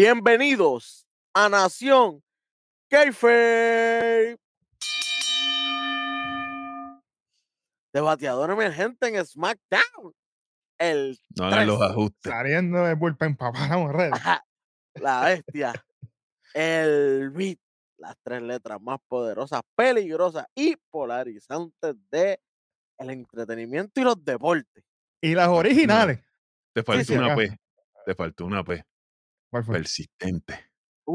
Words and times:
Bienvenidos 0.00 1.08
a 1.34 1.48
Nación 1.48 2.22
Keife. 2.88 4.38
Debateador 7.92 8.52
emergente 8.52 9.08
en 9.08 9.26
SmackDown. 9.26 10.14
El 10.78 11.18
No 11.36 11.46
hagan 11.46 11.66
los 11.66 11.82
ajustes. 11.82 12.32
Saliendo 12.32 12.84
de 12.84 12.94
bullpen 12.94 13.36
vamos 13.40 13.92
red. 13.92 14.12
La 15.00 15.22
bestia. 15.24 15.72
El 16.54 17.30
beat. 17.30 17.58
Las 17.96 18.14
tres 18.22 18.40
letras 18.42 18.80
más 18.80 19.00
poderosas, 19.08 19.62
peligrosas 19.74 20.46
y 20.54 20.76
polarizantes 20.90 21.96
de 22.12 22.38
el 22.98 23.10
entretenimiento 23.10 24.00
y 24.00 24.04
los 24.04 24.24
deportes. 24.24 24.84
Y 25.20 25.34
las 25.34 25.48
originales. 25.48 26.20
Te 26.72 26.84
faltó 26.84 27.04
sí, 27.04 27.14
una 27.14 27.26
acá. 27.26 27.34
P. 27.34 27.58
Te 28.06 28.14
faltó 28.14 28.44
una 28.46 28.62
P. 28.62 28.84
¿Cuál 29.50 29.64
fue? 29.64 29.74
Persistente. 29.76 30.54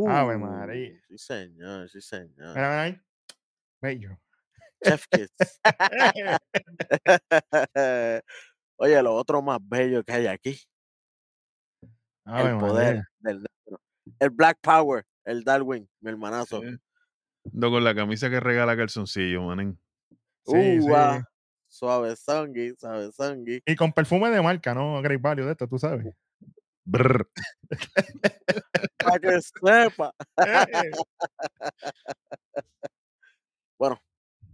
Ave 0.08 0.36
Uh, 0.36 0.40
María. 0.40 1.00
Sí, 1.08 1.18
señor, 1.18 1.90
sí, 1.90 2.02
señor. 2.02 2.56
Mira, 2.56 2.70
mira 2.70 2.82
ahí. 2.84 3.02
Bello. 3.82 4.20
Chef 4.84 5.06
Kids. 5.08 5.59
Oye, 8.78 9.02
lo 9.04 9.16
otro 9.16 9.42
más 9.42 9.59
bello 9.62 10.04
que 10.04 10.14
hay 10.14 10.28
aquí, 10.28 10.59
Ave 12.25 12.52
el 12.52 12.58
poder 12.58 12.86
María. 12.95 13.09
del 13.20 13.36
negro. 13.38 13.81
El 14.20 14.30
Black 14.31 14.58
Power, 14.62 15.06
el 15.25 15.44
Darwin, 15.44 15.88
mi 16.02 16.09
hermanazo. 16.09 16.62
Ando 17.45 17.72
con 17.72 17.84
la 17.84 17.94
camisa 17.95 18.30
que 18.30 18.40
regala 18.40 18.75
calzoncillo, 18.75 19.44
manen. 19.44 19.80
Sí, 20.45 20.80
Uh, 20.80 20.81
sí. 20.81 20.92
ah, 20.95 21.23
Suave 21.68 22.16
sangui, 22.16 22.75
suave 22.78 23.12
sangui. 23.12 23.62
Y 23.66 23.75
con 23.75 23.92
perfume 23.94 24.30
de 24.30 24.42
marca, 24.42 24.73
¿no? 24.75 25.02
Great 25.02 25.22
Value 25.22 25.45
de 25.45 25.52
esto, 25.53 25.68
tú 25.68 25.80
sabes. 25.80 26.14
Brr. 26.86 27.30
Para 28.98 29.20
que 29.20 29.42
sepa. 29.42 30.14
Eh, 30.38 30.92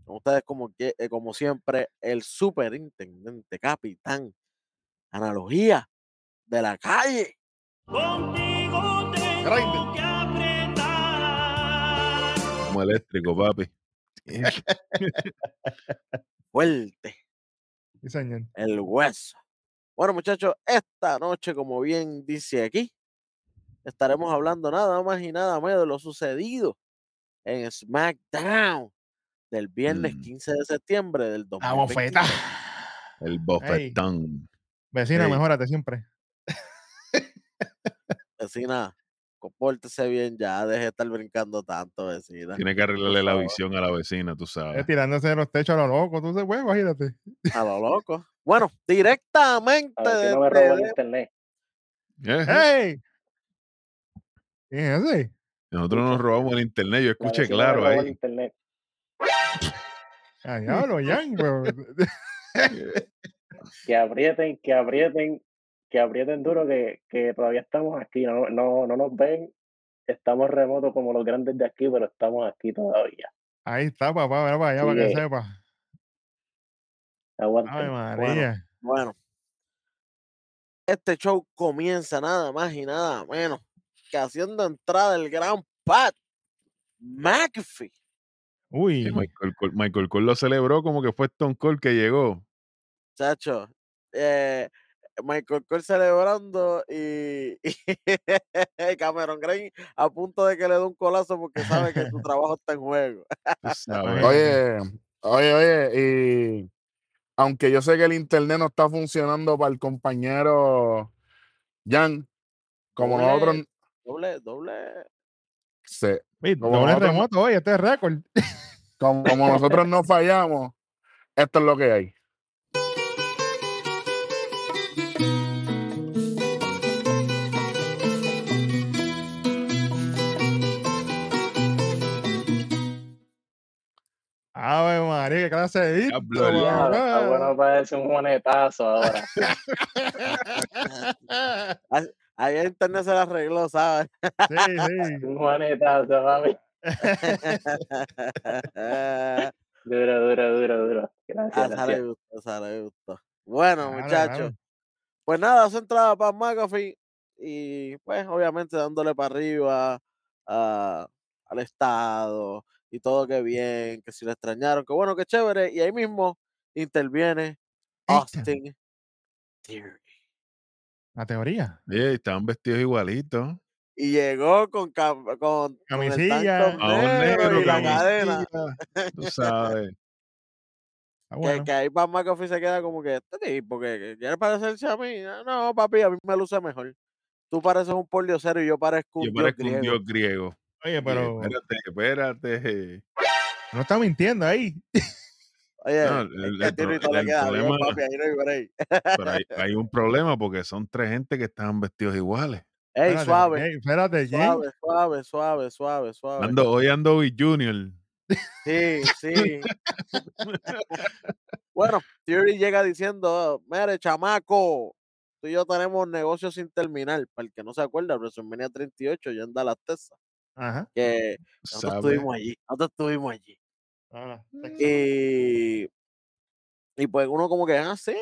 Con 0.10 0.16
ustedes, 0.18 0.42
como, 0.44 0.74
que, 0.74 0.96
eh, 0.98 1.08
como 1.08 1.34
siempre, 1.36 1.90
el 2.02 2.24
superintendente, 2.24 3.60
capitán, 3.60 4.34
analogía 5.12 5.88
de 6.48 6.62
la 6.64 6.80
calle. 6.80 7.38
Contigo 7.86 9.12
tengo 9.12 9.94
que 9.94 10.02
apretar. 10.02 10.76
Como 12.68 12.82
eléctrico, 12.82 13.38
papi. 13.38 13.72
Fuerte. 16.52 17.16
sí, 18.02 18.10
señor. 18.10 18.42
el 18.56 18.80
hueso. 18.80 19.38
Bueno, 20.00 20.14
muchachos, 20.14 20.54
esta 20.66 21.20
noche, 21.20 21.54
como 21.54 21.82
bien 21.82 22.26
dice 22.26 22.64
aquí, 22.64 22.90
estaremos 23.84 24.32
hablando 24.34 24.72
nada 24.72 25.04
más 25.04 25.22
y 25.22 25.34
nada 25.34 25.60
menos 25.60 25.82
de 25.82 25.88
lo 25.88 26.00
sucedido 26.00 26.78
en 27.44 27.70
SmackDown 27.70 28.94
del 29.52 29.68
viernes 29.68 30.16
Mm. 30.16 30.22
15 30.22 30.52
de 30.54 30.64
septiembre 30.64 31.26
del 31.32 31.46
La 31.60 31.74
bofeta. 31.74 32.22
2023. 32.22 32.32
El 33.20 33.40
bofetón. 33.40 34.50
Vecina, 34.92 35.26
Ey. 35.26 35.32
mejórate 35.32 35.68
siempre. 35.68 36.06
Vecina, 38.40 38.96
compórtese 39.40 40.08
bien 40.08 40.38
ya, 40.38 40.66
deje 40.68 40.82
de 40.82 40.88
estar 40.90 41.08
brincando 41.10 41.64
tanto, 41.64 42.08
vecina. 42.08 42.56
Tiene 42.56 42.76
que 42.76 42.84
arreglarle 42.84 43.24
la 43.24 43.36
visión 43.36 43.74
a 43.76 43.82
la 43.82 43.90
vecina, 43.92 44.36
tú 44.36 44.44
Eh, 44.44 44.48
sabes. 44.48 44.86
tirándose 44.86 45.30
de 45.30 45.36
los 45.38 45.52
techos 45.52 45.76
a 45.76 45.80
lo 45.80 45.88
loco. 45.88 46.22
Tú 46.22 46.38
se 46.38 46.46
puedes, 46.46 46.64
imagínate. 46.64 47.16
A 47.56 47.64
lo 47.64 47.80
loco. 47.80 48.26
Bueno, 48.46 48.70
directamente 48.88 49.94
A 49.98 50.04
ver 50.04 50.28
si 50.30 50.34
no 50.36 50.42
me 50.42 50.50
robó 50.50 50.74
el 50.76 50.80
internet. 50.88 51.32
Eh, 52.26 52.46
¡Ey! 52.48 53.02
¿Quién 54.70 54.86
es 54.86 55.04
ese? 55.04 55.32
Nosotros 55.72 56.04
nos 56.04 56.20
robamos 56.20 56.54
el 56.54 56.60
internet. 56.62 57.04
Yo 57.04 57.12
escuché 57.12 57.48
claro 57.48 57.90
el 57.92 58.00
ahí. 58.00 58.08
internet. 58.10 58.54
Ah, 60.44 60.60
diablo, 60.60 60.98
Jan. 61.06 61.34
pero- 61.36 61.64
Que 63.86 63.96
aprieten, 63.96 64.58
que 64.64 64.74
aprieten, 64.74 65.42
que 65.90 66.00
aprieten 66.00 66.44
duro 66.44 66.68
que, 66.68 67.02
que 67.10 67.34
todavía 67.34 67.62
estamos 67.62 68.00
aquí. 68.02 68.24
No, 68.24 68.50
no, 68.50 68.88
no 68.88 68.96
nos 68.96 69.16
ven. 69.16 69.54
Estamos 70.08 70.50
remotos 70.50 70.94
como 70.94 71.14
los 71.14 71.24
grandes 71.24 71.58
de 71.58 71.66
aquí, 71.66 71.88
pero 71.90 72.06
estamos 72.06 72.48
aquí 72.48 72.74
todavía. 72.74 73.32
Ahí 73.64 73.86
está, 73.86 74.14
papá. 74.14 74.46
Mira 74.46 74.58
para 74.58 74.72
allá 74.72 74.84
para 74.84 74.96
que 74.96 75.16
sepa. 75.16 75.62
Ay, 77.38 77.88
María. 77.88 78.66
Bueno, 78.82 79.16
este 80.86 81.16
show 81.18 81.46
comienza 81.56 82.20
nada 82.20 82.52
más 82.52 82.74
y 82.74 82.86
nada 82.86 83.26
menos 83.26 83.62
que 84.10 84.18
haciendo 84.18 84.66
entrada 84.66 85.16
el 85.16 85.30
gran 85.30 85.64
Pat 85.84 86.16
McAfee. 87.00 87.94
Uy. 88.72 89.12
Michael, 89.12 89.56
Cole, 89.56 89.72
Michael 89.74 90.10
Cole 90.10 90.26
lo 90.26 90.36
celebró 90.36 90.82
como 90.84 91.02
que 91.02 91.14
fue 91.14 91.28
Stone 91.28 91.56
Cold 91.56 91.80
que 91.80 91.94
llegó. 91.94 92.44
Chacho, 93.16 93.70
eh, 94.12 94.70
Michael 95.24 95.66
Cole 95.68 95.82
celebrando 95.84 96.84
y, 96.88 97.58
y 97.64 98.96
Cameron 98.98 99.40
Green 99.40 99.72
a 99.96 100.10
punto 100.10 100.46
de 100.46 100.58
que 100.58 100.68
le 100.68 100.76
dé 100.76 100.84
un 100.84 100.94
colazo 100.96 101.38
porque 101.40 101.62
sabe 101.64 101.94
que 101.94 102.10
su 102.10 102.20
trabajo 102.24 102.56
está 102.56 102.74
en 102.74 102.80
juego. 102.80 103.24
Oye, 104.28 104.78
Oye, 105.22 105.54
oye, 105.54 105.92
y 106.64 106.72
aunque 107.36 107.72
yo 107.72 107.82
sé 107.82 107.98
que 107.98 108.06
el 108.06 108.14
internet 108.14 108.58
no 108.58 108.68
está 108.68 108.90
funcionando 108.90 109.58
para 109.58 109.72
el 109.72 109.78
compañero 109.80 111.12
Jan, 111.86 112.28
como 112.94 113.18
Doble- 113.18 113.26
nosotros 113.28 113.66
Doble, 114.06 114.40
doble. 114.40 114.74
como 116.58 116.78
doble 116.78 116.86
nosotros- 116.94 117.12
remoto, 117.12 117.42
oye, 117.42 117.56
este 117.58 117.72
es 117.74 117.80
récord. 117.80 118.14
como, 118.98 119.24
como 119.24 119.48
nosotros 119.50 119.88
no 119.88 120.04
fallamos, 120.04 120.72
esto 121.36 121.60
es 121.60 121.66
lo 121.66 121.76
que 121.78 121.92
hay. 121.92 122.14
Ave 134.72 135.00
María, 135.08 135.46
qué 135.46 135.50
clase 135.50 135.80
de 135.80 136.04
está 136.06 136.20
bueno 137.28 137.58
para 137.58 137.82
un 137.92 138.08
monetazo 138.08 138.88
ahora. 138.88 139.26
Ahí 142.38 142.56
el 142.58 142.68
internet 142.68 143.04
se 143.04 143.10
la 143.12 143.24
arregló, 143.24 143.68
¿sabes? 143.68 144.08
Sí, 144.48 144.56
sí. 144.56 144.56
Un 145.26 145.36
monetazo, 145.36 146.24
papi. 146.24 146.56
Duro, 149.86 150.30
duro, 150.30 150.60
duro, 150.60 150.88
duro. 150.88 151.12
Gracias, 151.28 151.58
Ah, 151.58 151.68
sale 151.76 151.78
gracias. 151.94 152.02
gusto, 152.06 152.42
sale 152.42 152.82
gusto. 152.82 153.20
Bueno, 153.46 153.88
Claro, 153.90 154.04
muchachos. 154.04 154.38
claro. 154.38 154.54
Pues 155.26 155.40
nada, 155.40 155.66
hace 155.66 155.78
entrada 155.80 156.16
para 156.16 156.32
McAfee 156.32 156.98
y 157.38 157.98
pues 158.00 158.28
obviamente 158.28 158.76
dándole 158.78 159.16
para 159.16 159.34
arriba 159.36 160.00
a- 160.48 161.08
al 161.46 161.60
Estado 161.60 162.66
y 162.92 163.00
todo 163.00 163.28
que 163.28 163.42
bien, 163.42 164.02
que 164.02 164.12
si 164.12 164.26
lo 164.26 164.32
extrañaron, 164.32 164.84
que 164.86 164.94
bueno, 164.94 165.16
que 165.16 165.26
chévere. 165.26 165.72
Y 165.72 165.80
ahí 165.80 165.92
mismo 165.92 166.38
interviene. 166.76 167.58
Austin 168.08 168.76
Theory. 169.64 170.00
La 171.14 171.26
teoría. 171.26 171.82
Estaban 171.88 172.46
vestidos 172.46 172.80
igualitos. 172.80 173.56
Y 173.96 174.12
llegó 174.14 174.70
con, 174.70 174.94
cam- 174.94 175.24
con, 175.38 175.38
con 175.40 175.74
el 175.74 176.10
Camisilla. 176.10 176.72
A 176.72 176.94
un 176.96 177.02
negro 177.04 177.44
negro, 177.44 177.62
y 177.62 177.66
la 177.66 177.84
cadena. 177.84 178.46
Tú 179.16 179.24
sabes. 179.24 179.92
Que, 181.32 181.36
bueno. 181.36 181.64
que 181.64 181.72
ahí 181.72 181.90
Pat 181.90 182.10
McAfee 182.10 182.48
se 182.48 182.60
queda 182.60 182.82
como 182.82 183.04
que, 183.04 183.18
este 183.18 183.38
tipo, 183.38 183.80
que, 183.80 184.00
que 184.00 184.18
quiere 184.18 184.38
parecerse 184.38 184.88
a 184.88 184.98
mí. 184.98 185.18
Ah, 185.26 185.44
No, 185.46 185.76
papi, 185.76 186.02
a 186.02 186.10
mí 186.10 186.18
me 186.24 186.36
luce 186.38 186.60
mejor. 186.62 186.96
Tú 187.52 187.62
pareces 187.62 187.94
un 187.94 188.08
pordiosero 188.08 188.64
y 188.64 188.68
yo 188.68 188.78
parezco 188.80 189.20
un 189.20 189.26
Yo 189.28 189.32
dios 189.32 189.44
parezco 189.44 189.62
un 189.64 189.68
griego. 189.70 189.82
dios 189.82 190.06
griego. 190.06 190.56
Oye, 190.86 190.94
Oye, 190.98 191.02
pero 191.02 191.42
Espérate, 191.44 191.76
espérate. 191.88 193.04
no 193.74 193.82
está 193.82 194.00
mintiendo 194.00 194.46
ahí. 194.46 194.76
Oye, 195.86 196.06
No, 196.06 196.22
el- 196.22 196.46
el 196.56 196.64
a 196.64 196.72
Tirito 196.72 197.10
pro- 197.10 197.14
le 197.14 197.20
el 197.22 197.28
problema- 197.28 197.78
papi, 197.80 198.02
ahí 198.02 198.10
no 198.18 198.52
hay. 198.52 198.72
Pero 199.18 199.32
hay, 199.32 199.44
hay 199.58 199.76
un 199.76 199.90
problema 199.90 200.38
porque 200.38 200.64
son 200.64 200.88
tres 200.88 201.10
gente 201.10 201.38
que 201.38 201.46
estaban 201.46 201.80
vestidos 201.80 202.16
iguales. 202.16 202.62
Ey, 202.94 203.14
Espérate, 203.14 203.26
suave, 203.26 203.60
Jay, 203.62 203.74
espérate, 203.78 204.28
suave, 204.28 204.68
suave, 204.82 205.24
suave, 205.24 205.72
suave, 205.72 206.14
suave. 206.14 206.46
Ando, 206.46 206.70
hoy 206.72 206.88
ando 206.88 207.18
with 207.20 207.34
Junior. 207.38 207.76
Sí, 208.66 209.02
sí. 209.20 209.60
bueno, 211.74 212.00
Theory 212.26 212.58
llega 212.58 212.84
diciendo, 212.84 213.62
mire, 213.68 213.98
chamaco, 214.00 214.96
tú 215.42 215.48
y 215.48 215.52
yo 215.54 215.66
tenemos 215.66 216.08
negocios 216.08 216.56
sin 216.56 216.70
terminar. 216.70 217.26
Para 217.34 217.46
el 217.48 217.54
que 217.54 217.64
no 217.64 217.74
se 217.74 217.82
acuerda, 217.82 218.18
WrestleMania 218.18 218.70
38, 218.70 219.32
yo 219.32 219.44
en 219.44 219.54
Dallas, 219.54 219.78
Texas, 219.86 220.18
Ajá. 220.60 220.90
que 220.94 221.38
nosotros 221.64 221.96
estuvimos 221.96 222.36
allí, 222.36 222.56
nosotros 222.70 222.90
estuvimos 222.92 223.32
allí. 223.34 223.58
Ah, 224.12 224.44
Y, 224.80 225.90
y 226.98 227.08
pues 227.08 227.28
uno 227.28 227.48
como 227.48 227.66
que, 227.66 227.78
ah, 227.78 227.96
sí. 227.96 228.14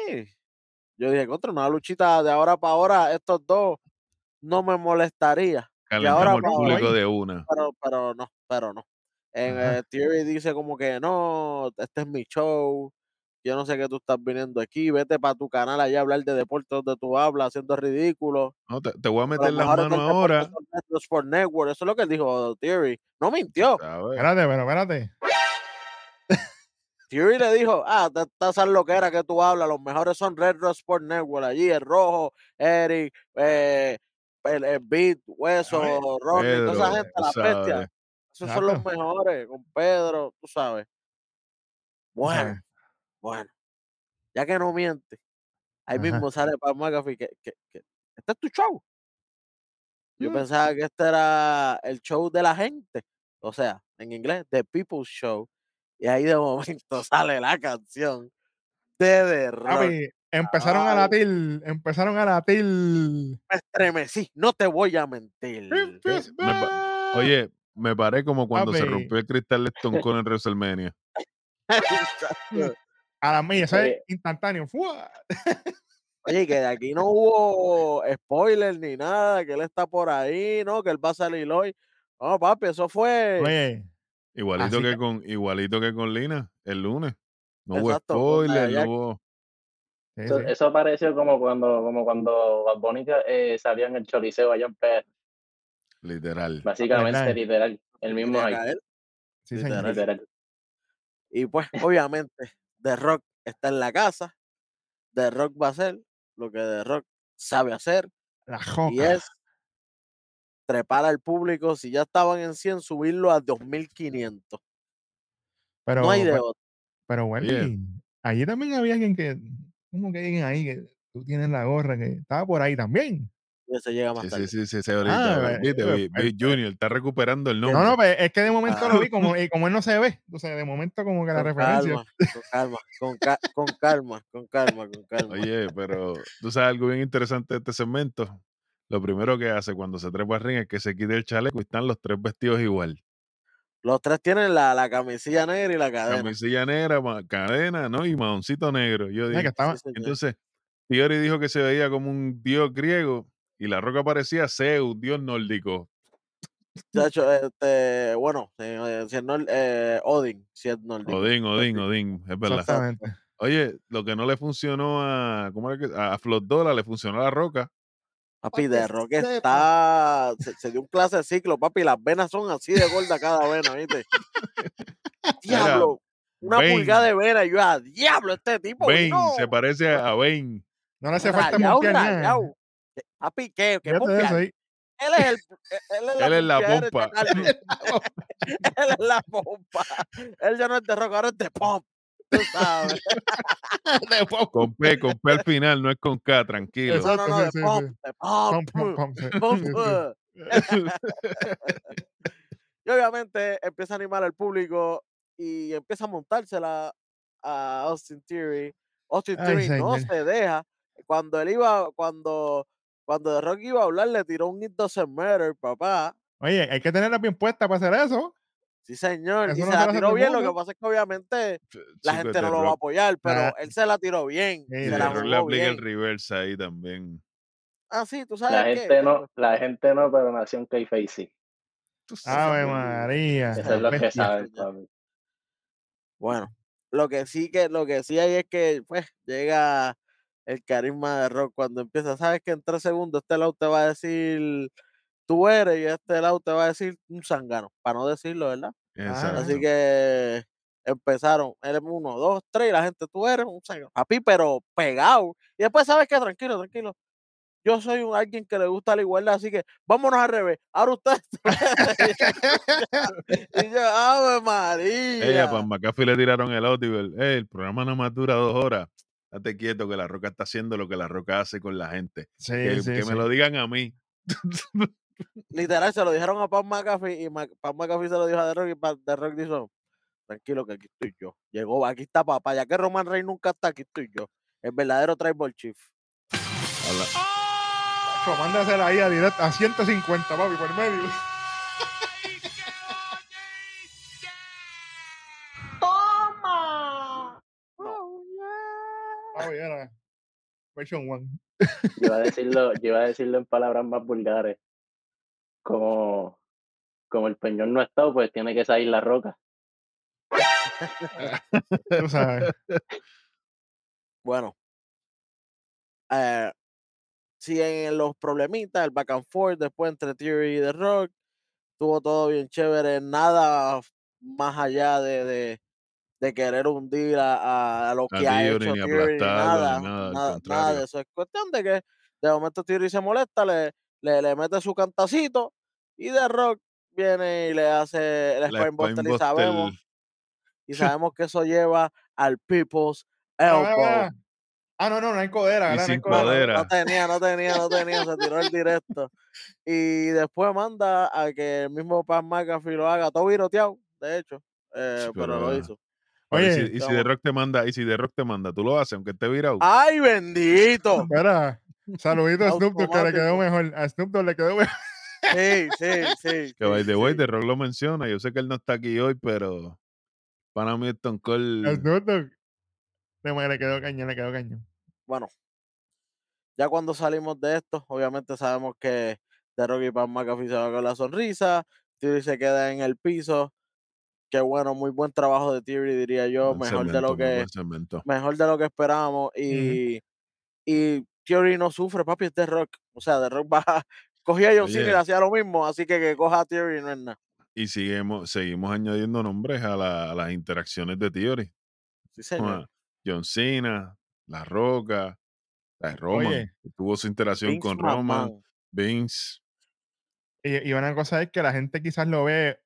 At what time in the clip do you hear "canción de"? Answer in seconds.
57.59-59.07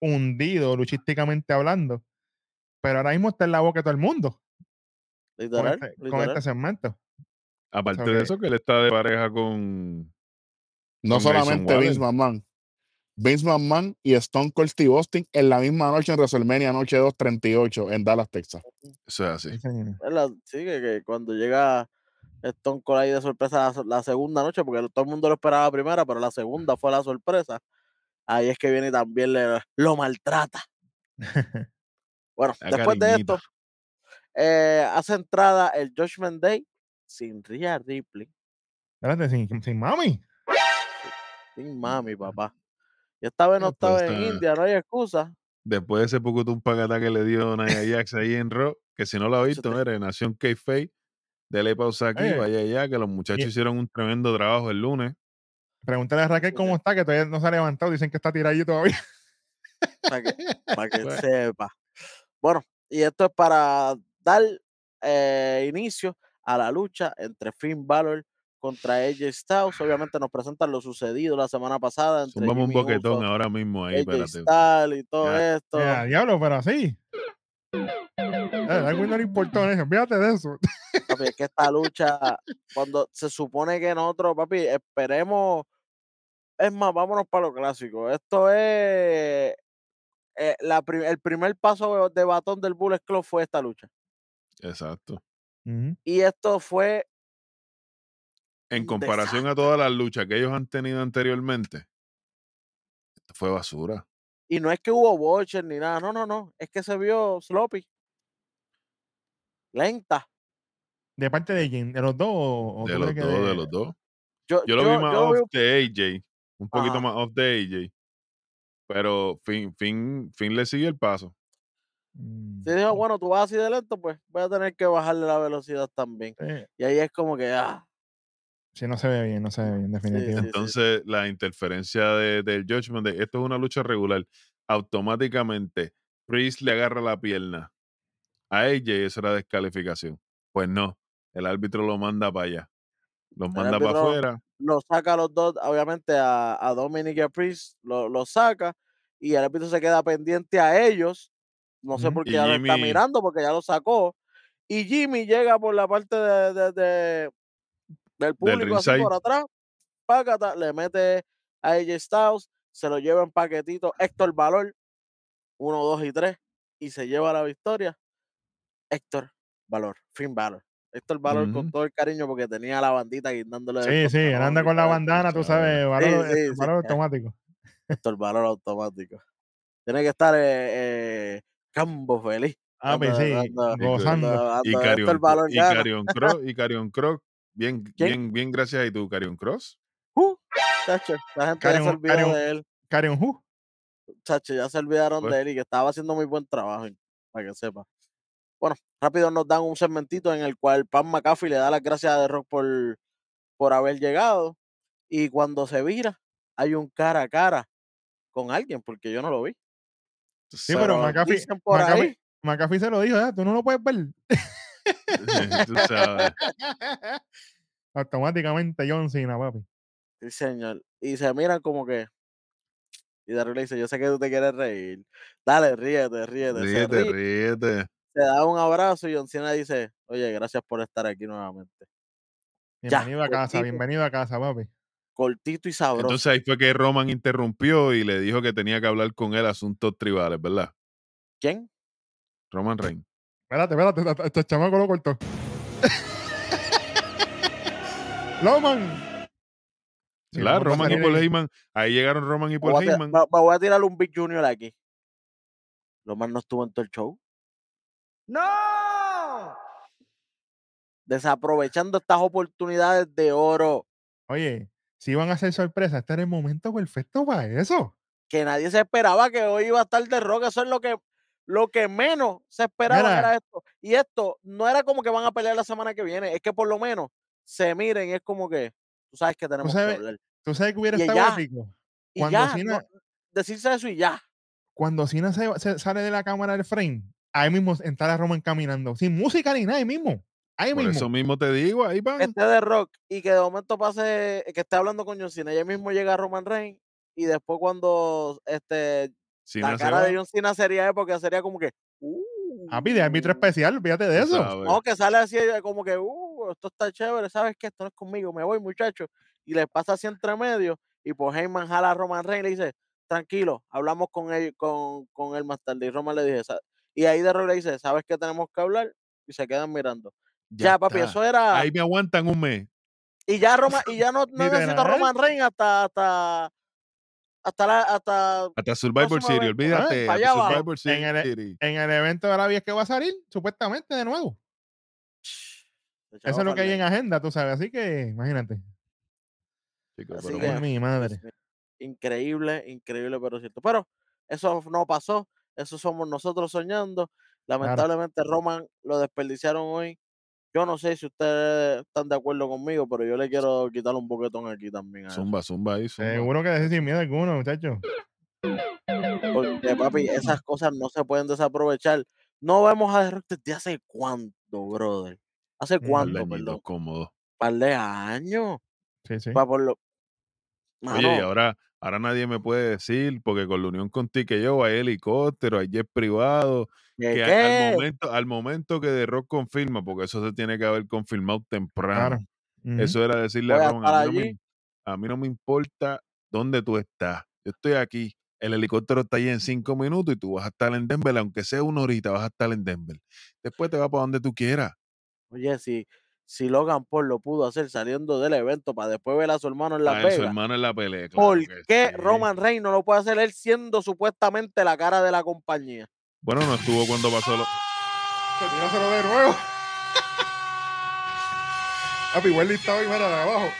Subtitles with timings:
[0.00, 2.02] hundido luchísticamente hablando,
[2.82, 4.30] pero ahora mismo está en la boca de todo el mundo
[5.36, 6.98] con Literal, este, con este segmento.
[7.72, 10.12] Aparte So de que- eso, que él está de pareja con.
[11.02, 11.98] No Con solamente Vince.
[11.98, 12.44] McMahon.
[13.16, 17.90] Vince McMahon y Stone Cold Steve Austin en la misma noche en WrestleMania Noche 238
[17.92, 18.62] en Dallas, Texas.
[19.06, 19.58] Eso es así.
[20.44, 21.88] Sí, que cuando llega
[22.42, 25.70] Stone Cold ahí de sorpresa la, la segunda noche, porque todo el mundo lo esperaba
[25.70, 27.60] primera, pero la segunda fue la sorpresa.
[28.26, 30.62] Ahí es que viene y también le, lo maltrata.
[32.36, 33.38] Bueno, La después de esto,
[34.34, 36.66] eh, hace entrada el Judgment Day
[37.06, 38.28] sin Rhea Ripley,
[39.00, 40.20] Espérate, sin, sin mami.
[41.54, 42.52] sin mami, papá.
[43.20, 45.32] Y esta vez no Eh, pues estaba en está- India, no hay excusa.
[45.64, 47.66] Después de ese poco pagata que le dio Nia
[48.04, 50.92] Jax ahí en Raw, que si no lo ha visto, te- mire, Nación K-Fake,
[51.48, 55.14] dele pausa aquí, Oye, vaya allá, que los muchachos hicieron un tremendo trabajo el lunes.
[55.84, 57.92] Pregúntale a Raquel cómo está, que todavía no se ha levantado.
[57.92, 58.98] Dicen que está tiradito todavía.
[60.02, 60.34] Para que,
[60.74, 61.20] pa' que Pues.
[61.20, 61.68] sepa.
[62.40, 64.42] Bueno, y esto es para dar
[65.02, 68.24] eh, inicio a la lucha entre Finn Balor
[68.58, 69.80] contra AJ Styles.
[69.80, 74.04] Obviamente nos presentan lo sucedido la semana pasada entre un boquetón Uso, ahora mismo ahí,
[74.08, 74.26] AJ.
[74.28, 75.56] Styles y todo Ya.
[75.56, 75.78] esto.
[76.06, 76.96] Diablo, pero así.
[77.72, 79.84] Eh, a Darwin no le importó eso.
[79.86, 80.58] Fíjate de eso.
[81.08, 82.18] Papi, es que esta lucha,
[82.72, 85.64] cuando se supone que nosotros, papi, esperemos.
[86.58, 88.08] Es más, vámonos para lo clásico.
[88.10, 89.54] Esto es.
[90.36, 93.88] eh, la el primer paso de batón del Bullet Club fue esta lucha.
[94.60, 95.22] Exacto.
[96.04, 97.06] Y esto fue.
[98.70, 101.86] En comparación a todas las luchas que ellos han tenido anteriormente,
[103.16, 104.06] esto fue basura.
[104.48, 106.00] Y no es que hubo botches ni nada.
[106.00, 106.52] No, no, no.
[106.58, 107.86] Es que se vio sloppy.
[109.72, 110.28] Lenta.
[111.16, 111.92] ¿De parte de quién?
[111.92, 112.28] ¿De los dos?
[112.30, 113.94] o- De los dos, que de los dos.
[114.48, 116.24] Yo, Yo lo vi más off vi- de AJ,
[116.64, 117.00] un poquito Ajá.
[117.00, 117.92] más off de AJ.
[118.88, 121.34] Pero Finn, Finn, Finn le sigue el paso.
[122.14, 125.26] Mm, si dijo, bueno, tú vas así de lento, pues voy a tener que bajarle
[125.26, 126.36] la velocidad también.
[126.38, 126.46] sí,
[126.78, 127.86] Y ahí es como que, ah,
[128.74, 130.72] sí, no se ve bien, no se ve bien, definitivamente.
[130.72, 130.72] sí.
[130.72, 134.26] Entonces, la interferencia de- del Judgment Day, esto es una lucha regular.
[134.68, 135.92] Automáticamente,
[136.26, 137.72] Priest le agarra la pierna
[138.50, 140.20] a AJ, eso era descalificación.
[140.52, 140.98] Pues no,
[141.34, 142.70] el árbitro lo manda para allá.
[143.36, 144.40] Los El manda para afuera.
[144.64, 148.72] Lo saca a los dos, obviamente a, a Dominic y a Priest, lo, lo saca
[149.20, 151.30] y el árbitro se queda pendiente a ellos.
[151.82, 154.16] No sé por qué ya lo está mirando porque ya lo sacó.
[154.66, 157.30] Y Jimmy llega por la parte de, de- de-
[158.18, 159.04] del público así ringside.
[159.04, 161.22] por atrás, le mete
[161.62, 164.74] a AJ Styles, se lo lleva en paquetito Héctor Valor,
[165.58, 166.36] 1, 2 y 3,
[166.80, 167.98] y se lleva la victoria.
[168.90, 169.30] Héctor
[169.68, 170.62] Valor, Finn Valor.
[170.94, 171.70] Héctor Valor con Ujú.
[171.72, 175.32] todo el cariño porque tenía la bandita guindándole Sí, sí, él anda con la bandana,
[175.32, 175.86] tú sabes.
[175.88, 176.54] valor, Sí, sí, sí.
[176.56, 177.34] valor automático.
[177.88, 179.20] Héctor Valor automático.
[179.84, 180.38] Tiene que estar eh,
[181.36, 181.40] eh,
[181.72, 182.56] Cambo feliz.
[182.80, 184.28] Ah, pues sí, anda- gozando.
[184.28, 185.56] anda- Y anda Héctor Carion, Valor y.
[185.56, 187.20] Carion Cross, y Carion Cross,
[187.54, 188.08] bien, ¿Quién?
[188.08, 188.86] bien, bien, gracias.
[188.86, 189.78] ¿Y tú, Carion Cross?
[190.14, 190.36] Uh,
[190.86, 192.64] Chacho, la gente ya se olvidó de él.
[192.88, 193.42] Karen Who.
[194.22, 195.34] Chacho, ya se olvidaron Pues.
[195.34, 196.86] de él y que estaba haciendo muy buen trabajo,
[197.32, 197.84] para que sepa.
[198.64, 202.10] Bueno, rápido nos dan un segmentito en el cual Pam McAfee le da las gracias
[202.14, 202.64] a The Rock por,
[203.58, 204.56] por haber llegado.
[205.06, 206.18] Y cuando se vira,
[206.56, 207.68] hay un cara a cara
[208.30, 209.54] con alguien, porque yo no lo vi.
[210.50, 213.32] Sí, pero sabes, McAfee- McAfee- ahí, McAfee se lo dijo, ¿eh?
[213.36, 214.06] tú no lo puedes ver.
[215.66, 216.32] tú sabes.
[217.94, 219.58] Automáticamente John Cena, papi.
[220.22, 220.82] sí, señor.
[221.02, 222.06] Y se miran como que.
[223.26, 225.04] Y repente le dice, yo sé que tú te quieres reír.
[225.44, 226.60] Dale, ríete, ríete.
[226.62, 227.12] Ríete, ríe,
[227.56, 227.86] ríete.
[228.14, 231.86] Se da un abrazo y John Cena dice, oye, gracias por estar aquí nuevamente.
[232.82, 233.62] Ya, Bienvenido a casa, cortito.
[233.62, 234.62] bienvenido a casa, papi.
[235.14, 236.06] Cortito y sabroso.
[236.06, 239.46] Entonces ahí fue que Roman interrumpió y le dijo que tenía que hablar con él
[239.46, 240.70] asuntos tribales, ¿verdad?
[241.40, 241.70] ¿Quién?
[242.50, 243.04] Roman Reigns.
[243.50, 245.16] Espérate, espérate, este- chamaco lo cortó.
[248.42, 249.26] Loman.
[250.32, 251.48] Sí, a Roman y Paul Heyman.
[251.72, 253.10] Ahí llegaron Roman y Paul Heyman.
[253.10, 254.74] me- voy a tirar un Big Junior aquí.
[256.04, 257.18] Más no estuvo en todo el show.
[258.26, 259.54] ¡No!
[261.06, 263.86] Desaprovechando estas oportunidades de oro
[264.26, 267.94] Oye, si iban a hacer sorpresa, este era el momento perfecto para eso.
[268.28, 270.44] que nadie se esperaba que hoy iba a estar de rock.
[270.44, 270.96] Eso es lo que,
[271.46, 273.18] lo que menos se esperaba Mira.
[273.18, 273.62] era esto.
[273.82, 276.32] Y esto no era como que van a pelear la semana que viene.
[276.34, 277.10] Es que por lo menos
[277.44, 278.08] se miren.
[278.08, 278.72] y Es como que
[279.10, 280.16] tú sabes que tenemos que sabes- hablar.
[280.42, 281.32] Tú sabes que hubiera Y estado ya.
[281.34, 281.68] épico.
[282.14, 282.80] Y cuando ya, no-
[283.32, 284.22] decirse eso y ya.
[284.72, 287.02] Cuando Cena se, se sale de la cámara del frame,
[287.34, 290.24] ahí mismo está la Roman caminando, sin música ni nada, ahí mismo.
[290.56, 290.96] Ahí Por mismo.
[290.96, 292.20] eso mismo te digo, ahí van.
[292.22, 295.52] Esté de rock y que de momento pase, que esté hablando con John Cena.
[295.52, 296.80] Y ahí mismo llega Roman Reigns.
[297.16, 299.12] Y después cuando este
[299.54, 301.70] la cara va, de John Cena sería época, sería como que.
[301.98, 304.36] Uh, Papi, de árbitro especial, fíjate de eso.
[304.36, 304.64] sabes.
[304.64, 307.66] No, que sale así como que, uh, esto está chévere, ¿sabes qué?
[307.66, 309.06] Esto no es conmigo, me voy, muchacho.
[309.44, 310.78] Y le pasa así entre medio.
[311.02, 312.72] Y pues Heyman jala a Roman Reigns y le dice,
[313.08, 315.86] tranquilo, hablamos con él, con, con él más tarde.
[315.86, 316.54] Y Roman le dice.
[316.94, 318.92] Y ahí de le dice, ¿sabes qué tenemos que hablar?
[319.26, 320.12] Y se quedan mirando.
[320.50, 321.10] Ya, papi, está.
[321.10, 321.58] eso era.
[321.58, 322.68] Ahí me aguantan un mes.
[323.26, 324.84] Y ya Roma, y ya no, no necesito.
[324.84, 326.52] Roman Reigns hasta, hasta,
[327.42, 330.08] hasta la, hasta Hasta Survivor City, vez, olvídate.
[330.08, 330.32] hasta.
[330.32, 330.76] Survivor.
[330.84, 331.56] En el-.
[331.58, 334.38] En el evento de la vida que va a salir, supuestamente de nuevo.
[336.22, 337.54] Eso es lo que hay en agenda, tú sabes.
[337.54, 338.58] Así que, imagínate.
[339.98, 341.18] Chicos, Así pero que- mi madre.
[341.80, 343.60] Increíble, increíble, pero cierto.
[343.60, 343.88] Pero
[344.28, 347.10] eso no pasó, eso somos nosotros soñando.
[347.46, 349.98] Lamentablemente Roman lo desperdiciaron hoy.
[350.54, 354.06] Yo no sé si ustedes están de acuerdo conmigo, pero yo le quiero quitar un
[354.06, 355.06] boquetón aquí también.
[355.06, 355.22] A eso.
[355.22, 356.12] Zumba, zumba ahí, zumba.
[356.12, 357.78] Seguro que decir sin miedo alguno, muchachos.
[359.32, 362.04] Porque, papi, esas cosas no se pueden desaprovechar.
[362.40, 365.18] No vemos a The Rock desde hace cuánto, brother.
[365.58, 366.60] ¿Hace cuánto, perdón?
[366.62, 367.08] cómodos.
[367.38, 368.58] par de años.
[369.08, 369.30] Sí, sí.
[369.32, 369.78] Pa' por lo...
[370.92, 374.78] Oye, y ahora, ahora nadie me puede decir, porque con la unión con yo hay
[374.78, 376.68] helicóptero, hay jet privado,
[376.98, 377.32] ¿qué, que qué?
[377.32, 381.44] al momento, al momento que The Rock confirma, porque eso se tiene que haber confirmado
[381.48, 382.24] temprano.
[382.62, 382.82] Claro.
[382.82, 384.38] Eso era decirle a Roman, a mí, no me,
[384.86, 387.24] a mí no me importa dónde tú estás.
[387.44, 388.16] Yo estoy aquí.
[388.40, 391.44] El helicóptero está ahí en cinco minutos y tú vas a estar en Denver, aunque
[391.44, 392.98] sea una horita, vas a estar en Denver.
[393.42, 394.72] Después te vas para donde tú quieras.
[395.30, 395.86] Oye, si,
[396.26, 399.76] si Logan Paul lo pudo hacer saliendo del evento para después ver a su hermano
[399.76, 401.08] en Las A él, su hermano en la pelea.
[401.08, 401.96] claro ¿por que qué sí.
[401.96, 405.86] Roman Reigns no lo puede hacer él siendo supuestamente la cara de la compañía?
[406.22, 407.44] Bueno, no estuvo cuando pasó lo.
[408.38, 409.36] Tíraselo de nuevo.
[412.14, 413.46] Papi, igual listado y mira de abajo.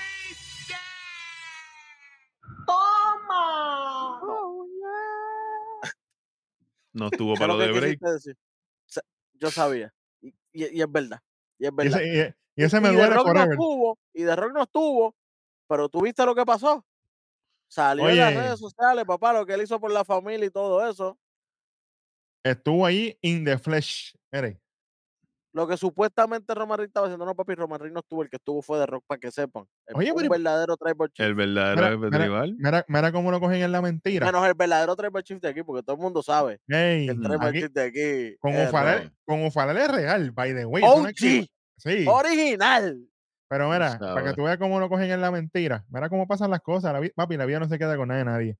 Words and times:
No 6.92 7.06
estuvo 7.08 7.34
para 7.34 7.54
lo 7.54 7.58
de 7.58 7.72
break. 7.72 7.98
Yo 9.34 9.50
sabía. 9.50 9.92
Y, 10.20 10.28
y- 10.52 10.78
y 10.78 10.80
es 10.80 10.90
verdad. 10.90 11.20
Y 11.58 11.66
es 11.66 11.72
Y 11.72 11.74
verdad. 11.74 12.00
ese, 12.00 12.28
y- 12.28 12.43
y 12.56 12.64
ese 12.64 12.80
me 12.80 12.90
y 12.90 12.94
duele 12.94 13.14
Rock 13.14 13.32
no 13.34 13.42
estuvo, 13.42 13.98
y 14.12 14.24
The 14.24 14.36
Rock 14.36 14.52
no 14.52 14.62
estuvo, 14.62 15.14
pero 15.68 15.88
tú 15.88 16.02
viste 16.02 16.24
lo 16.24 16.34
que 16.34 16.44
pasó. 16.44 16.84
Salió 17.68 18.08
en 18.08 18.16
las 18.18 18.28
Oye. 18.32 18.40
redes 18.42 18.60
sociales, 18.60 19.04
papá, 19.04 19.32
lo 19.32 19.44
que 19.44 19.54
él 19.54 19.62
hizo 19.62 19.80
por 19.80 19.90
la 19.90 20.04
familia 20.04 20.46
y 20.46 20.50
todo 20.50 20.86
eso. 20.88 21.18
Estuvo 22.44 22.84
ahí 22.84 23.16
in 23.22 23.44
the 23.44 23.58
flesh. 23.58 24.14
Mire, 24.30 24.60
Lo 25.52 25.66
que 25.68 25.76
supuestamente 25.76 26.52
Roman 26.52 26.78
Reigns 26.78 26.88
estaba 26.90 27.06
haciendo, 27.06 27.24
no, 27.24 27.34
papi, 27.34 27.54
Roman 27.54 27.78
Reigns 27.80 27.94
no 27.94 28.00
estuvo, 28.00 28.22
el 28.24 28.28
que 28.28 28.36
estuvo 28.36 28.60
fue 28.60 28.78
The 28.80 28.86
Rock, 28.86 29.04
para 29.06 29.20
que 29.20 29.30
sepan. 29.30 29.64
Es 29.86 29.94
Oye, 29.94 30.10
un 30.10 30.16
pero- 30.18 30.30
verdadero 30.30 30.76
tribal 30.76 31.10
chief. 31.12 31.26
El 31.26 31.34
verdadero 31.36 31.76
Mira, 31.76 31.88
jefe 31.90 32.04
mira, 32.06 32.18
tribal. 32.18 32.54
mira, 32.58 32.84
mira 32.88 33.12
cómo 33.12 33.30
lo 33.30 33.38
cogen 33.40 33.62
en 33.62 33.70
la 33.72 33.80
mentira. 33.80 34.26
Menos 34.26 34.44
el 34.46 34.54
verdadero 34.54 34.96
tribal 34.96 35.22
chief 35.22 35.40
de 35.40 35.48
aquí, 35.48 35.62
porque 35.62 35.82
todo 35.84 35.94
el 35.96 36.02
mundo 36.02 36.22
sabe 36.24 36.60
Ey, 36.68 37.06
el 37.08 37.20
tribal 37.20 37.48
aquí, 37.48 37.60
chief 37.60 37.70
de 37.70 37.82
aquí 37.82 38.36
con 38.40 38.54
Ufalel, 38.56 39.12
con 39.24 39.44
Ufalel 39.44 39.76
es 39.78 39.88
real, 39.90 40.30
by 40.32 40.54
the 40.54 40.64
way. 40.66 40.82
OG, 40.84 41.46
Sí, 41.76 42.04
original. 42.08 43.08
pero 43.48 43.68
mira, 43.70 43.98
para 43.98 44.24
que 44.24 44.32
tú 44.34 44.44
veas 44.44 44.58
cómo 44.58 44.78
lo 44.80 44.88
cogen 44.88 45.10
en 45.10 45.20
la 45.20 45.30
mentira. 45.30 45.84
Mira 45.88 46.08
cómo 46.08 46.26
pasan 46.26 46.50
las 46.50 46.60
cosas. 46.60 46.92
La 46.92 47.08
papi, 47.14 47.36
la 47.36 47.46
vida 47.46 47.58
no 47.60 47.68
se 47.68 47.78
queda 47.78 47.96
con 47.96 48.08
nada 48.08 48.18
de 48.18 48.24
nadie. 48.24 48.58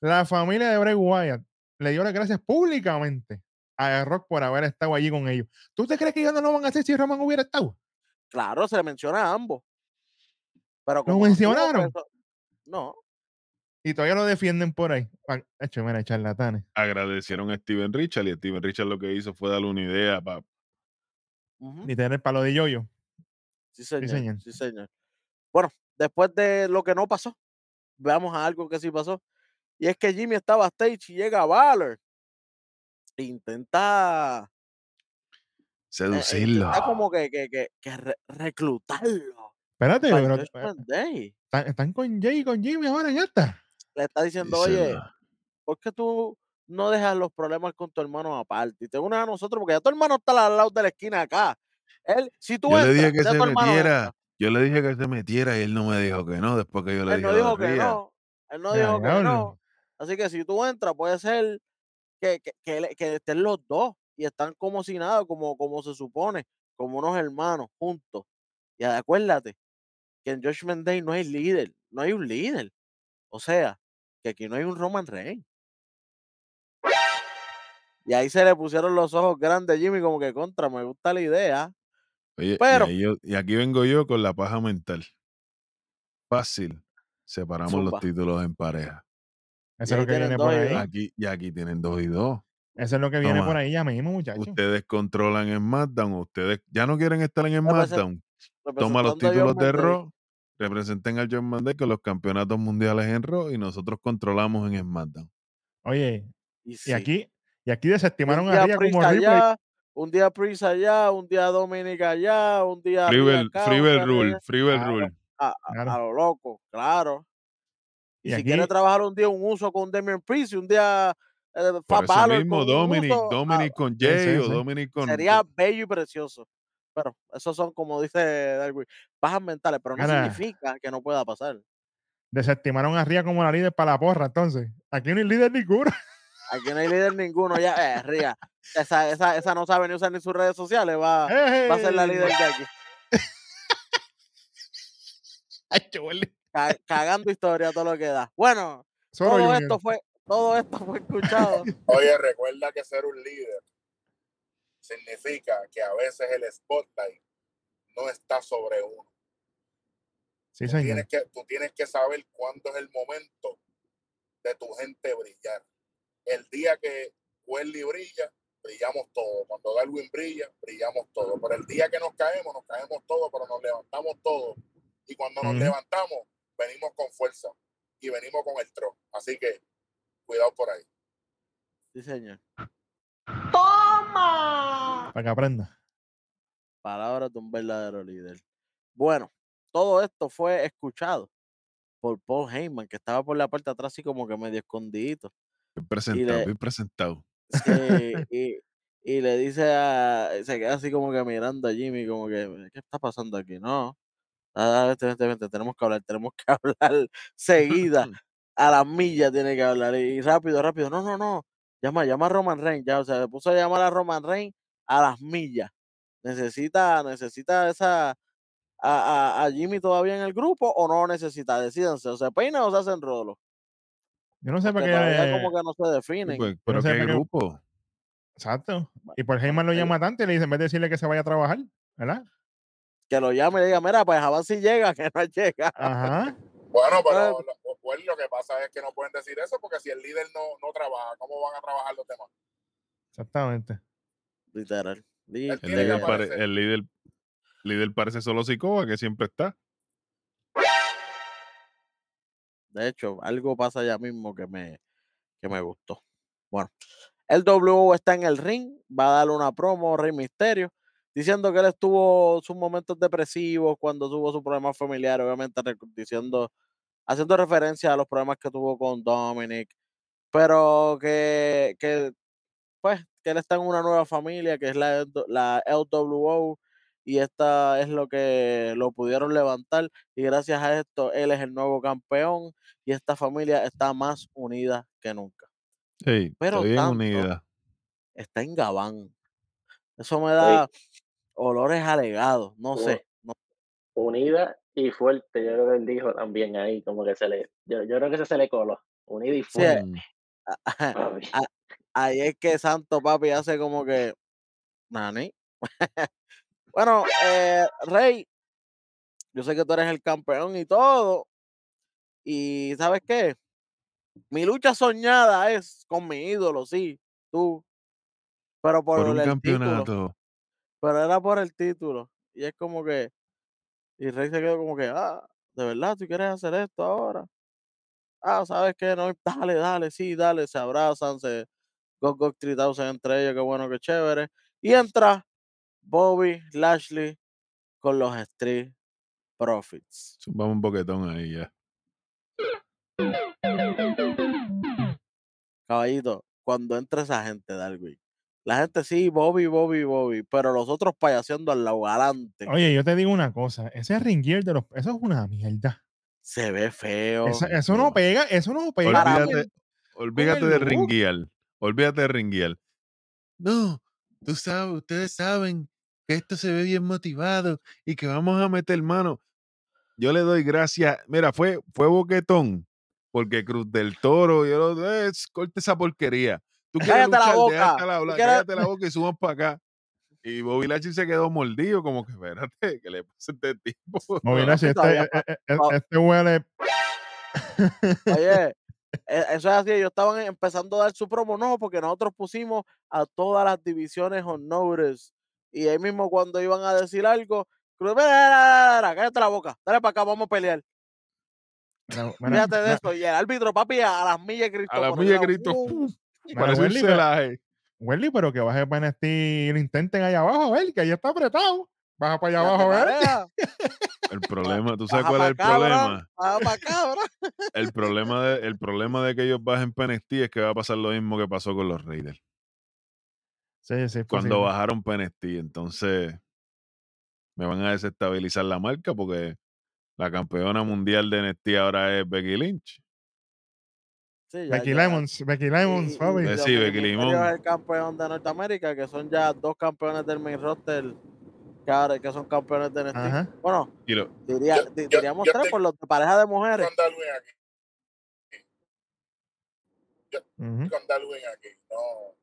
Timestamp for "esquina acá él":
50.88-52.30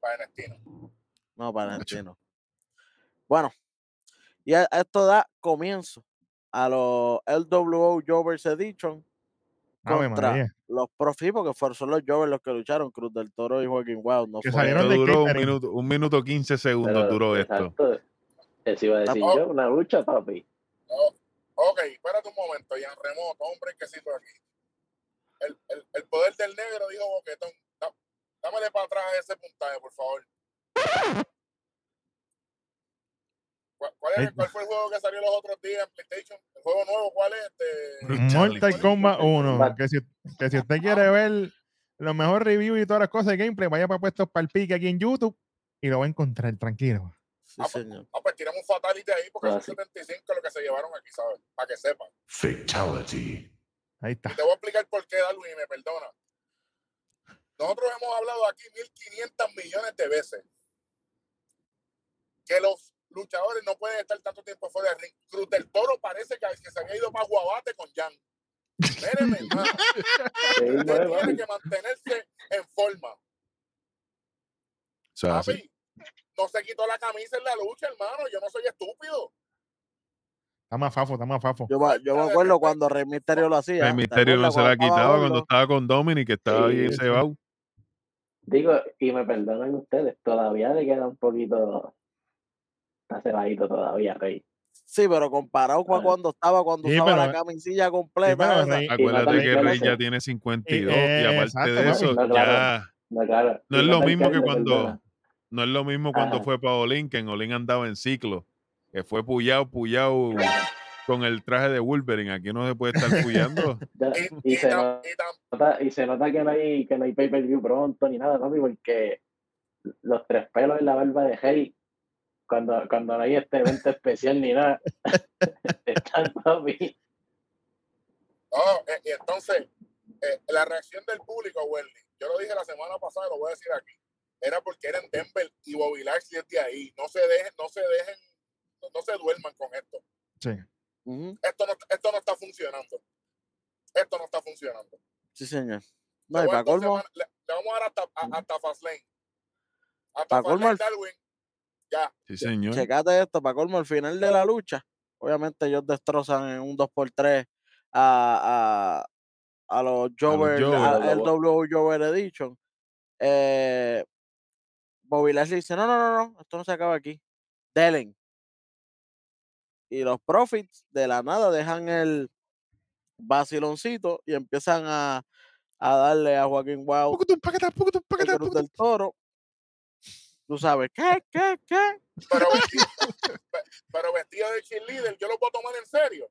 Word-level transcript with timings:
para 0.00 0.24
NXT, 0.26 0.48
no. 0.64 0.90
No, 1.36 1.52
para 1.52 1.78
Nacho. 1.78 1.96
NXT 1.96 2.04
no. 2.04 2.18
Bueno, 3.28 3.52
y 4.44 4.54
a- 4.54 4.64
esto 4.72 5.06
da 5.06 5.28
comienzo 5.40 6.04
a 6.50 6.68
los 6.68 7.20
LWO 7.26 8.00
Jovers 8.06 8.44
Edition 8.46 9.04
Ave 9.84 10.08
contra 10.08 10.54
los 10.68 10.88
Profit, 10.96 11.32
porque 11.32 11.54
fueron 11.54 11.74
son 11.74 11.90
los 11.90 12.02
Jovers 12.06 12.30
los 12.30 12.40
que 12.42 12.50
lucharon, 12.52 12.90
Cruz 12.90 13.12
del 13.14 13.32
Toro 13.32 13.62
y 13.62 13.66
Joaquín 13.66 14.00
Wild. 14.02 14.28
No 14.28 14.40
Que 14.40 14.50
fue- 14.50 14.60
salieron 14.60 14.82
esto 14.82 14.90
de 14.92 14.96
duró 14.98 15.22
un 15.24 15.32
minuto, 15.32 15.70
un 15.70 15.86
minuto 15.88 16.22
15 16.22 16.58
segundos 16.58 16.92
Pero, 17.02 17.08
duró 17.12 17.36
esto. 17.36 17.54
exacto. 17.54 18.00
Eso 18.64 18.86
iba 18.86 18.96
a 18.98 19.00
decir 19.00 19.22
yo, 19.22 19.46
una 19.48 19.68
lucha, 19.68 20.04
papi. 20.04 20.46
Ok, 21.54 21.78
espérate 21.92 22.28
un 22.28 22.34
momento, 22.34 22.76
ya 22.76 22.88
en 22.88 22.98
remoto, 23.02 23.44
un 23.44 23.58
brequecito 23.60 24.10
aquí. 24.14 24.26
El, 25.40 25.58
el, 25.68 25.86
el 25.94 26.04
poder 26.08 26.34
del 26.36 26.50
negro 26.54 26.86
dijo 26.90 27.04
Boquetón. 27.08 27.50
Dámele 28.42 28.70
para 28.70 28.86
atrás 28.86 29.04
ese 29.20 29.36
puntaje, 29.36 29.78
por 29.80 29.92
favor. 29.92 30.26
¿Cuál, 33.78 33.92
cuál, 33.98 34.12
es- 34.14 34.18
Ay. 34.28 34.34
cuál 34.34 34.48
fue 34.48 34.62
el 34.62 34.66
juego 34.68 34.90
que 34.90 35.00
salió 35.00 35.20
los 35.20 35.30
otros 35.30 35.60
días 35.62 35.86
en 35.86 35.94
PlayStation? 35.94 36.38
¿El 36.54 36.62
juego 36.62 36.84
nuevo 36.84 37.12
cuál 37.14 37.32
es? 37.32 37.40
Este. 37.46 38.36
Mortal 38.36 38.80
Kombat 38.80 39.20
1. 39.20 39.50
Kombat. 39.52 39.76
Que 39.76 39.88
si, 39.88 39.98
que 40.38 40.50
si 40.50 40.58
usted 40.58 40.76
quiere 40.80 41.10
ver 41.10 41.52
los 41.98 42.14
mejores 42.14 42.44
reviews 42.44 42.80
y 42.80 42.86
todas 42.86 43.00
las 43.00 43.08
cosas 43.08 43.28
de 43.28 43.36
gameplay, 43.38 43.68
vaya 43.68 43.88
para 43.88 44.00
puestos 44.00 44.28
para 44.30 44.42
el 44.42 44.48
pique 44.48 44.74
aquí 44.74 44.88
en 44.88 44.98
YouTube 44.98 45.36
y 45.82 45.88
lo 45.88 45.98
va 45.98 46.04
a 46.04 46.08
encontrar, 46.08 46.54
tranquilo. 46.58 47.14
Sí, 47.42 47.62
señor. 47.68 48.06
ah, 48.12 48.20
pues 48.22 48.36
tiramos 48.36 48.60
un 48.60 48.64
fatality 48.66 49.10
ahí 49.10 49.28
porque 49.32 49.48
Ah, 49.48 49.52
son 49.52 49.62
sí. 49.62 49.72
75 49.74 50.34
lo 50.34 50.42
que 50.42 50.50
se 50.50 50.60
llevaron 50.60 50.90
aquí, 50.96 51.10
¿sabes? 51.10 51.40
Para 51.54 51.66
que 51.66 51.76
sepan. 51.76 52.08
Fatality. 52.26 53.50
Ahí 54.02 54.12
está. 54.12 54.30
Y 54.32 54.34
te 54.36 54.42
voy 54.42 54.50
a 54.52 54.54
explicar 54.54 54.86
por 54.88 55.06
qué, 55.06 55.16
Darwin, 55.16 55.52
y 55.52 55.56
me 55.56 55.66
perdona. 55.66 56.06
Nosotros 57.60 57.90
hemos 58.00 58.16
hablado 58.16 58.48
aquí 58.48 58.64
1.500 58.72 59.54
millones 59.54 59.94
de 59.96 60.08
veces 60.08 60.42
que 62.46 62.58
los 62.58 62.92
luchadores 63.10 63.62
no 63.66 63.76
pueden 63.76 64.00
estar 64.00 64.18
tanto 64.20 64.42
tiempo 64.42 64.70
fuera 64.70 64.88
del 64.90 64.98
ring. 65.00 65.12
Cruz 65.28 65.50
del 65.50 65.70
Toro 65.70 65.98
parece 66.00 66.38
que, 66.38 66.46
que 66.62 66.70
se 66.70 66.80
había 66.80 66.96
ido 66.96 67.12
para 67.12 67.26
Guabate 67.26 67.74
con 67.74 67.86
Jan. 67.94 68.12
Mírenme, 68.78 69.38
hermano. 69.40 69.72
Sí, 70.56 70.64
Usted 70.64 71.06
tiene 71.06 71.36
que 71.36 71.46
mantenerse 71.46 72.28
en 72.48 72.66
forma. 72.68 73.10
Papi, 75.20 75.70
no 76.38 76.48
se 76.48 76.62
quitó 76.62 76.86
la 76.86 76.98
camisa 76.98 77.36
en 77.36 77.44
la 77.44 77.54
lucha, 77.56 77.88
hermano. 77.88 78.26
Yo 78.32 78.40
no 78.40 78.48
soy 78.48 78.64
estúpido. 78.64 79.34
Está 80.64 80.78
más 80.78 80.94
fafo, 80.94 81.12
está 81.14 81.26
más 81.26 81.42
fafo. 81.42 81.66
Yo, 81.68 81.78
me- 81.78 82.02
yo 82.02 82.16
me 82.16 82.30
acuerdo 82.30 82.58
cuando 82.58 82.88
Rey 82.88 83.04
Misterio 83.04 83.50
lo 83.50 83.56
hacía. 83.56 83.84
¿te 83.88 83.92
misterio 83.92 84.36
no 84.36 84.50
se 84.50 84.62
la 84.62 84.76
quitaba 84.76 85.18
cuando 85.18 85.40
estaba 85.40 85.66
con 85.66 85.86
Dominic, 85.86 86.26
que 86.26 86.32
estaba 86.34 86.68
Sí, 86.70 86.74
bien 86.76 86.92
sí. 86.92 86.98
cebado. 86.98 87.36
Digo, 88.50 88.72
y 88.98 89.12
me 89.12 89.24
perdonan 89.24 89.74
ustedes, 89.76 90.16
todavía 90.24 90.74
le 90.74 90.84
queda 90.84 91.06
un 91.06 91.16
poquito. 91.16 91.94
Está 93.08 93.22
cebadito 93.22 93.68
todavía, 93.68 94.14
Rey. 94.14 94.44
Sí, 94.72 95.06
pero 95.08 95.30
comparado 95.30 95.84
con 95.84 96.00
Ah. 96.00 96.02
cuando 96.02 96.30
estaba, 96.30 96.64
cuando 96.64 96.88
Sí, 96.88 96.94
usaba 97.00 97.26
la 97.26 97.32
camisilla 97.32 97.90
completa. 97.92 98.36
pero. 98.64 98.76
Rey- 98.76 98.88
Acuérdate 98.90 99.40
que 99.40 99.54
Rey 99.54 99.78
ya 99.78 99.96
tiene 99.96 100.20
52 100.20 100.92
Eh, 100.96 101.20
y 101.22 101.26
aparte 101.26 101.42
exacto, 101.44 101.72
de 101.74 101.90
eso, 101.90 102.06
No, 102.14 102.28
claro. 102.28 102.32
ya 102.52 102.90
No, 103.08 103.26
claro. 103.26 103.60
no 103.68 103.78
es 103.78 103.84
lo 103.84 104.00
mismo 104.00 104.30
que 104.32 104.40
cuando 104.40 104.98
no 105.50 105.62
es 105.62 105.68
lo 105.68 105.84
mismo 105.84 106.12
cuando 106.12 106.36
Ajá. 106.36 106.44
fue 106.44 106.60
para 106.60 106.74
Olin, 106.74 107.08
que 107.08 107.18
en 107.18 107.28
Olin 107.28 107.52
andaba 107.52 107.86
en 107.88 107.94
ciclo, 107.96 108.46
que 108.92 109.04
fue 109.04 109.24
puyado, 109.24 109.68
puyado 109.70 110.30
con 111.10 111.24
el 111.24 111.42
traje 111.42 111.70
de 111.70 111.80
Wolverine. 111.80 112.32
Aquí 112.32 112.52
no 112.52 112.64
se 112.68 112.76
puede 112.76 112.92
estar. 112.96 113.10
Ya, 113.98 114.12
Y, 114.44 114.54
se 114.54 114.70
nota, 114.70 115.82
y 115.82 115.90
se 115.90 116.06
nota 116.06 116.30
que 116.30 116.44
no 116.44 116.50
hay, 116.52 116.86
que 116.86 116.96
no 116.96 117.04
hay 117.04 117.12
pay-per-view 117.12 117.60
pronto 117.60 118.08
ni 118.08 118.16
nada, 118.16 118.38
papi, 118.38 118.60
porque 118.60 119.20
los 120.02 120.24
tres 120.28 120.48
pelos 120.50 120.78
en 120.78 120.86
la 120.86 120.94
barba 120.94 121.24
de 121.24 121.38
Hey, 121.42 121.74
cuando, 122.46 122.80
cuando 122.88 123.16
no 123.16 123.24
hay 123.24 123.34
este 123.34 123.56
evento 123.56 123.90
especial 123.90 124.40
ni 124.40 124.52
nada, 124.52 124.80
están, 125.84 126.32
papi. 126.44 126.96
No, 128.52 128.60
eh, 128.86 129.00
y 129.04 129.10
entonces, 129.10 129.66
eh, 130.22 130.40
la 130.48 130.64
reacción 130.64 131.02
del 131.06 131.18
público, 131.18 131.64
Welly, 131.64 131.90
yo 132.20 132.28
lo 132.28 132.38
dije 132.38 132.54
la 132.54 132.64
semana 132.64 132.96
pasada, 133.00 133.26
lo 133.30 133.38
voy 133.38 133.48
a 133.48 133.56
decir 133.56 133.72
aquí, 133.72 133.92
era 134.40 134.60
porque 134.60 134.86
eran 134.86 135.02
Denver 135.10 135.52
y 135.64 135.74
Bobby 135.74 136.04
Lashley 136.04 136.38
es 136.38 136.46
de 136.46 136.60
ahí. 136.60 136.94
No 136.96 137.08
se 137.08 137.18
dejen, 137.18 137.52
no 137.58 137.68
se 137.68 137.80
dejen, 137.80 138.14
no, 138.80 138.88
no 138.94 139.02
se 139.02 139.12
duerman 139.18 139.54
con 139.54 139.74
esto. 139.74 139.98
Sí. 140.40 140.50
Esto 141.04 141.66
no, 141.66 141.72
esto 141.88 142.12
no 142.12 142.18
está 142.18 142.36
funcionando. 142.36 143.02
Esto 143.94 144.18
no 144.18 144.24
está 144.24 144.40
funcionando. 144.42 145.00
Sí, 145.32 145.46
señor. 145.46 145.82
No, 146.28 146.40
Le 146.40 146.44
y 146.46 146.48
para 146.48 146.64
colmo, 146.64 147.02
vamos 147.48 147.66
a 147.68 147.72
dar 147.80 147.82
hasta, 147.88 148.02
a- 148.14 148.38
hasta 148.38 148.58
Fastlane. 148.60 149.04
Hasta 150.14 150.28
Pa' 150.28 150.42
colmo 150.42 150.66
Fastlane, 150.68 150.72
el- 150.72 150.78
Darwin. 150.78 151.12
Ya. 151.92 152.14
Sí, 152.28 152.36
señor. 152.36 152.74
checate 152.74 153.20
esto, 153.20 153.42
para 153.42 153.54
colmo, 153.54 153.78
al 153.78 153.86
final 153.86 154.20
de 154.20 154.30
la 154.30 154.44
lucha, 154.44 154.84
obviamente 155.18 155.66
ellos 155.66 155.84
destrozan 155.86 156.48
en 156.50 156.60
un 156.60 156.76
2x3 156.76 157.46
a, 157.92 159.02
a, 159.02 159.76
a 159.78 159.82
los 159.82 160.10
Jover, 160.18 160.62
Jover. 160.62 160.78
a- 160.78 160.88
A 160.96 160.98
los 161.00 161.08
el 161.12 161.18
W 161.18 161.68
Jover 161.70 162.02
Edition. 162.02 162.56
Eh, 163.18 164.04
Bobby 165.02 165.32
Lashley 165.32 165.56
dice, 165.56 165.74
no, 165.74 165.86
no, 165.88 165.98
no, 165.98 166.28
no, 166.32 166.40
esto 166.40 166.56
no 166.58 166.64
se 166.64 166.70
acaba 166.72 166.94
aquí. 166.94 167.20
Delen. 167.74 168.16
Y 169.90 170.02
los 170.04 170.20
Profits 170.20 170.84
de 170.90 171.06
la 171.08 171.22
nada 171.22 171.50
dejan 171.50 171.88
el, 171.88 172.30
vaciloncito 173.22 174.22
y 174.24 174.34
empiezan 174.34 174.84
a, 174.86 175.22
a 175.78 175.96
darle 175.96 176.36
a 176.36 176.46
Joaquín 176.46 176.84
Wow 176.86 177.18
del 178.54 178.70
Toro. 178.70 179.14
Tú 180.46 180.58
sabes, 180.58 180.90
¿qué, 180.92 181.22
qué, 181.30 181.56
qué? 181.66 182.00
Pero 182.30 182.46
vestido, 182.54 182.84
pe- 183.50 183.58
pero 183.92 184.12
vestido 184.12 184.50
de 184.52 184.62
cheerleader, 184.62 185.16
yo 185.18 185.28
lo 185.28 185.38
puedo 185.38 185.52
tomar 185.52 185.74
en 185.76 185.86
serio. 185.86 186.28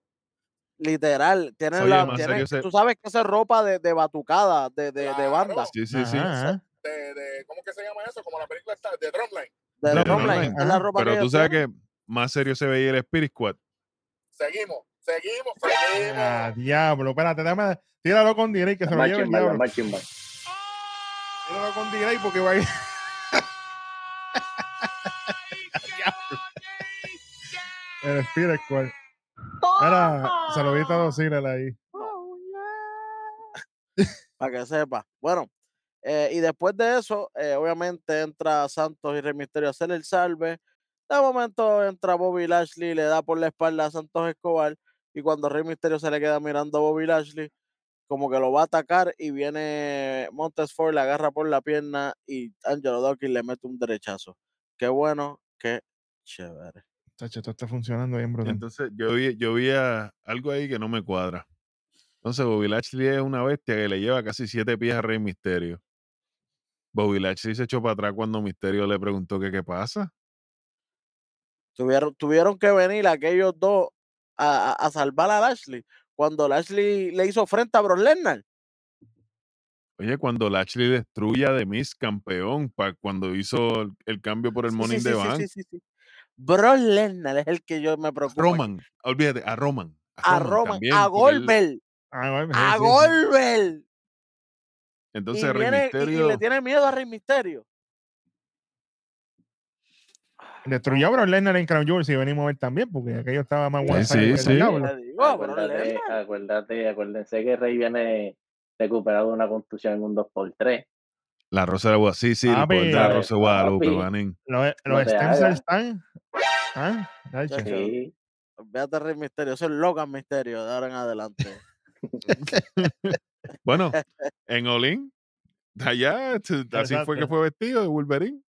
Literal, 0.78 1.54
tienen 1.58 1.82
Oye, 1.82 1.89
la, 1.89 2.06
más 2.06 2.15
tienen- 2.15 2.32
serio, 2.32 2.45
ese- 2.45 2.62
tú 2.62 2.72
sabes 2.72 2.95
que 2.95 3.08
esa 3.08 3.19
es 3.22 3.26
ropa 3.26 3.63
de, 3.63 3.80
de 3.80 3.93
batucada, 3.93 4.69
de, 4.69 4.91
de, 4.91 5.13
de 5.13 5.28
banda, 5.28 5.65
Sí, 5.72 5.86
sí, 5.86 6.06
sí. 6.06 6.17
Ajá. 6.17 6.62
De, 6.84 7.13
de, 7.13 7.45
¿Cómo 7.45 7.62
que 7.63 7.72
se 7.74 7.84
llama 7.84 8.02
eso? 8.08 8.24
Como 8.24 8.39
la 8.39 8.48
película 8.48 8.74
está, 8.74 8.89
de 9.00 9.12
Drumline. 9.12 9.52
de, 9.78 9.89
De 9.89 10.04
drumline, 10.04 10.28
drumline, 10.41 10.62
es 10.62 10.65
la 10.67 10.80
ropa 10.80 11.00
que 11.00 11.04
Pero 11.06 11.15
tú 11.15 11.19
ellos 11.22 11.32
sabes 11.32 11.50
tienen. 11.50 11.72
que 11.74 11.88
más 12.10 12.32
serio 12.32 12.56
se 12.56 12.65
veía 12.65 12.89
el 12.89 12.98
Spirit 12.98 13.32
Squad. 13.32 13.56
Seguimos, 14.32 14.80
seguimos, 15.00 15.54
seguimos. 15.62 16.17
Ah, 16.17 16.52
diablo, 16.56 17.12
espérate, 17.12 17.43
dame, 17.43 17.80
tíralo 18.02 18.36
con 18.36 18.52
delay 18.52 18.76
que 18.78 18.86
se 18.86 18.95
lo 18.95 19.06
lleve 19.06 19.24
el 19.24 19.30
diablo. 19.30 19.63
Tíralo 19.74 20.13
con 21.74 21.91
delay 21.91 22.17
porque 22.17 22.39
va 22.39 22.52
a 22.52 22.56
ir. 22.56 22.63
Diablo. 25.98 26.39
el 28.04 28.17
Spirit 28.19 28.62
Squad. 28.65 28.88
Era, 29.82 30.30
saludito 30.56 30.93
a 30.93 30.98
dos 30.98 31.15
Cyril 31.15 31.45
ahí. 31.45 31.78
para 34.38 34.52
que 34.52 34.65
sepa. 34.65 35.06
Bueno, 35.22 35.48
eh, 36.02 36.30
y 36.34 36.39
después 36.39 36.76
de 36.76 36.98
eso, 36.98 37.30
eh, 37.36 37.54
obviamente 37.54 38.22
entra 38.22 38.67
Santos 38.67 39.15
y 39.15 39.22
Rey 39.22 39.34
Misterio 39.34 39.67
a 39.67 39.72
hacer 39.72 39.91
el 39.91 40.04
salve. 40.04 40.60
De 41.10 41.19
momento 41.22 41.84
entra 41.86 42.15
Bobby 42.15 42.48
Lashley, 42.48 42.93
le 42.93 43.04
da 43.04 43.22
por 43.24 43.39
la 43.39 43.48
espalda 43.48 43.86
a 43.88 43.91
Santos 43.91 44.30
Escobar. 44.30 44.76
Y 45.13 45.22
cuando 45.22 45.50
Rey 45.50 45.63
Misterio 45.63 46.00
se 46.00 46.12
le 46.12 46.19
queda 46.19 46.39
mirando 46.39 46.78
a 46.78 46.82
Bobby 46.82 47.08
Lashley, 47.08 47.50
como 48.08 48.30
que 48.30 48.39
lo 48.39 48.52
va 48.52 48.62
a 48.62 48.65
atacar 48.65 49.13
y 49.17 49.32
viene 49.32 50.30
Montes 50.34 50.74
Ford, 50.74 50.93
le 50.93 51.02
agarra 51.02 51.32
por 51.32 51.50
la 51.50 51.62
pierna 51.62 52.13
y 52.28 52.54
Angelo 52.63 53.02
Dawkins 53.02 53.32
le 53.34 53.43
mete 53.43 53.67
un 53.67 53.80
derechazo. 53.80 54.38
Qué 54.78 54.88
bueno, 54.88 55.41
qué 55.60 55.82
chévere. 56.26 56.84
Tacho, 57.15 57.39
esto 57.39 57.52
está 57.52 57.67
funcionando 57.67 58.17
bien, 58.17 58.32
brutal. 58.34 58.54
Entonces 58.54 58.91
yo 58.95 59.13
vi, 59.13 59.36
yo 59.38 59.54
vi 59.56 59.72
a- 59.72 60.13
algo 60.24 60.52
ahí 60.52 60.69
que 60.69 60.80
no 60.80 60.89
me 60.89 61.04
cuadra. 61.04 61.48
Entonces 62.15 62.45
Bobby 62.45 62.67
Lashley 62.67 63.08
es 63.08 63.22
una 63.22 63.43
bestia 63.43 63.76
que 63.76 63.89
le 63.89 64.00
lleva 64.00 64.24
casi 64.24 64.48
siete 64.48 64.78
pies 64.78 64.95
a 64.95 65.02
Rey 65.02 65.19
Misterio. 65.19 65.82
Bobby 66.93 67.19
Lashley 67.19 67.56
se 67.56 67.63
echó 67.63 67.82
para 67.82 67.93
atrás 67.93 68.13
cuando 68.15 68.41
Misterio 68.41 68.86
le 68.88 69.00
preguntó 69.00 69.39
que 69.39 69.52
qué 69.52 69.63
pasa. 69.63 70.12
Tuvieron, 71.79 72.13
tuvieron 72.15 72.59
que 72.59 72.69
venir 72.71 73.07
aquellos 73.07 73.57
dos 73.57 73.87
a, 74.35 74.73
a- 74.73 74.91
salvar 74.91 75.31
a 75.31 75.39
Lashley. 75.39 75.81
Cuando 76.13 76.45
Lashley 76.45 77.11
le 77.11 77.25
hizo 77.25 77.47
frente 77.47 77.77
a 77.77 77.81
Brock 77.81 77.99
Lesnar. 77.99 78.43
Oye, 79.97 80.17
cuando 80.17 80.49
Lashley 80.49 80.89
destruye 80.89 81.45
a 81.45 81.55
The 81.57 81.65
Miz 81.65 81.95
campeón, 81.95 82.69
pa- 82.69 82.93
cuando 82.95 83.33
hizo 83.33 83.83
el, 83.83 83.91
el 84.07 84.19
cambio 84.19 84.51
por 84.51 84.65
el 84.65 84.71
Sí, 84.71 84.77
Money 84.77 84.97
sí, 84.99 85.03
the 85.05 85.13
sí, 85.13 85.15
sí, 85.21 85.27
Bank, 85.27 85.37
sí, 85.39 85.47
sí, 85.47 85.61
sí. 85.71 85.81
Brock 86.35 86.79
Lesnar 86.79 87.37
es 87.37 87.47
el 87.47 87.63
que 87.63 87.81
yo 87.81 87.95
me 87.95 88.09
aquí. 88.09 88.17
Roman, 88.35 88.81
olvídate, 89.03 89.41
a 89.45 89.55
Roman. 89.55 89.97
A 90.17 90.39
Roman, 90.39 90.81
a 90.93 91.07
Goldberg, 91.07 91.79
Ah, 92.11 92.41
a 92.41 92.43
sí, 92.45 92.51
sí. 92.73 92.79
Goldberg. 92.79 93.83
entonces 95.13 95.43
y, 95.45 95.47
Rey 95.53 95.61
viene, 95.61 95.89
y- 95.93 96.27
le 96.27 96.37
tiene 96.37 96.59
miedo 96.59 96.85
a 96.85 96.91
Rey 96.91 97.05
Misterio. 97.05 97.65
Destruyó 100.69 101.08
a 101.08 101.10
Brock 101.12 101.27
Lesnar 101.27 101.58
en 101.58 101.65
Crown 101.65 101.86
Jewel 101.86 102.05
si 102.05 102.15
venimos 102.15 102.43
a 102.43 102.47
ver 102.47 102.58
también, 102.58 102.89
porque 102.91 103.15
aquello 103.15 103.41
estaba 103.41 103.69
más 103.69 103.84
Sí, 103.86 103.91
one 103.91 104.05
sí, 104.05 104.38
sí. 104.38 104.60
Acuérdate, 106.10 106.88
acuérdense 106.89 107.43
que 107.43 107.55
Rey 107.55 107.77
viene 107.77 108.38
recuperado 108.77 109.27
de 109.27 109.34
una 109.34 109.47
contusión 109.47 109.93
en 109.95 110.03
un 110.03 110.15
2x3. 110.15 110.86
la 111.51 111.65
Rosa 111.65 111.89
de 111.89 111.95
Guadalupe, 111.97 112.19
sí, 112.19 112.36
sí, 112.36 112.47
el 112.49 112.67
de 112.67 112.91
la 112.91 113.10
Rosa 113.10 113.36
de 113.36 113.39
Guadalupe, 113.39 113.89
manín. 113.91 114.38
Los, 114.45 114.73
No 114.86 114.93
los 114.99 115.41
están. 115.41 116.03
¿Ah? 116.75 117.10
Sí. 117.65 118.13
Véate 118.65 118.95
a 118.95 118.99
Rey 118.99 119.15
Misterio, 119.15 119.53
eso 119.53 119.65
es 119.65 119.71
Logan 119.71 120.12
Misterio 120.12 120.63
de 120.65 120.73
ahora 120.73 120.88
en 120.88 120.93
adelante. 120.93 121.45
Bueno, 123.63 123.91
en 124.47 124.67
Olin, 124.67 125.12
allá, 125.84 126.39
t- 126.39 126.65
así 126.77 126.95
fue 127.05 127.15
que 127.15 127.21
Exacto. 127.23 127.27
fue 127.27 127.41
vestido 127.41 127.82
de 127.82 127.88
Wolverine. 127.88 128.41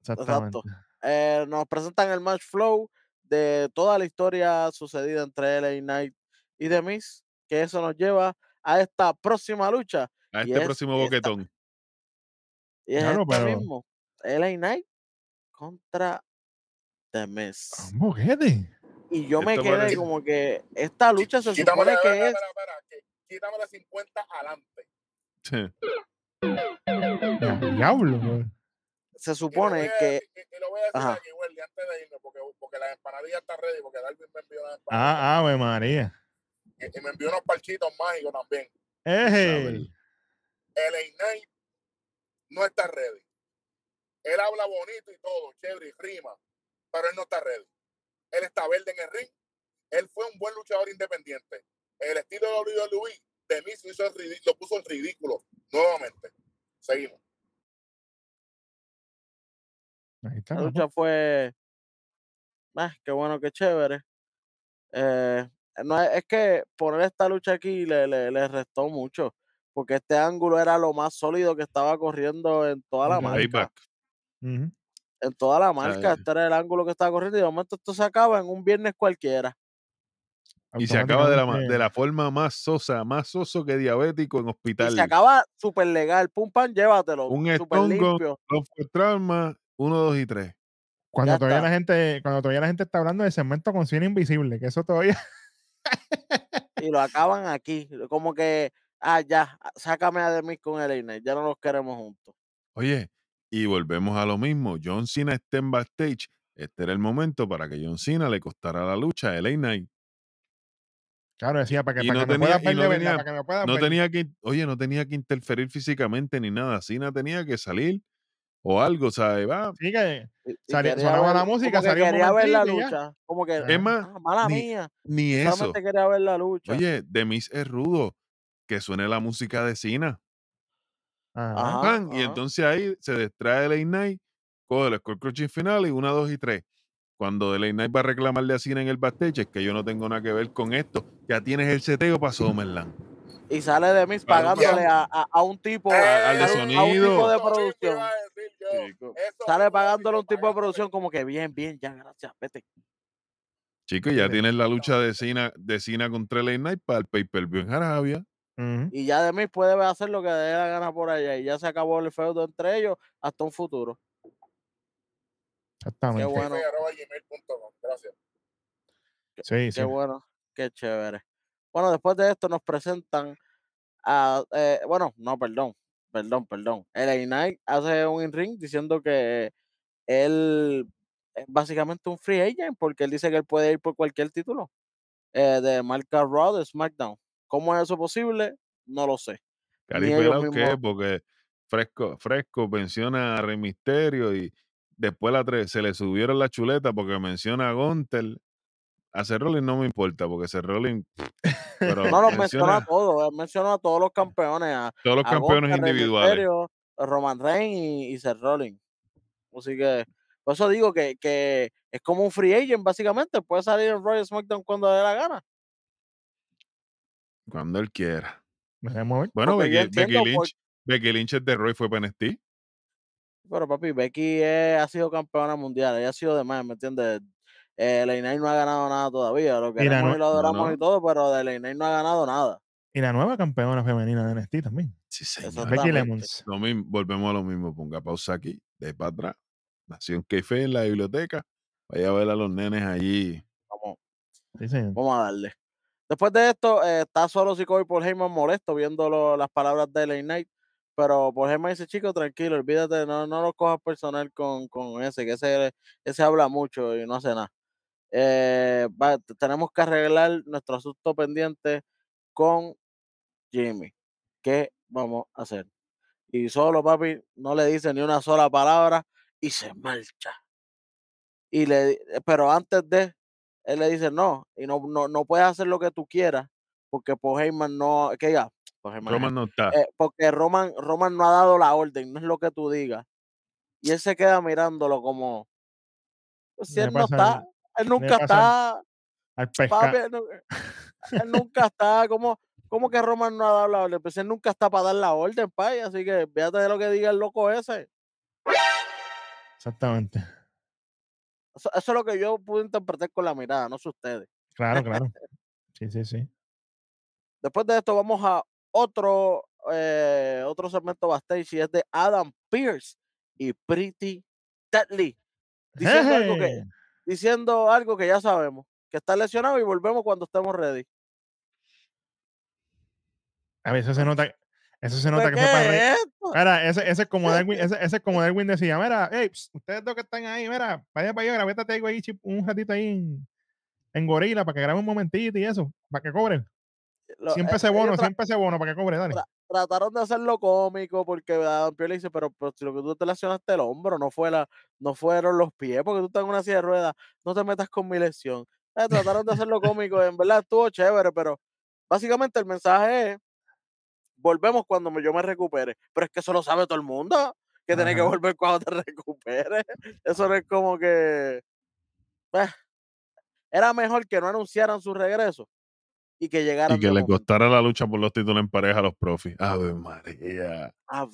Exactamente. 0.00 0.58
Eh, 1.02 1.44
nos 1.48 1.66
presentan 1.66 2.10
el 2.10 2.20
match 2.20 2.42
flow 2.42 2.90
de 3.22 3.68
toda 3.74 3.98
la 3.98 4.04
historia 4.04 4.70
sucedida 4.72 5.22
entre 5.22 5.60
LA 5.60 5.80
Knight 5.80 6.14
y 6.58 6.68
The 6.68 6.82
Miz, 6.82 7.22
que 7.46 7.62
eso 7.62 7.80
nos 7.80 7.94
lleva 7.96 8.34
a 8.62 8.80
esta 8.80 9.12
próxima 9.14 9.70
lucha. 9.70 10.10
A 10.32 10.42
este 10.42 10.54
es 10.58 10.64
próximo 10.64 10.92
esta. 10.94 11.04
boquetón. 11.04 11.50
Y 12.86 12.96
es 12.96 13.02
Claro, 13.02 13.22
esto 13.22 13.30
pero- 13.44 13.58
mismo. 13.58 13.86
LA 14.24 14.56
Knight 14.56 14.86
contra 15.52 16.22
The 17.12 17.26
Miz. 17.26 17.70
Un 17.92 17.98
boquete. 17.98 18.70
Y 19.10 19.26
yo 19.26 19.40
me 19.40 19.56
quedé 19.58 19.70
parece- 19.76 19.96
como 19.96 20.22
que 20.22 20.64
esta 20.74 21.12
lucha 21.12 21.40
se 21.40 21.52
Quítame 21.52 21.76
supone 21.82 21.94
la, 21.94 22.00
que 22.02 22.08
espera, 22.28 22.28
es. 22.90 23.04
quítame 23.28 23.58
la 23.58 23.66
50 23.66 24.26
adelante. 24.30 24.86
Ya, 26.86 27.56
Diablo. 27.56 28.44
Se 29.18 29.34
supone 29.34 29.88
a 29.88 29.98
que. 29.98 30.20
y- 30.34 30.40
y 30.40 30.60
lo 30.60 30.70
voy 30.70 30.80
a 30.80 30.84
decir 30.84 30.96
Ajá. 31.00 31.12
aquí, 31.14 31.28
Welly, 31.32 31.60
antes 31.60 31.84
de 31.88 32.02
irme, 32.02 32.16
porque, 32.22 32.40
porque 32.58 32.78
las 32.78 32.92
empanadillas 32.92 33.40
están 33.40 33.58
ready, 33.60 33.82
porque 33.82 34.00
Darwin 34.00 34.26
me 34.32 34.40
envió 34.40 34.62
unas 34.62 34.78
empanadillas. 34.78 35.18
Ah, 35.20 35.38
Ave 35.38 35.56
María. 35.56 36.24
Y, 36.78 36.84
y 36.98 37.00
me 37.02 37.10
envió 37.10 37.28
unos 37.28 37.42
parchitos 37.42 37.92
mágicos 37.98 38.32
también. 38.32 38.70
Ey. 39.04 39.92
LA 40.74 40.98
Knight 41.18 41.48
no 42.50 42.64
está 42.64 42.86
ready. 42.86 43.24
Él 44.24 44.40
habla 44.40 44.66
bonito 44.66 45.10
y 45.12 45.18
todo, 45.18 45.54
chévere 45.60 45.88
y 45.88 45.92
rima, 45.98 46.30
pero 46.92 47.08
él 47.08 47.16
no 47.16 47.22
está 47.22 47.40
ready. 47.40 47.66
Él 48.30 48.44
está 48.44 48.68
verde 48.68 48.92
en 48.92 49.00
el 49.00 49.10
ring. 49.10 49.30
Él 49.90 50.08
fue 50.08 50.26
un 50.30 50.38
buen 50.38 50.54
luchador 50.54 50.88
independiente. 50.90 51.64
El 51.98 52.18
estilo 52.18 52.46
de 52.64 52.74
WWE 52.76 53.22
de 53.48 53.62
mí 53.62 53.72
se 53.76 53.88
hizo 53.88 54.04
el 54.06 54.12
ridi- 54.14 54.40
lo 54.44 54.54
puso 54.54 54.76
en 54.76 54.84
ridículo 54.84 55.42
nuevamente. 55.72 56.30
Seguimos. 56.78 57.20
Ahí 60.22 60.38
está. 60.38 60.54
La 60.56 60.62
lucha 60.62 60.88
fue. 60.88 61.52
Ah, 62.76 62.92
qué 63.04 63.10
bueno, 63.12 63.40
qué 63.40 63.50
chévere. 63.50 64.00
Eh, 64.92 65.48
no, 65.84 66.00
es 66.02 66.24
que 66.26 66.62
poner 66.76 67.02
esta 67.02 67.28
lucha 67.28 67.52
aquí 67.52 67.84
le, 67.86 68.06
le, 68.06 68.30
le 68.30 68.48
restó 68.48 68.88
mucho. 68.88 69.34
Porque 69.72 69.94
este 69.96 70.16
ángulo 70.18 70.58
era 70.58 70.76
lo 70.78 70.92
más 70.92 71.14
sólido 71.14 71.54
que 71.54 71.62
estaba 71.62 71.96
corriendo 71.98 72.68
en 72.68 72.82
toda 72.90 73.08
la 73.08 73.20
marca. 73.20 73.70
En 75.20 75.32
toda 75.36 75.60
la 75.60 75.72
marca. 75.72 76.12
eh. 76.12 76.14
Este 76.18 76.30
era 76.30 76.46
el 76.46 76.52
ángulo 76.52 76.84
que 76.84 76.92
estaba 76.92 77.10
corriendo. 77.10 77.38
Y 77.38 77.40
de 77.40 77.46
momento 77.46 77.76
esto 77.76 77.94
se 77.94 78.02
acaba 78.02 78.38
en 78.40 78.46
un 78.46 78.64
viernes 78.64 78.94
cualquiera. 78.96 79.56
Y 80.74 80.86
se 80.86 80.98
acaba 80.98 81.30
de 81.30 81.36
la, 81.36 81.46
de 81.58 81.78
la 81.78 81.90
forma 81.90 82.30
más 82.30 82.54
sosa, 82.54 83.02
más 83.02 83.28
soso 83.28 83.64
que 83.64 83.78
diabético 83.78 84.38
en 84.40 84.46
Y 84.48 84.50
hospital. 84.50 84.92
se 84.92 85.00
acaba 85.00 85.44
súper 85.56 85.86
legal. 85.86 86.28
Pum, 86.28 86.50
pam, 86.50 86.72
llévatelo. 86.72 87.28
Un 87.28 87.46
estongo. 87.48 88.38
Los 88.48 88.68
trauma, 88.92 89.56
uno, 89.78 89.96
dos 89.96 90.18
y 90.18 90.26
tres. 90.26 90.54
Cuando 91.10 91.32
Ya 91.32 91.38
todavía 91.38 91.56
está. 91.58 91.68
la 91.68 91.74
gente, 91.74 92.20
cuando 92.22 92.42
todavía 92.42 92.60
la 92.60 92.66
gente 92.66 92.82
está 92.82 92.98
hablando 92.98 93.24
de 93.24 93.30
segmento 93.30 93.72
con 93.72 93.86
cine 93.86 94.06
invisible, 94.06 94.58
que 94.60 94.66
eso 94.66 94.84
todavía. 94.84 95.18
Y 96.80 96.90
lo 96.90 97.00
acaban 97.00 97.46
aquí. 97.46 97.88
Como 98.08 98.34
que, 98.34 98.72
ah, 99.00 99.20
ya, 99.20 99.58
sácame 99.74 100.20
a 100.20 100.30
Demis 100.30 100.60
con 100.60 100.80
el 100.80 101.02
Knight. 101.02 101.24
Ya 101.24 101.34
no 101.34 101.42
los 101.42 101.56
queremos 101.58 101.96
juntos. 101.96 102.34
Oye, 102.76 103.08
y 103.50 103.66
volvemos 103.66 104.16
a 104.16 104.24
lo 104.26 104.38
mismo. 104.38 104.76
John 104.82 105.06
Cena 105.08 105.34
está 105.34 105.58
en 105.58 105.70
backstage. 105.72 106.28
Este 106.56 106.84
era 106.84 106.92
el 106.92 106.98
momento 107.00 107.48
para 107.48 107.68
que 107.68 107.84
John 107.84 107.98
Cena 107.98 108.28
le 108.28 108.38
costara 108.38 108.84
la 108.86 108.96
lucha 108.96 109.30
a 109.32 109.38
LA 109.40 109.54
Knight. 109.56 109.88
Claro, 111.38 111.58
decía, 111.60 111.82
para 111.84 112.00
que, 112.00 112.06
Y 112.06 112.08
para 112.08 112.20
no 112.20 112.26
que 112.26 112.32
tenía- 112.32 112.58
ver 112.58 112.76
no 112.76 112.88
tenía- 112.90 113.10
para 113.12 113.24
que 113.24 113.32
me 113.32 113.44
puedas 113.44 113.66
No 113.66 113.78
tenía 113.78 114.08
que, 114.08 114.28
oye, 114.42 114.66
no 114.66 114.76
tenía 114.76 115.06
que 115.06 115.14
interferir 115.14 115.70
físicamente 115.70 116.40
ni 116.40 116.50
nada. 116.50 116.80
Cena 116.82 117.10
tenía 117.12 117.44
que 117.44 117.58
salir 117.58 118.02
o 118.62 118.80
algo, 118.80 119.10
¿sabes? 119.10 119.48
Va. 119.48 119.72
Sí, 119.78 119.90
que 119.92 120.26
Y- 120.44 120.50
y 120.52 120.54
Sali- 120.68 120.90
quería 120.90 121.04
sonaba 121.04 121.34
la 121.34 121.44
música, 121.44 121.80
como 121.80 121.94
que 121.94 122.00
un 122.02 122.08
quería 122.08 122.32
ver 122.32 122.48
la 122.48 122.64
lucha. 122.64 123.12
Como 123.26 123.44
que. 123.46 123.62
Es 123.68 123.80
más, 123.80 124.06
ah, 124.08 124.18
mala 124.20 124.46
ni- 124.48 124.54
mía. 124.54 124.88
ni 125.04 125.32
eso. 125.34 125.52
Solamente 125.56 125.82
quería 125.82 126.06
ver 126.06 126.20
la 126.22 126.38
lucha. 126.38 126.72
Oye, 126.72 127.02
de 127.02 127.24
Miz 127.24 127.50
es 127.52 127.66
rudo. 127.68 128.14
Que 128.66 128.80
suene 128.80 129.08
la 129.08 129.18
música 129.20 129.64
de 129.64 129.74
Cena. 129.76 130.20
Ajá. 131.34 132.04
Y 132.12 132.20
entonces 132.22 132.64
ahí 132.64 132.94
se 133.00 133.16
distrae 133.16 133.66
el 133.66 133.90
Night, 133.90 134.20
coge 134.68 134.88
el 134.88 134.98
score 134.98 135.18
crushing 135.18 135.48
final 135.48 135.86
y 135.86 135.90
una, 135.90 136.10
dos 136.10 136.30
y 136.30 136.38
tres. 136.38 136.64
Cuando 137.16 137.54
el 137.54 137.74
Night 137.76 137.94
va 137.94 138.00
a 138.00 138.04
reclamarle 138.04 138.54
a 138.54 138.58
Cena 138.58 138.82
en 138.82 138.88
el 138.88 138.96
backstage, 138.96 139.38
es 139.40 139.46
que 139.46 139.62
yo 139.62 139.72
no 139.72 139.84
tengo 139.84 140.08
nada 140.08 140.22
que 140.22 140.32
ver 140.32 140.52
con 140.52 140.72
esto. 140.72 141.04
Ya 141.28 141.40
tienes 141.40 141.68
el 141.68 141.80
seteo 141.80 142.18
para 142.18 142.32
Summerland. 142.32 142.92
Y 143.50 143.62
sale 143.62 143.86
de 143.88 144.04
Claro, 144.20 144.24
pagándole 144.54 144.86
a, 144.86 145.04
a- 145.10 145.26
a 145.30 145.42
un 145.42 145.58
tipo, 145.58 145.90
A- 145.90 146.30
al 146.30 146.38
de 146.38 146.44
a 146.44 146.46
un- 146.46 146.52
a 146.52 146.62
un 146.64 146.90
sonido. 146.90 147.10
tipo 147.10 147.30
de 147.30 147.38
producción. 147.38 147.98
Chico. 148.70 149.14
Eso 149.16 149.44
Sale 149.46 149.70
pagándole 149.70 150.18
un 150.18 150.26
tipo 150.26 150.46
de 150.46 150.54
producción 150.54 150.90
como 150.90 151.10
que 151.10 151.24
bien, 151.24 151.54
bien, 151.54 151.78
ya, 151.80 151.94
gracias, 151.94 152.32
vete. 152.40 152.64
Chicos, 153.86 154.12
ya 154.12 154.28
tienes 154.28 154.54
la 154.54 154.68
lucha 154.68 154.98
de 154.98 155.14
Cena, 155.14 155.50
de 155.56 155.80
Cena 155.80 156.10
contra 156.10 156.42
LA 156.42 156.56
Knight 156.58 156.80
para 156.84 156.98
el 156.98 157.06
pay-per-view 157.06 157.62
en 157.62 157.72
Arabia. 157.72 158.24
Y 158.90 159.06
ya 159.06 159.22
de 159.22 159.32
mí 159.32 159.46
puede 159.46 159.72
hacer 159.84 160.10
lo 160.10 160.20
que 160.20 160.28
le 160.28 160.34
dé 160.34 160.52
la 160.52 160.66
gana 160.66 160.92
por 160.92 161.08
allá. 161.10 161.36
Y 161.36 161.44
ya 161.44 161.58
se 161.60 161.66
acabó 161.68 162.00
el 162.00 162.10
feudo 162.10 162.44
entre 162.44 162.76
ellos 162.76 162.96
hasta 163.20 163.44
un 163.44 163.52
futuro. 163.52 163.98
Exactamente. 165.78 166.22
Qué 166.22 166.26
bueno. 166.26 166.56
Gracias. 167.80 168.14
Sí, 169.44 169.70
sí. 169.72 169.80
Qué 169.80 169.84
bueno, 169.84 170.26
qué 170.52 170.70
chévere. 170.72 171.22
Bueno, 171.72 171.92
después 171.92 172.16
de 172.16 172.32
esto 172.32 172.48
nos 172.48 172.60
presentan 172.62 173.36
a, 174.04 174.42
eh, 174.50 174.80
bueno, 174.86 175.14
no, 175.16 175.38
perdón, 175.38 175.74
perdón, 176.10 176.46
perdón. 176.46 176.86
LA 176.94 177.24
Knight 177.26 177.60
hace 177.66 178.06
un 178.06 178.22
in-ring 178.22 178.58
diciendo 178.58 179.00
que 179.00 179.52
él 180.06 180.88
es 181.34 181.44
básicamente 181.48 182.08
un 182.08 182.18
free 182.18 182.40
agent 182.40 182.76
porque 182.78 183.04
él 183.04 183.10
dice 183.10 183.30
que 183.30 183.36
él 183.36 183.44
puede 183.44 183.72
ir 183.72 183.80
por 183.80 183.94
cualquier 183.94 184.30
título 184.30 184.70
eh, 185.32 185.60
de 185.62 185.82
marca 185.82 186.22
Raw 186.24 186.56
de 186.56 186.64
SmackDown. 186.64 187.16
¿Cómo 187.46 187.76
es 187.76 187.82
eso 187.82 187.96
posible? 187.96 188.54
No 188.86 189.06
lo 189.06 189.18
sé. 189.18 189.40
¿qué? 190.50 190.58
mismos. 190.60 190.78
Porque 190.80 191.20
Fresco, 191.66 192.16
Fresco 192.18 192.68
menciona 192.68 193.36
a 193.36 193.42
Rey 193.42 193.56
Misterio 193.56 194.34
y 194.34 194.52
después 194.96 195.32
la 195.32 195.44
tre- 195.44 195.66
se 195.66 195.82
le 195.82 195.94
subieron 195.94 196.38
la 196.38 196.48
chuleta 196.48 196.92
porque 196.92 197.18
menciona 197.18 197.68
a 197.70 197.72
Gunter. 197.72 198.36
A 199.18 199.24
Seth 199.24 199.40
Rollins 199.40 199.66
no 199.66 199.76
me 199.76 199.86
importa 199.86 200.28
porque 200.28 200.46
Seth 200.46 200.64
Rollins, 200.64 201.04
pero 201.80 202.08
No 202.08 202.22
los 202.22 202.38
menciona 202.38 202.76
a 202.76 202.84
todos, 202.84 203.28
él 203.28 203.36
menciona 203.36 203.72
a 203.72 203.78
todos 203.78 204.00
los 204.00 204.12
campeones, 204.12 204.68
a, 204.72 204.92
todos 205.02 205.16
los 205.16 205.26
a 205.26 205.30
campeones 205.30 205.76
individuales. 205.76 206.46
Roman 206.96 207.40
Reigns 207.40 207.76
y, 207.76 208.12
y 208.12 208.18
Seth 208.20 208.38
Rollins. 208.38 208.80
Así 209.56 209.76
que, 209.76 210.04
por 210.44 210.54
eso 210.54 210.68
digo 210.68 210.92
que, 210.92 211.16
que 211.16 211.72
es 211.90 212.00
como 212.00 212.22
un 212.22 212.30
free 212.30 212.54
agent, 212.54 212.84
básicamente. 212.84 213.42
Puede 213.42 213.64
salir 213.64 213.88
en 213.88 214.04
Royal 214.04 214.24
SmackDown 214.24 214.62
cuando 214.62 214.88
dé 214.88 215.02
la 215.02 215.14
gana. 215.14 215.44
Cuando 217.50 217.80
él 217.80 217.90
quiera. 217.90 218.40
Bueno, 218.80 219.56
Becky, 219.56 219.74
Becky 219.74 219.84
entiendo 220.00 220.18
por- 220.20 220.46
Lynch, 220.46 220.56
Becky 220.84 221.12
Lynch 221.12 221.34
es 221.34 221.44
de 221.44 221.56
Roy 221.56 221.74
fue 221.74 221.90
para 221.90 222.06
NXT. 222.06 222.38
Pero 223.50 223.66
papi, 223.66 223.90
Becky 223.90 224.42
es- 224.42 224.80
ha 224.80 224.86
sido 224.86 225.10
campeona 225.10 225.56
mundial, 225.56 225.98
ella 225.98 226.10
ha 226.10 226.12
sido 226.12 226.36
de 226.36 226.44
más, 226.44 226.64
¿me 226.64 226.74
entiendes? 226.74 227.20
Eh, 227.80 228.02
Knight 228.04 228.40
no 228.40 228.48
ha 228.48 228.54
ganado 228.54 228.88
nada 228.88 229.08
todavía, 229.10 229.60
lo 229.60 229.72
queremos 229.72 230.16
y 230.16 230.18
lo 230.18 230.26
adoramos 230.26 230.66
no. 230.68 230.74
y 230.74 230.78
todo, 230.78 231.00
pero 231.02 231.30
de 231.30 231.58
Knight 231.60 231.76
no 231.76 231.84
ha 231.86 231.90
ganado 231.90 232.26
nada. 232.26 232.60
Y 232.92 233.00
la 233.00 233.12
nueva 233.12 233.36
campeona 233.36 233.84
femenina 233.84 234.26
de 234.26 234.34
NXT 234.34 234.62
también. 234.64 234.94
Sí, 235.08 235.24
señor. 235.24 235.52
Becky 235.52 235.62
Exactamente. 235.74 235.92
Lemons. 235.92 236.42
Lo 236.46 236.58
mismo, 236.58 236.82
volvemos 236.88 237.30
a 237.30 237.32
lo 237.34 237.44
mismo. 237.44 237.72
Ponga 237.74 238.00
pausa 238.00 238.34
aquí, 238.34 238.60
de 238.78 238.92
para 238.94 239.10
atrás. 239.10 239.36
Nación 239.86 240.24
Kefe 240.24 240.64
en 240.64 240.72
la 240.72 240.82
biblioteca. 240.82 241.42
Vaya 241.88 242.08
a 242.08 242.12
ver 242.12 242.28
a 242.28 242.34
los 242.34 242.50
nenes 242.50 242.82
allí. 242.82 243.42
Vamos, 243.70 243.98
Sí, 244.58 244.68
señor. 244.68 244.92
vamos 244.94 245.16
a 245.18 245.22
darle. 245.22 245.52
Después 246.08 246.32
de 246.32 246.50
esto, 246.50 246.82
eh, 246.82 247.02
está 247.02 247.28
solo 247.28 247.54
Sikoa 247.54 247.80
y 247.82 247.84
Paul 247.84 248.04
Heyman 248.04 248.30
molesto 248.30 248.74
viendo 248.74 249.08
lo- 249.08 249.36
las 249.36 249.48
palabras 249.50 249.92
de 249.92 250.02
LA 250.06 250.20
Knight. 250.22 250.48
Pero 250.96 251.32
Paul 251.32 251.50
Heyman 251.50 251.70
dice, 251.72 251.86
chico, 251.86 252.12
tranquilo, 252.12 252.56
olvídate, 252.56 253.06
no, 253.06 253.26
no 253.26 253.40
lo 253.42 253.52
cojas 253.52 253.78
personal 253.84 254.32
con, 254.32 254.66
con 254.66 255.00
ese, 255.04 255.24
que 255.24 255.32
ese, 255.32 255.70
ese 256.04 256.22
habla 256.24 256.48
mucho 256.48 256.96
y 256.96 257.06
no 257.06 257.14
hace 257.14 257.28
nada. 257.28 257.52
Eh, 258.10 258.88
va- 259.00 259.18
tenemos 259.38 259.70
que 259.72 259.82
arreglar 259.82 260.42
nuestro 260.46 260.76
asunto 260.76 261.14
pendiente 261.14 261.82
con 262.32 262.74
Jimmy. 263.52 263.92
¿Qué 264.42 264.72
vamos 264.88 265.26
a 265.34 265.42
hacer? 265.42 265.66
Y 266.28 266.48
solo, 266.50 266.84
papi, 266.84 267.20
no 267.36 267.54
le 267.54 267.66
dice 267.66 267.94
ni 267.94 268.02
una 268.02 268.22
sola 268.22 268.50
palabra 268.50 269.06
y 269.40 269.50
se 269.50 269.74
marcha. 269.74 270.32
Y 271.50 271.66
le, 271.66 271.92
eh, 271.92 271.98
pero 272.24 272.50
antes 272.50 272.82
de, 272.88 273.14
él 273.64 273.78
le 273.80 273.88
dice, 273.90 274.10
no, 274.10 274.46
y 274.56 274.66
no, 274.66 274.80
no, 274.86 275.08
no 275.08 275.24
puedes 275.24 275.46
hacer 275.46 275.66
lo 275.66 275.78
que 275.78 275.90
tú 275.90 276.06
quieras, 276.06 276.48
porque 276.90 277.16
Paul 277.16 277.40
Heyman 277.42 277.76
no, 277.78 278.10
que 278.18 278.32
ya, 278.32 278.48
Roman 279.04 279.34
no 279.34 279.44
está. 279.44 279.70
eh, 279.70 279.86
porque 279.96 280.30
Roman, 280.30 280.72
Roman 280.76 281.16
no 281.16 281.26
ha 281.28 281.32
dado 281.32 281.58
la 281.58 281.74
orden, 281.74 282.12
no 282.12 282.18
es 282.20 282.24
lo 282.26 282.38
que 282.38 282.50
tú 282.50 282.70
digas. 282.70 283.04
Y 283.82 283.92
él 283.92 284.00
se 284.00 284.16
queda 284.16 284.42
mirándolo 284.42 285.02
como, 285.02 285.48
pues, 286.56 286.70
si 286.70 286.80
él 286.80 286.92
no 286.92 287.04
está, 287.04 287.42
él 287.78 287.88
nunca 287.88 288.16
está, 288.16 288.82
Al 289.36 289.50
papi, 289.68 289.96
él, 289.96 290.10
nu- 290.10 290.26
él 291.22 291.30
nunca 291.30 291.66
está, 291.66 292.06
como, 292.08 292.38
como 292.68 292.90
que 292.90 293.00
Roman 293.00 293.36
no 293.36 293.46
ha 293.46 293.52
dado 293.52 293.68
la 293.68 293.82
orden, 293.82 294.02
pues 294.02 294.16
él 294.16 294.28
nunca 294.28 294.50
está 294.50 294.68
para 294.68 294.84
dar 294.84 294.94
la 294.96 295.12
orden, 295.14 295.50
pay, 295.50 295.80
así 295.80 296.04
que 296.04 296.26
fíjate 296.32 296.58
de 296.58 296.68
lo 296.68 296.78
que 296.78 296.90
diga 296.90 297.10
el 297.10 297.18
loco 297.18 297.50
ese. 297.50 297.88
Exactamente. 299.56 300.18
Eso, 301.54 301.70
eso 301.74 301.92
es 301.92 301.94
lo 301.94 302.04
que 302.04 302.18
yo 302.18 302.38
pude 302.38 302.64
interpretar 302.64 303.10
con 303.10 303.24
la 303.24 303.34
mirada, 303.34 303.68
no 303.68 303.78
sé 303.78 303.88
ustedes. 303.88 304.28
Claro, 304.54 304.82
claro. 304.84 305.06
Sí, 305.72 305.90
sí, 305.90 306.04
sí. 306.04 306.28
Después 307.42 307.66
de 307.66 307.78
esto 307.78 307.94
vamos 307.94 308.20
a 308.24 308.42
otro, 308.72 309.44
eh, 309.72 310.42
otro 310.46 310.68
segmento 310.70 311.08
backstage 311.08 311.52
y 311.54 311.60
es 311.60 311.70
de 311.70 311.82
Adam 311.90 312.32
Pierce 312.50 312.96
y 313.36 313.52
Pretty 313.52 314.24
Deadly. 314.70 315.16
Diciendo 315.74 316.14
algo, 316.14 316.34
que. 316.36 316.64
Diciendo 317.08 317.70
algo 317.72 317.96
que 317.96 318.06
ya 318.06 318.20
sabemos, 318.20 318.66
que 318.90 318.98
está 318.98 319.16
lesionado 319.16 319.58
y 319.58 319.62
volvemos 319.62 320.02
cuando 320.02 320.26
estemos 320.26 320.54
ready. 320.54 320.84
A 323.64 323.72
ver, 323.72 323.80
eso 323.82 323.94
se 323.94 324.04
nota. 324.04 324.34
Eso 324.80 324.96
se 324.98 325.10
nota 325.10 325.24
¿Pero 325.24 325.36
que 325.36 325.42
fue 325.42 325.50
para 325.50 325.62
¿Qué 325.64 325.70
reír. 325.70 326.68
es 326.68 326.76
ese, 326.76 326.90
ese 326.90 327.02
es 327.02 327.08
como 327.08 327.30
Darwin, 327.30 327.58
ese, 327.60 327.76
ese 327.84 327.96
es 327.96 328.02
como 328.02 328.20
Darwin 328.20 328.46
decía, 328.46 328.78
mira, 328.78 329.08
hey, 329.10 329.30
ustedes 329.52 329.82
dos 329.82 329.94
que 329.94 330.02
están 330.02 330.24
ahí, 330.26 330.48
mira, 330.48 330.84
vaya 330.94 331.12
para 331.12 331.22
allá, 331.24 331.32
grabétate 331.32 331.72
algo 331.72 331.86
ahí, 331.88 332.00
chip, 332.00 332.18
un 332.22 332.46
ratito 332.46 332.72
ahí 332.74 332.86
en, 332.86 333.26
en 333.94 334.06
Gorila 334.06 334.44
para 334.44 334.54
que 334.54 334.60
graben 334.60 334.78
un 334.78 334.84
momentito 334.86 335.36
y 335.38 335.44
eso, 335.44 335.72
para 335.90 336.02
que 336.02 336.12
cobren. 336.12 336.46
Lo- 337.18 337.32
Siempre 337.32 337.54
eh, 337.54 337.56
ese 337.56 337.70
bono, 337.70 337.96
siempre 337.96 338.24
ese 338.24 338.36
bono 338.36 338.58
para 338.58 338.72
que 338.72 338.80
cobre, 338.80 338.98
dale. 338.98 339.14
Tra- 339.48 339.66
trataron 339.66 339.92
de 339.94 340.00
hacerlo 340.02 340.38
cómico 340.38 341.04
porque 341.04 341.34
Adam 341.34 341.74
Pierce 341.74 341.88
le 341.88 341.94
dice, 341.96 342.10
pero, 342.10 342.30
pero 342.30 342.52
si 342.56 342.64
lo 342.64 342.74
que 342.74 342.82
tú 342.82 342.94
te 342.96 343.06
lesionaste 343.06 343.54
el 343.54 343.60
hombro, 343.60 343.98
no 343.98 344.10
fue 344.10 344.30
la, 344.30 344.48
no 344.78 344.94
fueron 344.94 345.38
los 345.38 345.52
pies, 345.54 345.82
porque 345.84 346.00
tú 346.00 346.06
estás 346.06 346.22
en 346.24 346.28
una 346.30 346.42
silla 346.42 346.56
de 346.56 346.62
ruedas, 346.62 346.94
no 347.24 347.34
te 347.34 347.44
metas 347.44 347.68
con 347.68 347.88
mi 347.88 347.98
lesión. 347.98 348.44
Eh, 348.76 348.88
trataron 348.88 349.24
de 349.26 349.32
hacerlo 349.32 349.60
cómico, 349.60 350.02
en 350.02 350.16
verdad 350.16 350.40
estuvo 350.40 350.68
chévere, 350.70 351.12
pero 351.12 351.40
básicamente 351.88 352.38
el 352.40 352.46
mensaje 352.46 353.12
es, 353.12 353.18
volvemos 354.16 354.64
cuando 354.66 354.90
yo 355.00 355.12
me 355.12 355.22
recupere, 355.22 355.76
pero 355.92 356.06
es 356.06 356.10
que 356.12 356.20
eso 356.20 356.32
lo 356.32 356.42
sabe 356.42 356.66
todo 356.66 356.76
el 356.78 356.84
mundo, 356.84 357.36
que 357.66 357.76
tienes 357.76 357.94
que 357.94 358.00
Ajá. 358.00 358.10
volver 358.10 358.36
cuando 358.36 358.60
te 358.60 358.70
recuperes. 358.86 359.64
Eso 360.04 360.28
no 360.28 360.34
es 360.34 360.44
como 360.46 360.78
que... 360.78 361.42
eh, 362.32 362.48
era 363.50 363.72
mejor 363.72 364.06
que 364.06 364.20
no 364.20 364.28
anunciaran 364.28 364.80
su 364.80 364.92
regreso 364.94 365.48
y 366.18 366.28
que 366.28 366.44
llegaran 366.44 366.76
Y 366.76 366.80
que 366.80 366.86
le 366.86 366.92
momento. 366.92 367.06
costara 367.06 367.48
la 367.48 367.60
lucha 367.62 367.86
por 367.86 368.00
los 368.00 368.12
títulos 368.12 368.40
en 368.40 368.48
pareja 368.48 368.80
a 368.80 368.82
los 368.82 368.94
profis. 368.96 369.34
Ave 369.38 369.74
María. 369.74 370.72
Ah, 370.88 371.06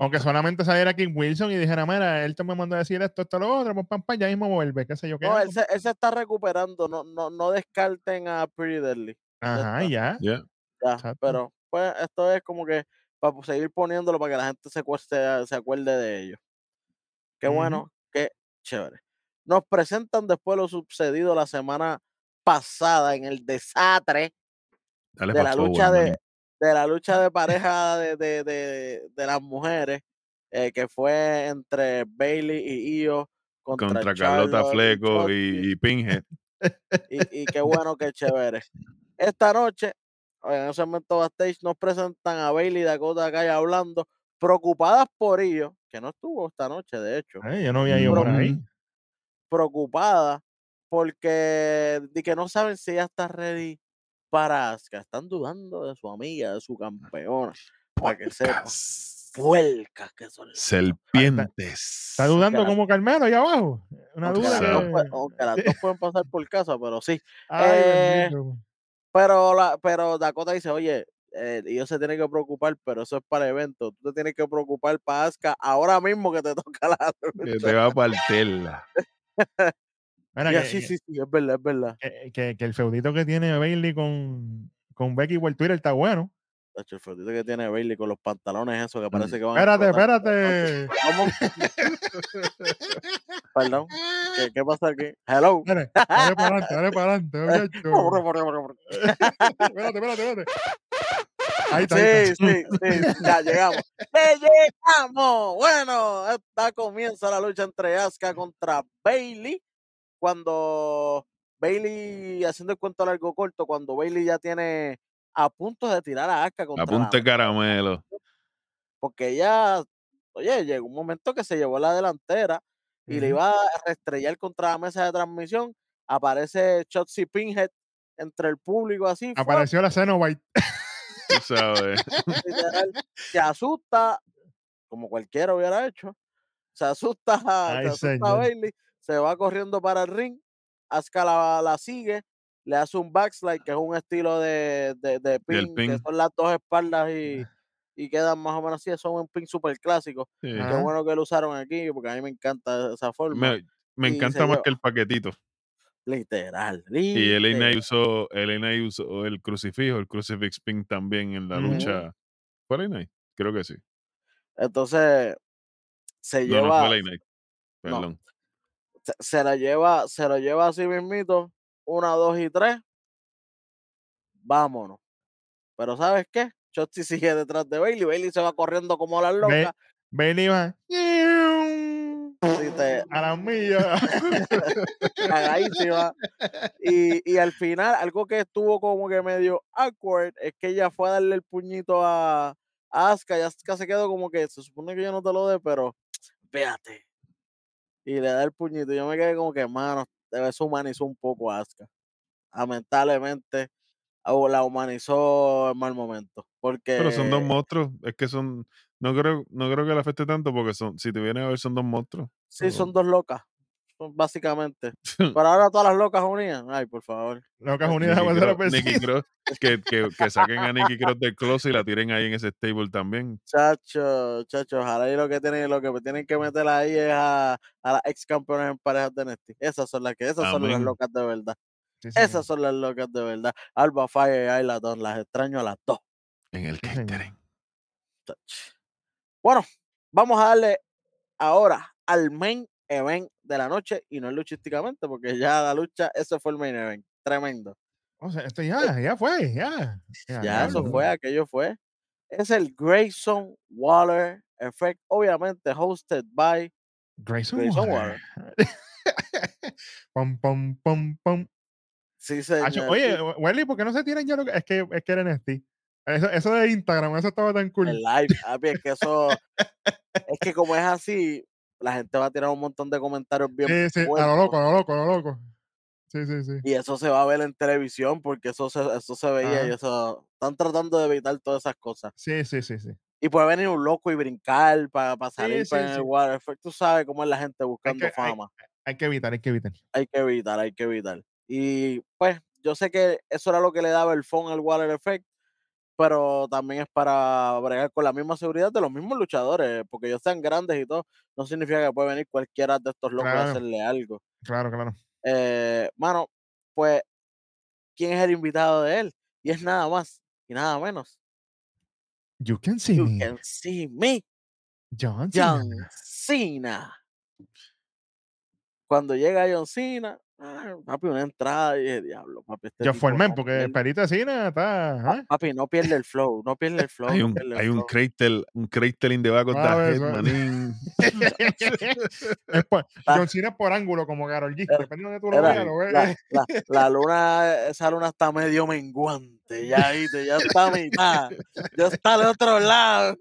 Aunque 0.00 0.18
solamente 0.18 0.64
saliera 0.64 0.94
King 0.94 1.12
Wilson 1.14 1.50
y 1.50 1.56
dijera, 1.56 1.86
mira, 1.86 2.24
él 2.24 2.34
te 2.34 2.44
me 2.44 2.54
mandó 2.54 2.76
a 2.76 2.78
decir 2.80 3.00
esto, 3.02 3.22
esto, 3.22 3.38
lo 3.38 3.58
otro, 3.58 3.74
pues 3.74 3.86
pam, 3.86 4.02
pam, 4.02 4.18
ya 4.18 4.26
mismo 4.28 4.48
vuelve, 4.48 4.86
qué 4.86 4.96
sé 4.96 5.08
yo 5.08 5.18
qué. 5.18 5.26
No, 5.26 5.38
él 5.38 5.52
se, 5.52 5.64
él 5.70 5.80
se 5.80 5.90
está 5.90 6.10
recuperando. 6.10 6.88
No, 6.88 7.04
no, 7.04 7.30
no 7.30 7.50
descarten 7.50 8.28
a 8.28 8.46
Pretty 8.46 8.80
Deadly. 8.80 9.16
Ajá, 9.40 9.82
ya. 9.84 10.16
Ya. 10.20 10.42
Ya, 10.84 10.92
Exacto. 10.94 11.18
pero 11.20 11.52
pues 11.70 11.94
esto 12.00 12.32
es 12.32 12.42
como 12.42 12.66
que 12.66 12.84
para 13.20 13.34
seguir 13.44 13.70
poniéndolo 13.70 14.18
para 14.18 14.32
que 14.32 14.36
la 14.38 14.46
gente 14.46 14.68
se, 14.68 14.82
se, 14.82 15.46
se 15.46 15.54
acuerde 15.54 15.96
de 15.96 16.22
ellos. 16.22 16.38
Qué 17.40 17.48
bueno, 17.48 17.90
qué 18.12 18.30
chévere. 18.62 18.98
Nos 19.44 19.62
presentan 19.68 20.26
después 20.26 20.56
lo 20.56 20.68
sucedido 20.68 21.34
la 21.34 21.46
semana 21.46 21.98
pasada 22.44 23.14
en 23.14 23.24
el 23.24 23.44
desastre 23.44 24.32
Dale 25.12 25.32
de 25.32 25.42
la 25.42 25.54
lucha 25.54 25.90
de, 25.90 26.16
de 26.60 26.74
la 26.74 26.86
lucha 26.86 27.20
de 27.20 27.30
pareja 27.30 27.96
de, 27.98 28.16
de, 28.16 28.44
de, 28.44 29.08
de 29.14 29.26
las 29.26 29.40
mujeres 29.42 30.00
eh, 30.50 30.70
que 30.72 30.88
fue 30.88 31.46
entre 31.46 32.04
Bailey 32.06 32.58
y 32.66 33.02
Io 33.02 33.28
contra, 33.62 33.88
Contra 33.88 34.14
Carlota 34.14 34.64
Fleco 34.66 35.30
y, 35.30 35.70
y 35.72 35.76
Pinhead. 35.76 36.24
y, 37.10 37.42
y 37.42 37.46
qué 37.46 37.60
bueno, 37.60 37.96
qué 37.96 38.12
chévere. 38.12 38.60
Esta 39.16 39.52
noche, 39.52 39.92
en 40.44 40.70
ese 40.70 40.84
momento 40.84 41.18
backstage, 41.18 41.58
nos 41.62 41.76
presentan 41.76 42.38
a 42.38 42.50
Bailey 42.50 42.82
y 42.82 42.84
Dakota 42.84 43.30
Kai 43.30 43.48
hablando, 43.48 44.06
preocupadas 44.38 45.06
por 45.16 45.40
ellos, 45.40 45.72
que 45.88 46.00
no 46.00 46.08
estuvo 46.08 46.48
esta 46.48 46.68
noche, 46.68 46.98
de 46.98 47.18
hecho, 47.18 47.38
Ay, 47.42 47.64
yo 47.64 47.72
no 47.72 47.82
había 47.82 48.00
ido 48.00 48.14
por 48.14 48.28
ahí. 48.28 48.58
preocupadas 49.48 50.40
porque 50.96 52.02
de 52.10 52.22
que 52.22 52.36
no 52.36 52.50
saben 52.50 52.76
si 52.76 52.90
ella 52.90 53.04
está 53.04 53.26
ready 53.26 53.80
para 54.28 54.72
Asuka. 54.72 54.98
Están 55.00 55.26
dudando 55.26 55.84
de 55.86 55.96
su 55.96 56.06
amiga, 56.06 56.52
de 56.52 56.60
su 56.60 56.76
campeona, 56.76 57.54
para 57.94 58.18
que 58.18 58.30
sepa. 58.30 58.62
Puercas 59.34 60.12
que 60.12 60.28
son. 60.28 60.48
Serpientes. 60.52 62.10
Está 62.10 62.26
dudando 62.26 62.66
como 62.66 62.86
Carmelo 62.86 63.24
allá 63.24 63.38
abajo. 63.38 63.82
Una 64.14 64.26
Aunque 64.28 64.42
duda 64.42 64.50
las, 64.50 64.60
dos, 64.60 64.82
que... 64.82 64.90
pue- 64.90 65.08
aunque 65.12 65.44
las 65.46 65.56
dos 65.64 65.74
pueden 65.80 65.96
pasar 65.98 66.24
por 66.30 66.46
casa, 66.50 66.78
pero 66.78 67.00
sí. 67.00 67.18
Ay, 67.48 67.70
Eh, 67.72 68.28
bendito. 68.28 68.56
Pero, 69.14 69.54
la, 69.54 69.78
pero 69.78 70.18
Dakota 70.18 70.52
dice, 70.52 70.68
oye, 70.68 71.06
eh, 71.34 71.62
ellos 71.64 71.88
se 71.88 71.98
tienen 71.98 72.18
que 72.20 72.28
preocupar, 72.28 72.76
pero 72.84 73.00
eso 73.04 73.16
es 73.16 73.22
para 73.26 73.46
el 73.46 73.52
evento. 73.52 73.92
Tú 73.92 74.10
te 74.10 74.12
tienes 74.12 74.34
que 74.34 74.46
preocupar 74.46 75.00
para 75.00 75.24
Asuka 75.24 75.56
ahora 75.58 75.98
mismo 76.02 76.30
que 76.30 76.42
te 76.42 76.54
toca 76.54 76.88
la 76.88 77.12
Que 77.42 77.52
lucha. 77.52 77.66
te 77.66 77.72
va 77.72 77.86
a 77.86 77.90
partirla. 77.90 78.84
Mira, 80.34 80.52
Ya, 80.52 80.62
que, 80.62 80.68
sí, 80.68 80.80
que- 80.80 80.86
sí, 80.86 80.96
sí, 80.98 81.18
es 81.20 81.30
verdad, 81.30 81.56
es 81.56 81.62
verdad. 81.62 81.96
que- 82.32 82.56
que- 82.56 82.64
el 82.64 82.74
feudito 82.74 83.12
que 83.12 83.24
tiene 83.24 83.56
Bailey 83.58 83.94
con, 83.94 84.70
con 84.94 85.14
Becky 85.14 85.38
por 85.38 85.54
Twitter 85.54 85.76
está 85.76 85.92
bueno. 85.92 86.30
Tacho, 86.74 86.96
El 86.96 87.00
fotito 87.02 87.26
que 87.28 87.44
tiene 87.44 87.68
Bailey 87.68 87.98
con 87.98 88.08
los 88.08 88.18
pantalones 88.18 88.82
esos 88.82 89.02
que 89.04 89.10
parece 89.10 89.38
que 89.38 89.44
van 89.44 89.58
a 89.58 89.60
Espérate, 89.60 89.84
explotar. 89.88 90.16
espérate. 90.16 90.88
¿Cómo? 91.04 92.72
Perdón. 93.54 93.86
¿Qué, 94.36 94.50
qué 94.54 94.64
pasa 94.64 94.88
aquí? 94.88 95.12
Hello. 95.26 95.62
Dale, 95.66 95.90
dale 95.94 96.34
para 96.34 96.48
adelante, 96.56 96.74
dale 96.74 96.90
para 96.92 97.12
adelante. 97.12 97.38
Espérate, 99.60 99.98
espérate, 99.98 100.28
espérate. 100.30 100.44
Ahí 101.72 101.82
está, 101.84 101.96
ahí 101.96 102.26
Sí, 102.26 102.32
está. 102.32 102.46
sí, 102.46 102.64
sí, 102.80 103.14
ya 103.22 103.40
llegamos. 103.42 103.76
¡Le 104.12 104.38
llegamos! 104.38 105.54
Bueno, 105.56 106.30
esta 106.30 106.72
comienza 106.72 107.30
la 107.30 107.40
lucha 107.40 107.64
entre 107.64 107.96
Asuka 107.96 108.34
contra 108.34 108.82
Bailey. 109.04 109.60
Cuando 110.22 111.26
Bailey, 111.58 112.44
haciendo 112.44 112.74
el 112.74 112.78
cuento 112.78 113.04
largo 113.04 113.34
corto, 113.34 113.66
cuando 113.66 113.96
Bailey 113.96 114.24
ya 114.24 114.38
tiene 114.38 115.00
a 115.34 115.50
punto 115.50 115.88
de 115.88 116.00
tirar 116.00 116.30
a 116.30 116.44
Asuka 116.44 116.64
contra 116.64 116.84
A 116.84 116.86
punto 116.86 117.16
de 117.16 117.18
la 117.18 117.24
caramelo. 117.24 118.04
porque 119.00 119.30
ella, 119.30 119.82
oye, 120.32 120.64
llegó 120.64 120.86
un 120.86 120.94
momento 120.94 121.34
que 121.34 121.42
se 121.42 121.56
llevó 121.56 121.80
la 121.80 121.92
delantera 121.92 122.62
y 123.04 123.18
le 123.18 123.30
iba 123.30 123.50
a 123.50 123.54
restrellar 123.84 124.38
contra 124.38 124.70
la 124.70 124.78
mesa 124.78 125.04
de 125.04 125.10
transmisión. 125.10 125.74
Aparece 126.06 126.86
Shotzi 126.88 127.26
Pinhead 127.26 127.70
entre 128.16 128.48
el 128.48 128.58
público 128.58 129.08
así. 129.08 129.34
Apareció 129.36 129.82
la 129.82 129.90
White. 130.14 130.40
Tú 130.54 131.34
sabes. 131.56 132.00
literal, 132.46 132.92
se 133.14 133.40
asusta, 133.40 134.20
como 134.88 135.08
cualquiera 135.08 135.52
hubiera 135.52 135.84
hecho. 135.84 136.16
Se 136.74 136.84
asusta, 136.84 137.42
Ay, 137.44 137.86
se 137.86 137.88
asusta 137.88 138.30
a. 138.30 138.34
Bailey, 138.34 138.72
se 139.02 139.18
va 139.18 139.36
corriendo 139.36 139.80
para 139.80 140.02
el 140.02 140.08
ring. 140.08 140.38
Asuka 140.88 141.24
la, 141.24 141.60
la 141.62 141.76
sigue, 141.78 142.22
le 142.64 142.76
hace 142.76 142.96
un 142.96 143.12
backslide, 143.12 143.62
que 143.64 143.72
es 143.72 143.76
un 143.76 143.96
estilo 143.96 144.38
de, 144.38 144.94
de, 144.94 145.40
pin, 145.40 145.74
que 145.74 145.98
son 145.98 146.16
las 146.16 146.30
dos 146.36 146.52
espaldas 146.52 147.10
y, 147.10 147.44
y 147.96 148.08
quedan 148.08 148.38
más 148.38 148.54
o 148.54 148.62
menos 148.62 148.74
así. 148.74 148.96
Son 148.98 149.14
un 149.14 149.28
pin 149.28 149.46
súper 149.46 149.78
clásico. 149.78 150.28
Sí. 150.40 150.52
Qué 150.52 150.80
bueno 150.82 151.04
que 151.04 151.14
lo 151.14 151.22
usaron 151.22 151.56
aquí, 151.56 151.90
porque 151.92 152.10
a 152.10 152.14
mí 152.14 152.22
me 152.22 152.30
encanta 152.30 152.94
esa 152.94 153.12
forma. 153.12 153.58
Me, 153.96 154.08
encanta 154.08 154.46
más 154.46 154.58
que 154.62 154.70
el 154.70 154.78
paquetito. 154.78 155.30
Literal. 156.04 156.84
Y 156.90 157.30
Elena 157.30 157.68
literal. 157.68 157.78
usó, 157.78 158.30
Elena 158.30 158.70
usó 158.86 159.24
el 159.24 159.40
crucifijo, 159.40 159.98
el 159.98 160.06
crucifix 160.06 160.60
pin 160.60 160.84
también 160.84 161.34
en 161.34 161.48
la 161.48 161.58
lucha. 161.58 162.14
¿Fue 162.68 162.76
Elena? 162.76 163.06
Creo 163.34 163.52
que 163.52 163.64
sí. 163.64 163.74
Entonces, 164.56 165.36
se 166.20 166.46
No, 166.46 166.56
no 166.56 166.62
lleva, 166.62 166.86
fue 166.86 166.98
Elena. 166.98 167.12
no, 167.12 167.20
Perdón. 167.82 168.20
Se, 169.02 169.12
se 169.20 169.44
la 169.44 169.56
lleva, 169.56 170.06
se 170.08 170.28
lo 170.28 170.38
lleva 170.38 170.66
así 170.68 170.86
mismito, 170.86 171.50
una, 171.84 172.08
dos 172.10 172.38
y 172.38 172.50
tres, 172.50 172.78
vámonos. 174.34 174.98
Pero 175.76 175.96
¿sabes 175.96 176.26
qué? 176.30 176.50
Shotzi 176.72 177.04
sigue 177.04 177.34
detrás 177.34 177.68
de 177.68 177.78
Bailey, 177.78 178.04
Bailey 178.04 178.30
se 178.30 178.40
va 178.40 178.52
corriendo 178.52 178.96
como 178.98 179.20
la 179.20 179.32
loca. 179.32 179.74
Bailey 180.10 180.48
va 180.48 180.74
Sí, 180.88 182.70
te- 182.76 183.04
a 183.08 183.20
las 183.22 183.38
millas. 183.38 184.00
cagadísima. 185.16 186.12
Y, 186.80 187.30
y 187.32 187.38
al 187.38 187.52
final, 187.52 187.94
algo 187.94 188.26
que 188.26 188.40
estuvo 188.40 188.80
como 188.80 189.08
que 189.08 189.22
medio 189.22 189.62
awkward 189.72 190.34
es 190.40 190.52
que 190.58 190.68
ella 190.68 190.90
fue 190.90 191.08
a 191.08 191.12
darle 191.12 191.36
el 191.36 191.42
puñito 191.42 192.04
a, 192.04 192.56
a 192.90 193.10
Asuka 193.12 193.38
y 193.38 193.42
Asuka 193.42 193.76
se 193.76 193.86
quedó 193.86 194.08
como 194.08 194.28
que 194.28 194.48
se 194.48 194.60
supone 194.62 194.94
que 194.96 195.02
yo 195.02 195.12
no 195.12 195.22
te 195.22 195.32
lo 195.32 195.46
dé, 195.48 195.60
pero 195.60 195.94
véate. 196.50 197.06
Y 198.04 198.14
le 198.14 198.28
da 198.28 198.42
el 198.42 198.52
puñito. 198.52 198.92
Yo 198.92 199.06
me 199.08 199.16
quedé 199.16 199.36
como 199.36 199.52
que, 199.52 199.66
mano, 199.66 200.04
se 200.30 200.64
humanizó 200.64 201.04
un 201.04 201.16
poco 201.16 201.50
a 201.50 201.60
Asuka. 201.60 201.86
Lamentablemente, 202.54 203.68
la 204.24 204.64
humanizó 204.64 205.70
en 205.70 205.78
mal 205.78 205.94
momento. 205.94 206.46
Porque 206.60 206.96
Pero 206.98 207.12
son 207.12 207.30
dos 207.30 207.42
monstruos. 207.42 207.90
Es 208.02 208.14
que 208.14 208.28
son. 208.28 208.66
No 209.00 209.14
creo, 209.14 209.44
no 209.50 209.70
creo 209.70 209.84
que 209.84 209.94
le 209.94 210.00
afecte 210.00 210.24
tanto 210.26 210.52
porque 210.52 210.74
son, 210.74 210.96
si 210.98 211.12
te 211.12 211.20
vienes 211.20 211.42
a 211.42 211.48
ver, 211.48 211.58
son 211.58 211.74
dos 211.74 211.84
monstruos. 211.84 212.28
sí, 212.48 212.70
So, 212.70 212.78
son 212.78 212.92
dos 212.92 213.04
locas. 213.04 213.42
Básicamente. 214.10 214.92
Pero 215.36 215.46
ahora 215.48 215.70
todas 215.70 215.88
las 215.88 215.96
locas 215.96 216.22
unidas. 216.22 216.64
Ay, 216.68 216.86
por 216.86 217.02
favor. 217.02 217.42
Locas 217.58 217.90
unidas 217.94 218.18
la 218.18 218.56
Cross, 219.00 219.24
que, 219.60 219.80
que, 219.82 220.08
que 220.16 220.30
saquen 220.30 220.58
a 220.58 220.72
Nikki 220.72 220.98
Cross 220.98 221.18
del 221.18 221.34
closet 221.34 221.70
y 221.70 221.74
la 221.74 221.84
tiren 221.84 222.10
ahí 222.10 222.26
en 222.26 222.34
ese 222.34 222.48
stable 222.48 222.88
también. 222.90 223.40
Chacho, 223.44 224.44
chacho, 224.44 224.80
ojalá 224.80 225.10
y 225.10 225.16
lo 225.16 225.28
que 225.28 225.40
tienen, 225.40 225.68
lo 225.68 225.80
que 225.80 225.92
tienen 226.00 226.26
que 226.26 226.38
meter 226.38 226.66
ahí 226.68 226.96
es 226.96 227.12
a, 227.12 227.54
a 227.82 227.92
las 227.92 228.02
ex 228.04 228.26
campeones 228.26 228.70
en 228.70 228.78
parejas 228.78 229.14
de 229.14 229.24
NXT. 229.24 229.50
Esas 229.60 229.88
son 229.90 230.02
las 230.02 230.14
que, 230.14 230.28
esas 230.28 230.50
son 230.50 230.68
las 230.68 230.80
locas 230.80 231.12
de 231.12 231.24
verdad. 231.24 231.54
Sí. 232.00 232.08
Esas 232.16 232.44
son 232.44 232.62
las 232.62 232.74
locas 232.74 233.06
de 233.12 233.22
verdad. 233.22 233.52
Alba 233.74 234.08
Fire 234.08 234.46
y 234.46 234.48
Ayla 234.48 234.80
Dawn, 234.80 235.02
las 235.02 235.20
extraño 235.20 235.60
a 235.60 235.62
las 235.62 235.76
dos. 235.86 235.98
En 236.52 236.66
el 236.66 236.80
catering. 236.80 237.36
Bueno, 239.42 239.64
vamos 240.12 240.40
a 240.40 240.48
darle 240.48 240.78
ahora 241.38 241.94
al 242.06 242.30
main 242.30 242.66
event 242.88 243.28
de 243.52 243.58
la 243.58 243.68
noche 243.68 244.04
y 244.08 244.20
no 244.20 244.28
es 244.28 244.34
luchísticamente, 244.34 245.06
porque 245.06 245.36
ya 245.38 245.62
la 245.62 245.74
lucha, 245.74 246.10
ese 246.14 246.40
fue 246.40 246.52
el 246.52 246.58
main 246.58 246.74
event. 246.74 247.04
Tremendo. 247.22 247.76
O 248.18 248.30
sea, 248.30 248.42
esto 248.42 248.62
ya, 248.62 248.98
ya 249.00 249.16
fue, 249.16 249.52
ya. 249.52 250.00
Ya 250.28 250.64
eso 250.64 250.80
diablo. 250.80 250.90
fue, 250.90 251.06
aquello 251.06 251.46
fue. 251.46 251.76
Es 252.28 252.50
el 252.50 252.74
Grayson 252.74 253.54
Waller 253.70 254.40
Effect, 254.58 255.00
obviamente 255.08 255.72
hosted 255.76 256.24
by 256.32 256.72
Grayson, 257.18 257.58
Grayson 257.58 257.90
Waller. 257.90 258.20
pom, 260.14 260.38
pom, 260.38 260.76
pom, 260.82 261.16
pom. 261.22 261.46
Sí, 262.18 262.38
Acho, 262.38 262.70
señor. 262.70 262.88
oye, 262.88 263.20
Welly, 263.38 263.64
¿por 263.64 263.76
qué 263.76 263.84
no 263.84 263.92
se 263.92 264.04
tiran 264.04 264.26
ya 264.26 264.36
lo 264.36 264.44
que 264.44 264.52
es 264.52 264.64
que 264.64 264.86
es 264.90 265.02
que 265.04 265.12
era? 265.12 265.40
Eso, 266.06 266.30
eso 266.30 266.54
de 266.54 266.70
Instagram, 266.70 267.16
eso 267.16 267.28
estaba 267.28 267.52
tan 267.52 267.70
cool. 267.70 267.88
el 267.88 268.00
live, 268.00 268.28
papi, 268.42 268.68
es 268.68 268.82
que 268.82 268.90
eso, 268.90 269.30
es 269.30 270.38
que 270.40 270.52
como 270.52 270.74
es 270.74 270.82
así, 270.82 271.44
la 271.82 271.92
gente 271.94 272.16
va 272.18 272.26
a 272.26 272.30
tirar 272.30 272.50
un 272.50 272.60
montón 272.60 272.88
de 272.90 272.98
comentarios 273.00 273.50
bien 273.54 273.68
Sí, 273.90 274.00
sí, 274.02 274.06
a 274.18 274.26
lo 274.26 274.36
loco, 274.36 274.56
a 274.56 274.62
lo 274.62 274.72
loco, 274.72 274.92
a 274.92 274.96
lo 274.96 275.06
loco. 275.06 275.38
Sí, 276.08 276.26
sí, 276.26 276.44
sí. 276.44 276.52
y 276.62 276.74
eso 276.74 276.98
se 276.98 277.08
va 277.08 277.22
a 277.22 277.26
ver 277.26 277.40
en 277.40 277.54
televisión 277.54 278.20
porque 278.20 278.50
eso 278.50 278.68
se, 278.68 278.80
eso 278.96 279.14
se 279.16 279.30
veía 279.30 279.66
y 279.66 279.70
eso, 279.72 280.26
están 280.34 280.54
tratando 280.56 280.98
de 280.98 281.06
evitar 281.06 281.38
todas 281.40 281.62
esas 281.62 281.74
cosas. 281.76 282.12
Sí, 282.16 282.44
sí, 282.44 282.60
sí, 282.60 282.78
sí. 282.78 282.90
Y 283.18 283.28
puede 283.30 283.46
venir 283.46 283.68
un 283.68 283.82
loco 283.82 284.10
y 284.10 284.14
brincar 284.14 284.90
para 284.90 285.16
Sí, 285.30 285.36
salir 285.36 285.64
sí, 285.64 285.70
para 285.70 285.90
el 285.94 285.94
sí. 285.94 286.00
Water 286.02 286.34
Effect. 286.34 286.60
Tú 286.60 286.70
sabes 286.70 287.06
cómo 287.06 287.22
es 287.22 287.30
la 287.30 287.38
gente 287.38 287.64
buscando 287.64 288.00
que- 288.00 288.12
hay- 288.14 288.30
fama. 288.30 288.50
Hay 288.84 288.96
que 288.96 289.04
evitar, 289.06 289.32
hay 289.32 289.38
que 289.38 289.48
evitar. 289.48 289.72
hay 289.92 290.06
que 290.06 290.18
evitar, 290.18 290.58
hay 290.60 290.72
que 290.74 290.82
evitar. 290.82 291.22
Y 291.48 292.00
pues 292.18 292.38
yo 292.58 292.74
sé 292.74 292.90
que 292.90 293.20
eso 293.30 293.50
era 293.50 293.60
lo 293.60 293.72
que 293.72 293.80
le 293.80 293.88
daba 293.90 294.12
el 294.12 294.24
phone 294.24 294.52
al 294.52 294.60
Water 294.60 294.90
Effect, 294.90 295.24
pero 295.96 296.48
también 296.50 296.82
es 296.82 296.88
para 296.92 297.58
bregar 297.60 297.90
con 297.92 298.04
la 298.04 298.12
misma 298.12 298.36
seguridad 298.36 298.72
de 298.72 298.80
los 298.80 298.90
mismos 298.90 299.18
luchadores, 299.18 299.84
porque 299.90 300.08
ellos 300.08 300.20
sean 300.22 300.40
grandes 300.42 300.80
y 300.82 300.86
todo, 300.86 301.06
no 301.36 301.46
significa 301.46 301.84
que 301.86 301.92
puede 301.92 302.08
venir 302.08 302.26
cualquiera 302.30 302.78
de 302.78 302.90
estos 302.90 303.12
locos 303.12 303.30
a 303.30 303.50
hacerle 303.50 303.80
algo. 303.80 304.20
Claro, 304.42 304.70
claro. 304.70 304.94
Eh, 305.24 305.88
mano, 305.96 306.28
pues, 306.74 307.02
¿quién 307.96 308.12
es 308.12 308.22
el 308.24 308.32
invitado 308.32 308.82
de 308.82 309.00
él? 309.00 309.12
Y 309.42 309.50
es 309.50 309.62
nada 309.62 309.88
más 309.88 310.20
y 310.48 310.54
nada 310.54 310.78
menos. 310.78 311.18
You 312.38 312.58
can 312.58 312.78
see 312.78 312.96
You 312.96 313.06
me. 313.06 313.18
can 313.18 313.38
see 313.42 313.88
me, 313.88 314.24
John 314.98 315.30
Cena. 315.30 315.58
John 315.58 315.70
Cena. 315.90 316.96
Cuando 318.88 319.14
llega 319.14 319.46
John 319.52 319.66
Cena, 319.66 320.18
ah, 320.42 320.76
papi, 320.84 321.06
una 321.06 321.22
entrada 321.22 321.78
y 321.78 321.82
dije, 321.82 322.02
diablo, 322.02 322.42
papi, 322.42 322.68
este 322.68 322.84
Yo 322.84 322.94
formé, 322.94 323.28
no 323.28 323.34
porque 323.34 323.52
el 323.52 323.58
pierde". 323.58 323.72
perito 323.72 324.00
de 324.02 324.08
Cena 324.08 324.48
está. 324.48 325.10
¿ah? 325.10 325.24
Papi, 325.28 325.52
no 325.52 325.66
pierde 325.68 325.94
el 325.94 326.04
flow, 326.04 326.42
no 326.44 326.56
pierde 326.56 326.82
el 326.82 326.88
flow. 326.88 327.10
Hay 327.10 327.22
un, 327.22 327.34
hay 327.56 327.68
un 327.68 327.84
flow. 327.86 328.44
Un 328.54 328.66
Kratel 328.66 329.12
in 329.12 329.22
the 329.22 329.30
back 329.30 329.48
of 329.48 329.54
the. 329.54 330.72
John 333.06 333.28
Cena 333.28 333.48
es 333.48 333.54
por 333.56 333.72
ángulo, 333.72 334.06
como 334.06 334.26
Garol 334.26 334.54
G. 334.54 334.66
Dependiendo 334.78 335.10
de 335.10 335.20
tú 335.20 335.30
lo 335.30 335.42
veas, 335.42 335.64
lo 335.64 335.76
ves. 335.78 335.92
la, 335.92 336.14
la, 336.30 336.44
la 336.68 336.90
luna, 336.90 337.54
esa 337.68 337.90
luna 337.90 338.08
está 338.08 338.32
medio 338.32 338.66
menguante, 338.66 339.66
ya 339.66 339.90
viste, 339.92 340.26
ya 340.26 340.36
está 340.38 340.66
a 340.66 340.70
mitad, 340.70 341.30
ya 341.76 341.86
está 341.86 342.14
al 342.14 342.26
otro 342.26 342.60
lado. 342.60 343.16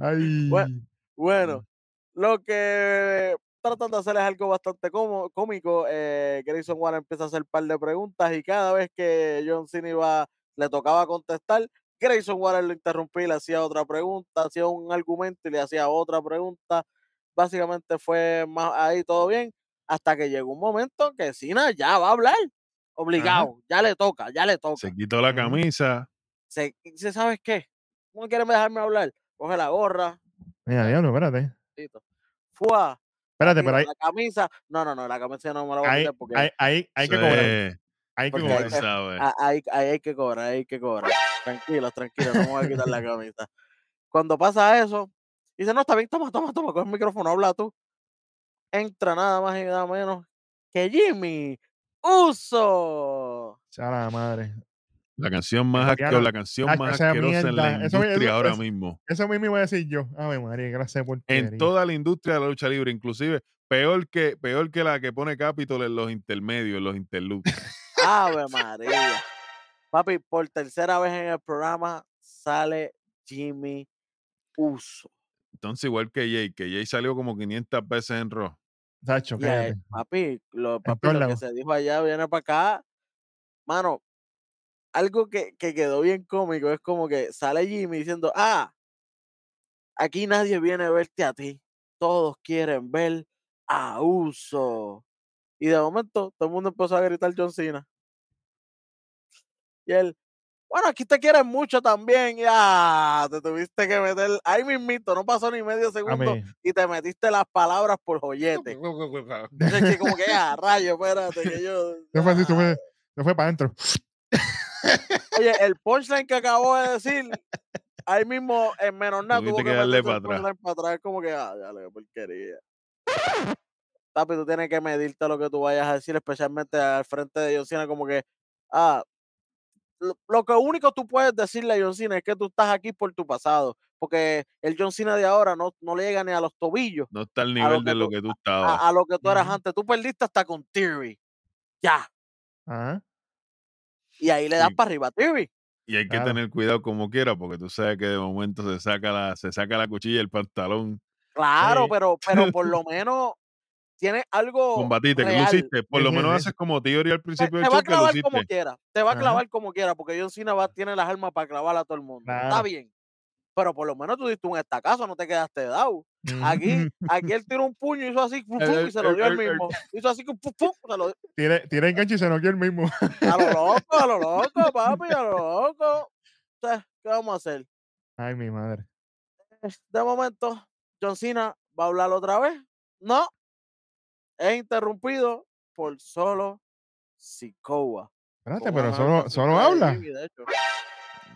Ay. 0.00 0.50
Bueno, 1.20 1.66
lo 2.14 2.44
que 2.44 3.34
tratan 3.62 3.90
de 3.90 3.96
hacer 3.98 4.16
es 4.16 4.22
algo 4.22 4.48
bastante 4.48 4.90
cómo- 4.90 5.30
cómico. 5.30 5.86
Eh, 5.88 6.42
Grayson 6.46 6.76
Waller 6.78 6.98
empieza 6.98 7.24
a 7.24 7.26
hacer 7.26 7.42
un 7.42 7.48
par 7.50 7.64
de 7.64 7.78
preguntas 7.78 8.32
y 8.36 8.42
cada 8.42 8.72
vez 8.72 8.88
que 8.96 9.44
John 9.46 9.66
Cena 9.68 9.88
iba, 9.90 10.26
le 10.56 10.68
tocaba 10.68 11.06
contestar, 11.06 11.66
Grayson 12.00 12.36
Waller 12.40 12.64
lo 12.64 12.72
interrumpía 12.72 13.24
y 13.24 13.28
le 13.28 13.34
hacía 13.34 13.62
otra 13.62 13.84
pregunta, 13.84 14.42
hacía 14.42 14.66
un 14.66 14.92
argumento 14.92 15.40
y 15.48 15.50
le 15.50 15.60
hacía 15.60 15.88
otra 15.88 16.20
pregunta. 16.22 16.82
Básicamente 17.36 17.98
fue 17.98 18.44
más 18.48 18.72
ahí 18.74 19.04
todo 19.04 19.26
bien, 19.28 19.52
hasta 19.86 20.16
que 20.16 20.28
llegó 20.30 20.52
un 20.52 20.60
momento 20.60 21.12
que 21.16 21.32
Cena 21.34 21.70
ya 21.70 21.98
va 21.98 22.08
a 22.08 22.12
hablar, 22.12 22.36
obligado, 22.94 23.60
ya 23.68 23.80
le 23.82 23.94
toca, 23.94 24.28
ya 24.34 24.44
le 24.46 24.58
toca. 24.58 24.76
Se 24.76 24.94
quitó 24.94 25.20
la 25.20 25.34
camisa. 25.34 26.08
Se, 26.48 26.74
dice, 26.82 27.12
¿sabes 27.12 27.38
qué? 27.42 27.66
¿No 28.14 28.26
quieres 28.28 28.48
dejarme 28.48 28.80
hablar? 28.80 29.12
Coge 29.36 29.56
la 29.56 29.68
gorra, 29.68 30.18
Mira, 30.64 30.86
diablo, 30.86 31.08
espérate. 31.08 31.54
Fua, 32.52 33.00
Espérate, 33.38 33.62
pero 33.62 33.76
ahí, 33.76 33.84
La 33.86 33.94
camisa, 33.94 34.48
no, 34.68 34.84
no, 34.84 34.96
no, 34.96 35.06
la 35.06 35.20
camisa 35.20 35.52
no 35.52 35.64
me 35.64 35.76
la 35.76 35.80
voy 35.80 35.88
a 35.88 35.92
ahí, 35.92 36.02
quitar 36.02 36.14
porque 36.16 36.36
ahí, 36.36 36.50
ahí 36.58 36.90
hay 36.92 37.08
que 37.08 37.14
Eso 37.14 37.24
cobrar. 37.24 37.78
Hay 38.16 38.32
que 38.32 38.42
ya 38.42 38.58
hay 38.58 38.64
cobrar. 38.64 39.34
ahí, 39.38 39.62
ahí 39.70 39.88
hay 39.90 40.00
que 40.00 40.16
cobrar, 40.16 40.44
ahí 40.46 40.56
hay 40.56 40.64
que 40.66 40.80
cobrar. 40.80 41.10
Tranquilo, 41.44 41.90
tranquilo, 41.92 42.34
no 42.34 42.40
me 42.40 42.46
voy 42.48 42.64
a 42.64 42.68
quitar 42.68 42.88
la 42.88 43.00
camisa. 43.00 43.46
Cuando 44.08 44.36
pasa 44.36 44.82
eso, 44.82 45.08
dice, 45.56 45.72
no, 45.72 45.82
está 45.82 45.94
bien, 45.94 46.08
toma, 46.08 46.32
toma, 46.32 46.52
toma, 46.52 46.72
coge 46.72 46.84
el 46.84 46.92
micrófono, 46.92 47.30
habla 47.30 47.54
tú. 47.54 47.72
Entra 48.72 49.14
nada 49.14 49.40
más 49.40 49.56
y 49.56 49.64
nada 49.64 49.86
menos 49.86 50.26
que 50.72 50.90
Jimmy 50.90 51.60
Uso. 52.02 53.60
Sea 53.70 53.88
la 53.88 54.10
madre. 54.10 54.52
La 55.18 55.30
canción 55.30 55.66
más 55.66 55.90
asquerosa, 55.90 56.20
la 56.22 56.32
canción 56.32 56.66
más 56.78 56.94
esa 56.94 57.08
asquerosa 57.08 57.48
en 57.48 57.56
la 57.56 57.84
eso- 57.84 57.96
industria 57.98 58.12
eso- 58.28 58.32
ahora 58.34 58.48
eso- 58.50 58.58
mismo. 58.58 59.00
Eso 59.08 59.28
mismo 59.28 59.46
iba 59.46 59.58
a 59.58 59.60
decir 59.62 59.86
yo. 59.88 60.08
Ave 60.16 60.38
María, 60.38 60.66
de 60.78 61.04
porquería. 61.04 61.48
En 61.48 61.58
toda 61.58 61.84
la 61.84 61.92
industria 61.92 62.34
de 62.34 62.40
la 62.40 62.46
lucha 62.46 62.68
libre, 62.68 62.90
inclusive 62.92 63.42
peor 63.66 64.08
que, 64.08 64.36
peor 64.36 64.70
que 64.70 64.84
la 64.84 65.00
que 65.00 65.12
pone 65.12 65.36
Capitol 65.36 65.82
en 65.82 65.96
los 65.96 66.10
intermedios, 66.10 66.78
en 66.78 66.84
los 66.84 66.96
interludes. 66.96 67.52
Ave 68.06 68.44
María. 68.50 69.12
Papi, 69.90 70.18
por 70.18 70.48
tercera 70.48 70.98
vez 71.00 71.12
en 71.12 71.26
el 71.28 71.40
programa 71.40 72.04
sale 72.20 72.94
Jimmy 73.26 73.88
Uso. 74.56 75.10
Entonces, 75.52 75.84
igual 75.84 76.10
que 76.12 76.20
Jay, 76.20 76.52
que 76.52 76.64
Jay 76.70 76.86
salió 76.86 77.14
como 77.16 77.36
500 77.36 77.86
veces 77.88 78.20
en 78.20 78.30
Raw. 78.30 78.56
Tacho, 79.04 79.36
Y 79.40 79.44
ahí, 79.44 79.50
cállate. 79.72 79.80
papi, 79.88 80.40
lo, 80.52 80.80
papi, 80.80 81.12
lo 81.12 81.28
que 81.28 81.36
se 81.36 81.52
dijo 81.52 81.72
allá 81.72 82.02
viene 82.02 82.26
para 82.28 82.40
acá. 82.40 82.84
Mano, 83.66 84.02
algo 84.92 85.28
que, 85.28 85.54
que 85.56 85.74
quedó 85.74 86.00
bien 86.00 86.24
cómico 86.24 86.70
es 86.70 86.80
como 86.80 87.08
que 87.08 87.32
sale 87.32 87.66
Jimmy 87.66 87.98
diciendo, 87.98 88.32
ah, 88.34 88.72
aquí 89.96 90.26
nadie 90.26 90.58
viene 90.60 90.84
a 90.84 90.90
verte 90.90 91.24
a 91.24 91.32
ti. 91.32 91.60
Todos 91.98 92.36
quieren 92.42 92.90
ver 92.90 93.26
a 93.66 94.00
Uso. 94.00 95.04
Y 95.60 95.66
de 95.66 95.78
momento 95.78 96.32
todo 96.38 96.48
el 96.48 96.52
mundo 96.52 96.70
empezó 96.70 96.96
a 96.96 97.00
gritar 97.00 97.32
John 97.36 97.52
Cena. 97.52 97.86
Y 99.84 99.92
él, 99.92 100.16
bueno, 100.70 100.88
aquí 100.88 101.04
te 101.04 101.18
quieren 101.18 101.46
mucho 101.46 101.80
también. 101.82 102.36
Ya, 102.36 103.26
te 103.30 103.40
tuviste 103.40 103.88
que 103.88 104.00
meter 104.00 104.38
ahí 104.44 104.62
mismito, 104.62 105.14
no 105.14 105.24
pasó 105.24 105.50
ni 105.50 105.62
medio 105.62 105.90
segundo 105.90 106.36
y 106.62 106.72
te 106.72 106.86
metiste 106.86 107.30
las 107.30 107.44
palabras 107.50 107.96
por 108.04 108.20
joyete. 108.20 108.78
Como 109.98 110.16
que, 110.16 110.24
ah, 110.32 110.56
rayo, 110.56 110.92
espérate, 110.92 111.42
que 111.42 111.62
yo. 111.62 111.94
Se 112.12 112.22
fue 112.22 112.32
así, 112.32 112.44
se 112.44 112.52
ah". 112.52 112.76
fue 113.16 113.34
para 113.34 113.44
adentro. 113.44 113.74
Oye, 115.38 115.52
el 115.64 115.76
punchline 115.76 116.26
que 116.26 116.34
acabo 116.34 116.76
de 116.76 116.88
decir, 116.90 117.24
ahí 118.06 118.24
mismo 118.24 118.72
en 118.80 118.96
menos 118.98 119.24
nada 119.26 119.42
tuvo 119.42 119.62
que 119.62 119.64
que 119.64 119.70
darle 119.74 120.02
meterse 120.02 120.02
pa' 120.02 120.16
el 120.16 120.16
atrás. 120.16 120.56
para 120.62 120.72
atrás, 120.72 120.98
como 121.02 121.20
que, 121.22 121.32
ah, 121.32 121.54
ya 121.58 121.72
le 121.72 121.90
porquería. 121.90 122.56
Papi, 124.12 124.34
tú 124.34 124.46
tienes 124.46 124.68
que 124.68 124.80
medirte 124.80 125.28
lo 125.28 125.38
que 125.38 125.50
tú 125.50 125.60
vayas 125.60 125.86
a 125.86 125.94
decir, 125.94 126.16
especialmente 126.16 126.78
al 126.78 127.04
frente 127.04 127.38
de 127.40 127.56
John 127.56 127.66
Cena, 127.66 127.86
como 127.86 128.06
que, 128.06 128.22
ah, 128.72 129.02
lo, 130.00 130.16
lo 130.28 130.44
que 130.44 130.52
único 130.54 130.92
tú 130.92 131.06
puedes 131.06 131.34
decirle 131.34 131.74
a 131.74 131.80
John 131.84 131.94
Cena 131.94 132.16
es 132.18 132.22
que 132.22 132.36
tú 132.36 132.46
estás 132.46 132.72
aquí 132.72 132.92
por 132.92 133.12
tu 133.14 133.26
pasado, 133.26 133.76
porque 133.98 134.44
el 134.62 134.76
John 134.78 134.92
Cena 134.92 135.16
de 135.16 135.24
ahora 135.24 135.56
no, 135.56 135.74
no 135.80 135.94
le 135.96 136.04
llega 136.04 136.24
ni 136.24 136.32
a 136.32 136.40
los 136.40 136.52
tobillos 136.58 137.08
No 137.10 137.22
está 137.22 137.42
al 137.42 137.52
nivel 137.54 137.84
de 137.84 137.94
lo 137.94 138.08
que 138.08 138.22
tú 138.22 138.30
estabas. 138.30 138.80
a, 138.80 138.88
a 138.88 138.92
lo 138.92 139.04
que 139.04 139.18
tú 139.18 139.28
eras 139.30 139.48
antes. 139.48 139.74
Tú 139.74 139.84
perdiste 139.84 140.24
hasta 140.24 140.44
con 140.44 140.64
Theory. 140.72 141.18
Ya. 141.82 142.08
Ajá. 142.66 143.02
Y 144.18 144.30
ahí 144.30 144.48
le 144.48 144.56
das 144.56 144.68
Sí. 144.68 144.74
para 144.74 144.88
arriba 144.88 145.06
a 145.08 145.10
Theory. 145.10 145.50
Y 145.86 145.96
hay 145.96 146.04
que 146.04 146.10
Claro. 146.10 146.26
tener 146.26 146.50
cuidado 146.50 146.82
como 146.82 147.08
quiera, 147.08 147.34
porque 147.36 147.56
tú 147.58 147.70
sabes 147.70 147.96
que 147.98 148.06
de 148.06 148.18
momento 148.18 148.62
se 148.62 148.80
saca 148.80 149.10
la, 149.12 149.36
se 149.36 149.50
saca 149.52 149.78
la 149.78 149.88
cuchilla 149.88 150.16
y 150.16 150.18
el 150.20 150.28
pantalón. 150.28 151.00
Claro, 151.34 151.84
Sí. 151.84 151.88
pero, 151.92 152.18
pero 152.26 152.52
por 152.52 152.66
lo 152.80 152.84
menos 152.84 153.32
tiene 153.98 154.24
algo. 154.30 154.74
Combatiste, 154.76 155.24
que 155.24 155.38
luciste. 155.40 155.82
Por 155.84 156.02
lo 156.02 156.12
menos 156.12 156.34
haces 156.34 156.52
como 156.52 156.80
teoría 156.82 157.14
al 157.14 157.18
Te, 157.20 157.24
principio 157.24 157.58
te 157.58 157.64
del 157.64 157.72
va 157.74 157.78
a 157.78 157.82
clavar 157.82 158.20
como 158.22 158.42
quiera. 158.44 158.76
Te 158.92 159.02
va 159.02 159.10
a 159.10 159.12
Ajá. 159.14 159.20
clavar 159.20 159.48
como 159.48 159.72
quiera, 159.72 159.94
porque 159.94 160.20
John 160.20 160.30
Cena 160.30 160.54
va, 160.54 160.68
tiene 160.68 160.94
las 160.94 161.08
armas 161.08 161.32
para 161.32 161.48
clavar 161.48 161.76
a 161.76 161.84
todo 161.84 161.96
el 161.96 162.04
mundo. 162.04 162.30
Está 162.32 162.62
bien. 162.62 162.92
Pero 163.54 163.74
por 163.74 163.86
lo 163.88 163.96
menos 163.96 164.16
tú 164.18 164.28
diste 164.28 164.46
un 164.46 164.56
estacazo, 164.58 165.06
no 165.06 165.16
te 165.16 165.26
quedaste 165.26 165.64
dado. 165.64 166.04
Aquí, 166.42 166.88
aquí 167.08 167.32
él 167.32 167.44
tiró 167.46 167.64
un 167.66 167.74
puño, 167.74 168.06
hizo 168.08 168.22
así, 168.22 168.42
pum, 168.42 168.58
pum, 168.58 168.86
y 168.86 168.92
se 168.92 169.02
lo 169.02 169.14
dio 169.14 169.24
al 169.24 169.36
mismo. 169.36 169.68
Hizo 169.92 170.08
así, 170.08 170.24
pum, 170.24 170.38
pum, 170.38 170.70
se 170.88 170.96
lo 170.96 171.06
dio. 171.06 171.14
Tira, 171.36 171.62
tira 171.68 171.88
enganche 171.88 172.14
y 172.14 172.18
se 172.18 172.28
noqueó 172.28 172.50
el 172.50 172.56
mismo. 172.56 172.88
A 173.20 173.36
lo 173.36 173.50
loco, 173.50 173.98
a 173.98 174.06
lo 174.06 174.18
loco, 174.20 174.72
papi, 174.72 175.12
a 175.12 175.22
lo 175.22 175.38
loco. 175.38 176.10
Sea, 176.60 176.86
¿qué 177.02 177.08
vamos 177.08 177.32
a 177.32 177.36
hacer? 177.36 177.66
Ay, 178.16 178.34
mi 178.34 178.50
madre. 178.50 178.84
de 179.60 180.02
momento, 180.02 180.66
John 181.00 181.16
Cena 181.16 181.56
va 181.78 181.84
a 181.84 181.86
hablar 181.88 182.10
otra 182.10 182.38
vez. 182.40 182.60
No. 183.00 183.28
Es 184.38 184.56
interrumpido 184.56 185.46
por 185.74 186.00
solo 186.00 186.60
Sikoa. 187.16 188.10
Espérate, 188.44 188.72
pero 188.72 188.94
solo, 188.94 189.28
solo 189.28 189.58
habla. 189.58 190.00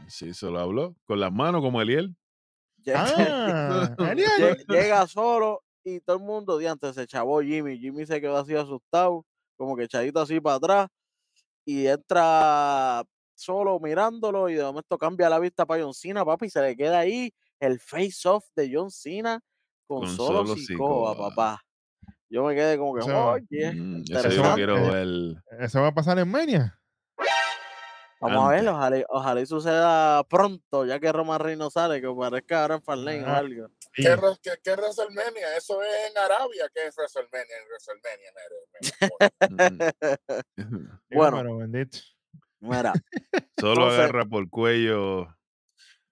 Sí, 0.09 0.33
se 0.35 0.47
lo 0.47 0.61
habló. 0.61 0.97
Con 1.05 1.21
las 1.21 1.33
manos 1.33 1.61
como 1.61 1.81
Eliel. 1.83 2.17
Ah, 2.95 3.95
Llega 4.69 5.07
solo 5.07 5.63
y 5.85 6.01
todo 6.01 6.17
el 6.17 6.23
mundo 6.23 6.59
de 6.59 6.69
antes 6.69 6.95
se 6.95 7.07
chavó 7.07 7.41
Jimmy. 7.43 7.79
Jimmy 7.79 8.07
se 8.07 8.21
quedó 8.21 8.37
así 8.37 8.55
asustado, 8.55 9.25
como 9.57 9.77
que 9.77 9.85
echadito 9.85 10.21
así 10.21 10.41
para 10.41 10.57
atrás. 10.57 10.89
Y 11.65 11.87
entra 11.87 13.05
solo 13.35 13.79
mirándolo 13.81 14.49
y 14.49 14.55
de 14.55 14.63
momento 14.65 14.99
cambia 14.99 15.29
la 15.29 15.39
vista 15.39 15.65
para 15.67 15.83
John 15.83 15.95
Cena, 15.95 16.25
papi, 16.25 16.47
y 16.47 16.51
se 16.51 16.61
le 16.63 16.77
queda 16.77 17.01
ahí 17.01 17.33
el 17.61 17.79
face-off 17.81 18.45
de 18.57 18.71
John 18.73 18.91
Cena 18.91 19.41
con, 19.87 20.01
Con 20.01 20.09
solo, 20.09 20.47
solo 20.47 20.57
Sikoa, 20.57 21.17
papá. 21.17 21.61
Yo 22.29 22.45
me 22.45 22.55
quedé 22.55 22.79
como 22.79 22.95
que, 22.95 23.03
oye, 23.03 23.73
Mm, 23.75 24.03
eso 24.11 24.31
yo 24.31 24.43
lo 24.43 24.49
interesante. 24.49 24.55
quiero 24.55 24.75
ver. 24.75 25.43
Eso 25.61 25.83
va 25.83 25.89
a 25.89 25.95
pasar 25.95 26.19
en 26.19 26.29
Mania. 26.31 26.79
Vamos 28.23 28.45
a 28.47 28.49
ver, 28.51 28.69
ojalá, 28.69 29.05
ojalá 29.09 29.41
y 29.41 29.47
suceda 29.47 30.23
pronto, 30.25 30.87
ya 30.87 31.01
que 31.01 31.11
Roman 31.13 31.41
Reigns 31.41 31.59
no 31.59 31.71
sale, 31.71 32.01
que 32.01 32.09
parezca 32.09 32.63
ahora 32.63 32.77
en 32.77 32.83
Farlane 32.83 33.25
o 33.25 33.29
algo. 33.29 33.69
¿Qué, 33.93 34.05
qué- 34.43 34.51
qué 34.63 34.71
WrestleMania? 34.75 35.57
Eso 35.57 35.83
es 35.83 36.11
en 36.11 36.17
Arabia. 36.19 36.65
¿Qué 36.73 36.87
es 36.87 36.97
WrestleMania? 36.97 37.57
En 37.59 37.69
WrestleMania, 37.69 38.31
Mm. 39.51 40.57
digo, 40.57 40.99
bueno. 41.11 41.37
pero 41.39 41.57
bendito. 41.59 41.99
Mira, 42.61 42.93
Solo 43.59 43.73
Entonces- 43.73 43.99
agarra 44.01 44.25
por 44.25 44.49
cuello 44.49 45.23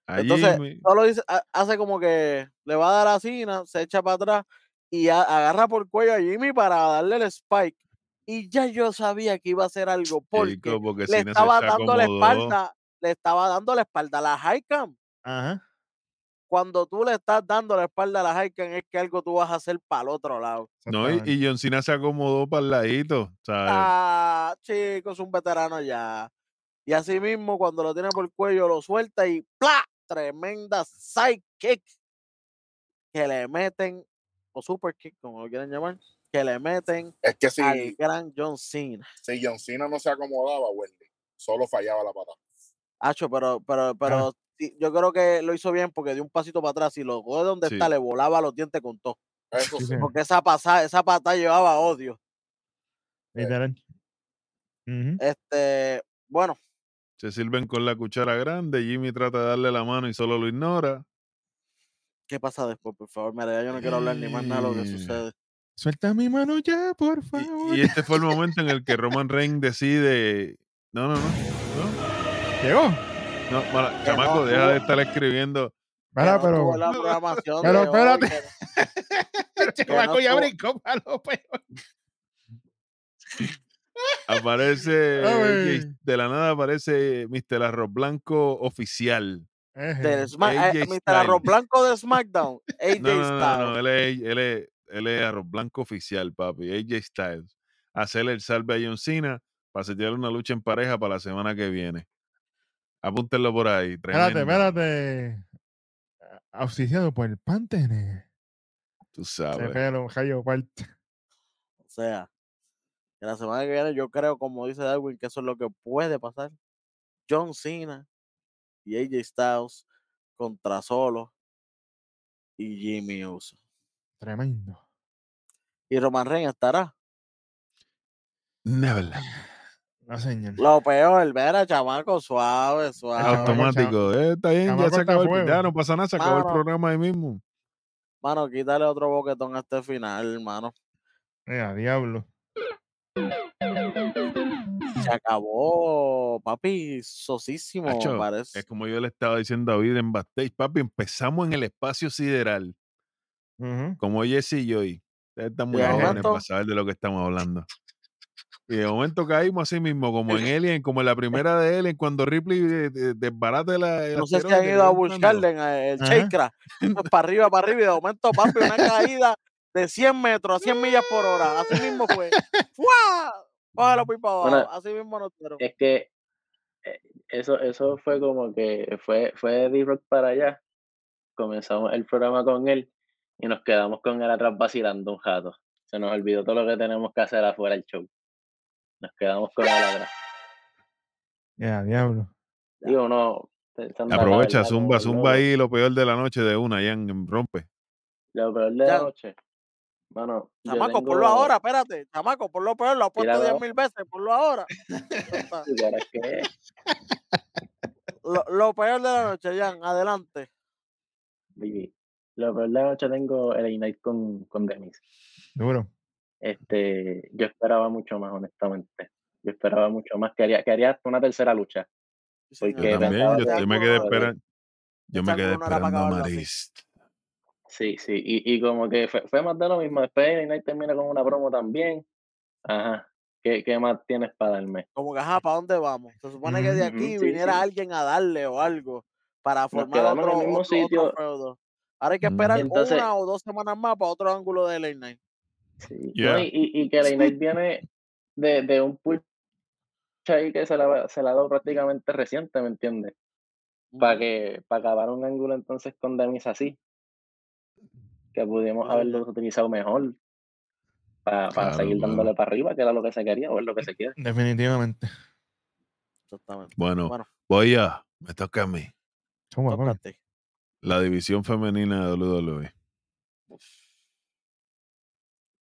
a 0.07 0.19
entonces 0.19 0.51
Jimmy. 0.53 0.79
solo 0.85 1.03
dice, 1.03 1.21
hace 1.53 1.77
como 1.77 1.97
que 1.99 2.45
le 2.65 2.75
va 2.75 2.89
a 2.89 3.05
dar 3.05 3.15
a 3.15 3.19
Cena, 3.21 3.63
se 3.65 3.81
echa 3.83 4.01
para 4.03 4.15
atrás 4.15 4.43
y 4.89 5.07
a- 5.07 5.21
agarra 5.21 5.67
por 5.69 5.89
cuello 5.89 6.13
a 6.13 6.19
Jimmy 6.19 6.51
para 6.51 6.75
darle 6.75 7.15
el 7.15 7.21
spike. 7.23 7.77
Y 8.25 8.49
ya 8.49 8.67
yo 8.67 8.93
sabía 8.93 9.39
que 9.39 9.49
iba 9.49 9.63
a 9.63 9.67
hacer 9.67 9.89
algo 9.89 10.21
porque 10.29 10.53
Chico, 10.53 10.81
porque 10.81 11.05
le 11.05 11.19
estaba 11.19 11.59
dando 11.59 11.95
la 11.95 12.03
espalda, 12.03 12.75
le 13.01 13.11
estaba 13.11 13.49
dando 13.49 13.75
la 13.75 13.81
espalda 13.81 14.19
a 14.19 14.21
la 14.21 14.37
high 14.37 14.61
cam. 14.63 14.95
Ajá. 15.23 15.67
Cuando 16.47 16.85
tú 16.85 17.03
le 17.03 17.13
estás 17.13 17.45
dando 17.47 17.75
la 17.77 17.85
espalda 17.85 18.19
a 18.19 18.23
la 18.23 18.33
high 18.33 18.51
cam 18.51 18.67
es 18.73 18.83
que 18.91 18.99
algo 18.99 19.21
tú 19.21 19.33
vas 19.33 19.49
a 19.49 19.55
hacer 19.55 19.79
para 19.87 20.03
el 20.03 20.09
otro 20.09 20.39
lado. 20.39 20.69
No, 20.85 21.09
y, 21.09 21.21
y 21.25 21.45
John 21.45 21.57
Cena 21.57 21.81
se 21.81 21.91
acomodó 21.91 22.47
para 22.47 22.61
el 22.61 22.71
ladito. 22.71 23.31
¿sabes? 23.41 23.71
Ah, 23.73 24.55
chicos, 24.61 25.19
un 25.19 25.31
veterano 25.31 25.81
ya. 25.81 26.29
Y 26.85 26.93
así 26.93 27.19
mismo, 27.19 27.57
cuando 27.57 27.83
lo 27.83 27.93
tiene 27.93 28.09
por 28.09 28.25
el 28.25 28.31
cuello, 28.31 28.67
lo 28.67 28.81
suelta 28.81 29.27
y 29.27 29.45
¡plá! 29.57 29.83
Tremenda 30.07 30.83
side 30.83 31.43
kick 31.57 31.81
que 33.13 33.27
le 33.27 33.47
meten, 33.47 34.05
o 34.53 34.61
super 34.61 34.95
kick, 34.95 35.15
como 35.21 35.41
lo 35.41 35.49
quieran 35.49 35.69
llamar, 35.69 35.97
que 36.31 36.43
le 36.43 36.59
meten 36.59 37.15
Es 37.21 37.35
que 37.35 37.49
si, 37.49 37.61
al 37.61 37.93
gran 37.97 38.33
John 38.35 38.57
Cena. 38.57 39.07
si 39.21 39.43
John 39.43 39.59
Cena 39.59 39.87
no 39.87 39.99
se 39.99 40.09
acomodaba, 40.09 40.69
Wendy, 40.71 41.05
solo 41.35 41.67
fallaba 41.67 42.03
la 42.03 42.13
pata. 42.13 42.31
Hacho, 42.99 43.29
pero, 43.29 43.59
pero, 43.61 43.95
pero 43.95 44.33
sí, 44.57 44.75
yo 44.79 44.93
creo 44.93 45.11
que 45.11 45.41
lo 45.41 45.53
hizo 45.53 45.71
bien 45.71 45.91
porque 45.91 46.13
dio 46.13 46.23
un 46.23 46.29
pasito 46.29 46.61
para 46.61 46.71
atrás 46.71 46.97
y 46.97 47.03
lo 47.03 47.21
coge 47.23 47.43
donde 47.43 47.67
Sí. 47.67 47.75
está, 47.75 47.89
le 47.89 47.97
volaba 47.97 48.39
los 48.41 48.53
dientes 48.55 48.81
con 48.81 48.99
todo. 48.99 49.17
Eso 49.51 49.77
Sí, 49.79 49.85
sí. 49.85 49.93
sí. 49.93 49.97
Porque 49.99 50.21
esa 50.21 50.41
pasada, 50.41 50.83
esa 50.83 51.03
patada 51.03 51.35
llevaba 51.35 51.77
odio. 51.79 52.19
Literal. 53.33 53.75
Ujú. 54.87 55.17
Este, 55.19 56.01
bueno, 56.29 56.57
Se 57.17 57.31
sirven 57.31 57.67
con 57.67 57.85
la 57.85 57.95
cuchara 57.95 58.35
grande. 58.35 58.81
Jimmy 58.83 59.11
trata 59.11 59.39
de 59.39 59.45
darle 59.49 59.71
la 59.71 59.83
mano 59.83 60.07
y 60.07 60.13
solo 60.13 60.37
lo 60.37 60.47
ignora. 60.47 61.05
¿qué 62.27 62.39
pasa 62.39 62.65
después, 62.65 62.95
por 62.95 63.09
favor? 63.09 63.33
Mira, 63.33 63.51
ya 63.61 63.63
yo 63.65 63.73
no 63.73 63.81
quiero 63.81 63.97
hablar 63.97 64.15
ni 64.15 64.29
más 64.29 64.43
nada 64.45 64.61
de 64.61 64.67
lo 64.69 64.73
que 64.73 64.87
Eh, 64.89 64.97
sucede. 64.97 65.31
Suelta 65.75 66.13
mi 66.13 66.29
mano 66.29 66.59
ya, 66.59 66.93
por 66.97 67.23
favor. 67.23 67.77
Y, 67.77 67.81
este 67.81 68.03
fue 68.03 68.17
el 68.17 68.23
momento 68.23 68.61
en 68.61 68.69
el 68.69 68.83
que 68.83 68.97
Roman 68.97 69.29
Reigns 69.29 69.61
decide. 69.61 70.57
No, 70.91 71.07
no, 71.07 71.15
no. 71.15 71.21
No, 71.21 72.63
Llegó. 72.63 72.89
no 73.51 73.63
mala- 73.73 74.03
chamaco, 74.03 74.35
no 74.35 74.45
deja 74.45 74.67
de 74.67 74.77
estar 74.77 74.99
escribiendo. 74.99 75.73
no 76.13 76.41
pero. 76.41 76.57
tuvo 76.57 76.77
la 76.77 76.91
programación 76.91 77.61
pero 77.61 77.79
hoy, 77.81 77.85
espérate. 77.85 78.43
El 79.55 79.73
chamaco 79.73 80.19
ya 80.19 80.35
brincó 80.35 80.79
para 80.79 81.01
lo 81.05 81.21
peor. 81.21 81.63
Aparece. 84.27 85.23
AJ 85.25 85.95
de 86.01 86.17
la 86.17 86.27
nada 86.27 86.51
aparece 86.51 87.27
Mr. 87.29 87.63
Arroz 87.63 87.91
Blanco 87.91 88.57
oficial. 88.59 89.45
Del 89.73 90.27
Sma- 90.27 90.49
AJ 90.49 90.75
eh, 90.75 90.85
Mr. 90.85 91.15
Arroz 91.15 91.41
Blanco 91.41 91.85
de 91.85 91.95
SmackDown, 91.95 92.59
AJ 92.79 92.99
No, 92.99 93.13
no, 93.13 93.39
no, 93.39 93.71
no, 93.71 93.79
él 93.79 93.87
es, 93.87 94.21
él 94.21 94.37
es 94.37 94.69
él 94.91 95.07
es 95.07 95.21
arroz 95.21 95.49
blanco 95.49 95.81
oficial, 95.81 96.33
papi. 96.33 96.71
AJ 96.71 97.03
Styles. 97.03 97.57
Hacerle 97.93 98.33
el 98.33 98.41
salve 98.41 98.75
a 98.75 98.87
John 98.87 98.97
Cena 98.97 99.41
para 99.71 99.83
setear 99.83 100.13
una 100.13 100.29
lucha 100.29 100.53
en 100.53 100.61
pareja 100.61 100.97
para 100.97 101.15
la 101.15 101.19
semana 101.19 101.55
que 101.55 101.69
viene. 101.69 102.07
Apúntenlo 103.01 103.51
por 103.51 103.67
ahí. 103.67 103.93
Espérate, 103.93 104.33
Tremendo. 104.33 104.67
espérate. 104.67 105.45
Auspiciado 106.51 107.11
por 107.13 107.29
el 107.29 107.37
Pantene. 107.37 108.29
Tú 109.11 109.25
sabes. 109.25 109.69
pelo, 109.71 110.07
Jayo 110.07 110.43
parte. 110.43 110.85
O 111.79 111.83
sea, 111.87 112.29
que 113.19 113.25
la 113.25 113.35
semana 113.35 113.63
que 113.63 113.71
viene 113.71 113.93
yo 113.93 114.09
creo, 114.09 114.37
como 114.37 114.67
dice 114.67 114.81
Darwin, 114.83 115.17
que 115.17 115.27
eso 115.27 115.39
es 115.39 115.45
lo 115.45 115.57
que 115.57 115.67
puede 115.83 116.19
pasar. 116.19 116.51
John 117.29 117.53
Cena 117.53 118.07
y 118.85 118.97
AJ 118.97 119.25
Styles 119.25 119.87
contra 120.37 120.81
Solo 120.81 121.33
y 122.57 122.77
Jimmy 122.77 123.25
Uso. 123.25 123.57
Tremendo. 124.21 124.79
Y 125.89 125.99
Roman 125.99 126.27
Reigns 126.27 126.53
estará. 126.53 126.95
Neverland. 128.63 129.25
No, 130.07 130.19
señor. 130.19 130.55
Lo 130.57 130.81
peor, 130.81 131.31
ver 131.31 131.65
chamaco, 131.67 132.19
suave, 132.19 132.91
suave. 132.91 133.37
Automático. 133.37 134.13
Eh, 134.13 134.33
está 134.33 134.49
bien, 134.49 134.77
ya 134.77 134.89
se 134.89 135.01
acabó 135.01 135.37
el 135.37 135.47
ya 135.47 135.63
no 135.63 135.71
pasa 135.71 135.95
nada, 135.95 136.09
se 136.09 136.17
acabó 136.17 136.39
el 136.39 136.43
programa 136.43 136.89
ahí 136.89 136.97
mismo. 136.97 137.41
Mano, 138.21 138.49
quítale 138.49 138.83
otro 138.83 139.07
boquetón 139.07 139.55
a 139.55 139.59
este 139.59 139.81
final, 139.81 140.33
hermano. 140.33 140.73
Mira, 141.45 141.73
diablo. 141.73 142.27
Se 145.01 145.11
acabó, 145.13 146.41
papi, 146.41 147.01
sosísimo, 147.03 147.87
Acho, 147.87 148.17
parece. 148.17 148.59
Es 148.59 148.65
como 148.65 148.87
yo 148.87 148.99
le 148.99 149.07
estaba 149.07 149.37
diciendo 149.37 149.71
a 149.71 149.75
David 149.75 149.95
en 149.95 150.11
backstage, 150.11 150.53
papi, 150.53 150.81
empezamos 150.81 151.47
en 151.47 151.53
el 151.53 151.63
espacio 151.63 152.09
sideral, 152.09 152.75
Como 153.97 154.23
Jesse 154.23 154.53
y 154.53 154.67
Joy. 154.71 155.01
Ustedes 155.29 155.51
están 155.51 155.69
muy 155.69 155.81
jóvenes 155.81 156.23
para 156.23 156.39
saber 156.41 156.65
de 156.65 156.75
lo 156.75 156.85
que 156.85 156.91
estamos 156.91 157.23
hablando. 157.25 157.65
Y 158.67 158.77
de 158.77 158.87
momento 158.87 159.27
caímos 159.27 159.63
así 159.63 159.81
mismo, 159.81 160.11
como 160.13 160.37
en 160.37 160.47
Alien, 160.55 160.81
como 160.81 161.01
en 161.01 161.05
la 161.05 161.15
primera 161.55 161.59
de 161.59 161.79
Alien, 161.79 161.95
cuando 161.97 162.25
Ripley 162.25 162.59
eh, 162.61 162.85
eh, 162.85 163.13
desbarata 163.15 163.77
la. 163.77 164.05
el 164.07 164.17
No 164.17 164.25
sé 164.25 164.39
si 164.41 164.53
han 164.53 164.63
ido 164.65 164.83
a 164.83 164.91
entrando. 164.91 165.41
Garden, 165.41 165.59
a- 165.59 165.85
el 165.87 166.01
Ajá. 166.01 166.15
Shakera, 166.15 166.51
para 167.11 167.27
arriba, 167.27 167.49
para 167.49 167.67
arriba, 167.67 167.81
y 167.81 167.85
de 167.85 167.91
momento, 167.91 168.31
papi, 168.31 168.59
una 168.59 168.77
caída 168.77 169.35
de 169.73 169.87
100 169.87 170.21
metros 170.21 170.55
a 170.55 170.59
100 170.59 170.81
millas 170.81 171.03
por 171.09 171.25
hora. 171.25 171.59
Así 171.61 171.81
mismo 171.81 172.07
fue. 172.07 172.29
¡Fua! 172.73 173.33
Para 173.73 174.01
abajo. 174.01 174.41
Bueno, 174.43 174.69
Así 174.71 174.89
mismo 174.93 175.19
nos 175.19 175.31
dieron. 175.37 175.57
Es 175.59 175.73
que 175.77 176.11
eh, 176.85 176.99
eso, 177.29 177.59
eso 177.59 177.97
fue 177.97 178.19
como 178.19 178.53
que 178.53 178.97
fue, 179.05 179.33
fue 179.35 179.51
de 179.53 179.69
D-Rock 179.69 180.03
para 180.07 180.29
allá. 180.29 180.61
Comenzamos 181.35 181.91
el 181.93 182.05
programa 182.05 182.43
con 182.43 182.67
él 182.67 182.89
y 183.41 183.47
nos 183.47 183.61
quedamos 183.63 184.01
con 184.01 184.21
él 184.21 184.29
atrás 184.31 184.57
vacilando 184.57 185.13
un 185.13 185.19
rato. 185.23 185.53
Se 185.85 185.99
nos 185.99 186.11
olvidó 186.11 186.43
todo 186.43 186.55
lo 186.63 186.67
que 186.67 186.77
tenemos 186.77 187.11
que 187.13 187.21
hacer 187.21 187.43
afuera 187.43 187.75
del 187.75 187.83
show. 187.85 188.07
Nos 189.01 189.11
quedamos 189.17 189.49
con 189.55 189.65
él 189.65 189.71
atrás. 189.71 190.09
Ya, 191.57 191.83
diablo. 191.83 192.33
Digo, 192.79 193.07
no. 193.09 193.49
Aprovecha, 194.11 194.59
verdad, 194.59 194.69
zumba, 194.69 194.99
zumba 194.99 195.31
ahí 195.33 195.55
lo 195.55 195.69
peor 195.69 195.91
de 195.93 196.05
la 196.05 196.15
noche 196.15 196.41
de 196.41 196.55
una, 196.55 196.81
ya 196.81 196.91
en 196.91 197.27
rompe. 197.27 197.67
Lo 198.33 198.53
peor 198.53 198.71
de 198.73 198.77
Ya. 198.85 198.97
la 198.97 198.99
noche. 198.99 199.35
Bueno, 200.09 200.51
Chamaco, 200.65 200.99
tengo- 200.99 201.05
ponlo 201.11 201.25
ahora, 201.25 201.55
espérate. 201.55 202.05
Chamaco, 202.13 202.51
ponlo 202.51 202.75
peor, 202.75 202.97
lo 202.97 203.05
has 203.05 203.11
puesto. 203.11 203.41
10 203.41 203.59
mil 203.61 203.73
veces, 203.73 204.05
ponlo 204.09 204.33
ahora. 204.33 204.65
Ya 204.87 204.97
está. 205.39 205.63
¿Y 205.75 205.83
ahora 205.83 205.97
qué? 206.11 206.41
Lo, 208.23 208.43
lo 208.49 208.73
peor 208.73 209.01
de 209.01 209.07
la 209.09 209.23
noche, 209.23 209.57
Jan, 209.57 209.83
adelante. 209.83 210.51
Baby. 211.55 211.93
Lo 212.35 212.53
peor 212.53 212.67
de 212.67 212.73
la 212.73 212.83
noche 212.83 213.09
tengo 213.09 213.53
el 213.55 213.79
Night 213.79 213.99
con, 214.01 214.45
con 214.45 214.65
Demis. 214.65 215.01
Duro. 215.53 215.87
Este, 216.39 217.29
yo 217.33 217.45
esperaba 217.45 217.89
mucho 217.89 218.19
más, 218.19 218.31
honestamente. 218.33 219.11
Yo 219.43 219.51
esperaba 219.51 219.89
mucho 219.89 220.17
más. 220.17 220.33
Quería, 220.35 220.63
quería 220.63 220.91
hasta 220.91 221.09
una 221.09 221.21
tercera 221.21 221.53
lucha. 221.53 221.87
Sí, 222.51 222.73
Porque 222.73 222.91
Yo 222.91 222.99
también, 222.99 223.37
yo, 223.37 223.67
me 223.67 223.79
quedé 223.79 223.95
esperando. 223.97 224.41
Yo 225.07 225.23
me 225.23 225.35
quedé 225.35 225.53
esperando 225.53 225.97
a. 225.97 226.09
Maris. 226.09 226.73
Sí, 227.67 227.97
sí. 227.97 228.13
Y, 228.13 228.55
y 228.55 228.61
como 228.61 228.89
que 228.89 229.07
fue, 229.07 229.21
fue 229.27 229.41
más 229.41 229.57
de 229.57 229.67
lo 229.69 229.77
mismo. 229.77 230.01
Después 230.01 230.27
el 230.27 230.47
Night 230.47 230.65
termina 230.65 230.95
con 230.95 231.05
una 231.05 231.23
promo 231.23 231.49
también. 231.51 232.05
Ajá. 232.63 233.07
¿Qué, 233.43 233.63
qué 233.63 233.79
más 233.79 233.99
tienes 234.05 234.31
para 234.37 234.51
darme? 234.51 234.87
Como 234.93 235.13
que, 235.13 235.19
ajá, 235.19 235.39
¿para 235.39 235.55
dónde 235.55 235.77
vamos? 235.77 236.13
Se 236.21 236.31
supone 236.31 236.61
que 236.61 236.73
de 236.73 236.85
aquí 236.85 237.17
sí, 237.17 237.25
viniera 237.25 237.53
sí. 237.53 237.59
alguien 237.59 237.91
a 237.91 238.03
darle 238.03 238.45
o 238.45 238.61
algo 238.61 239.03
para 239.41 239.67
formar 239.67 239.99
quedamos 239.99 240.23
en 240.23 240.29
otro, 240.29 240.41
el 240.41 240.47
mismo 240.47 240.59
otro, 240.59 240.77
otro 240.77 240.83
sitio. 240.83 241.59
Ahora 242.01 242.13
hay 242.13 242.19
que 242.19 242.25
esperar 242.27 242.59
Entonces- 242.59 242.97
una 242.97 243.15
o 243.15 243.25
dos 243.27 243.41
semanas 243.43 243.77
más 243.77 243.95
para 243.95 244.09
otro 244.11 244.33
ángulo 244.33 244.67
de 244.67 244.79
Late 244.79 244.95
Night. 244.95 245.19
Sí. 245.77 246.11
Yeah. 246.13 246.33
No, 246.33 246.39
y, 246.39 246.89
que 246.89 246.99
el 246.99 247.17
Night 247.17 247.37
viene 247.37 247.87
de, 248.35 248.63
de 248.63 248.81
un 248.81 248.97
push 248.97 249.19
ahí 250.27 250.51
que 250.51 250.65
se 250.65 250.77
la, 250.77 251.07
se 251.07 251.21
la 251.21 251.31
ha 251.31 251.33
dado 251.35 251.47
prácticamente 251.47 252.11
reciente, 252.11 252.59
¿me 252.61 252.69
entiendes? 252.69 253.13
Para 253.97 254.17
que 254.17 254.61
para 254.67 254.79
acabar 254.79 255.09
un 255.09 255.23
ángulo 255.25 255.53
entonces 255.53 255.93
con 255.99 256.17
Demis 256.17 256.47
así. 256.47 256.77
Que 258.33 258.45
pudimos 258.45 258.89
haberlo 258.89 259.19
utilizado 259.27 259.69
mejor 259.69 260.13
para, 261.23 261.49
para 261.49 261.69
Claro, 261.69 261.73
seguir 261.77 261.97
claro. 261.97 262.07
dándole 262.15 262.33
para 262.35 262.49
arriba, 262.49 262.73
que 262.75 262.81
era 262.81 262.93
lo 262.93 263.03
que 263.03 263.11
se 263.11 263.23
quería 263.23 263.51
o 263.51 263.59
es 263.59 263.65
lo 263.65 263.75
que 263.75 263.83
se 263.83 263.95
quiere. 263.95 264.13
Definitivamente. 264.17 265.07
Exactamente. 266.25 266.73
Bueno, 266.77 267.09
Bueno. 267.09 267.27
voy 267.47 267.75
a. 267.75 268.03
Me 268.19 268.33
toca 268.33 268.63
a 268.63 268.67
mí. 268.67 268.87
Toma. 269.49 269.75
La 270.83 270.99
división 270.99 271.43
femenina 271.43 272.07
de 272.07 272.13
WWE. 272.13 272.73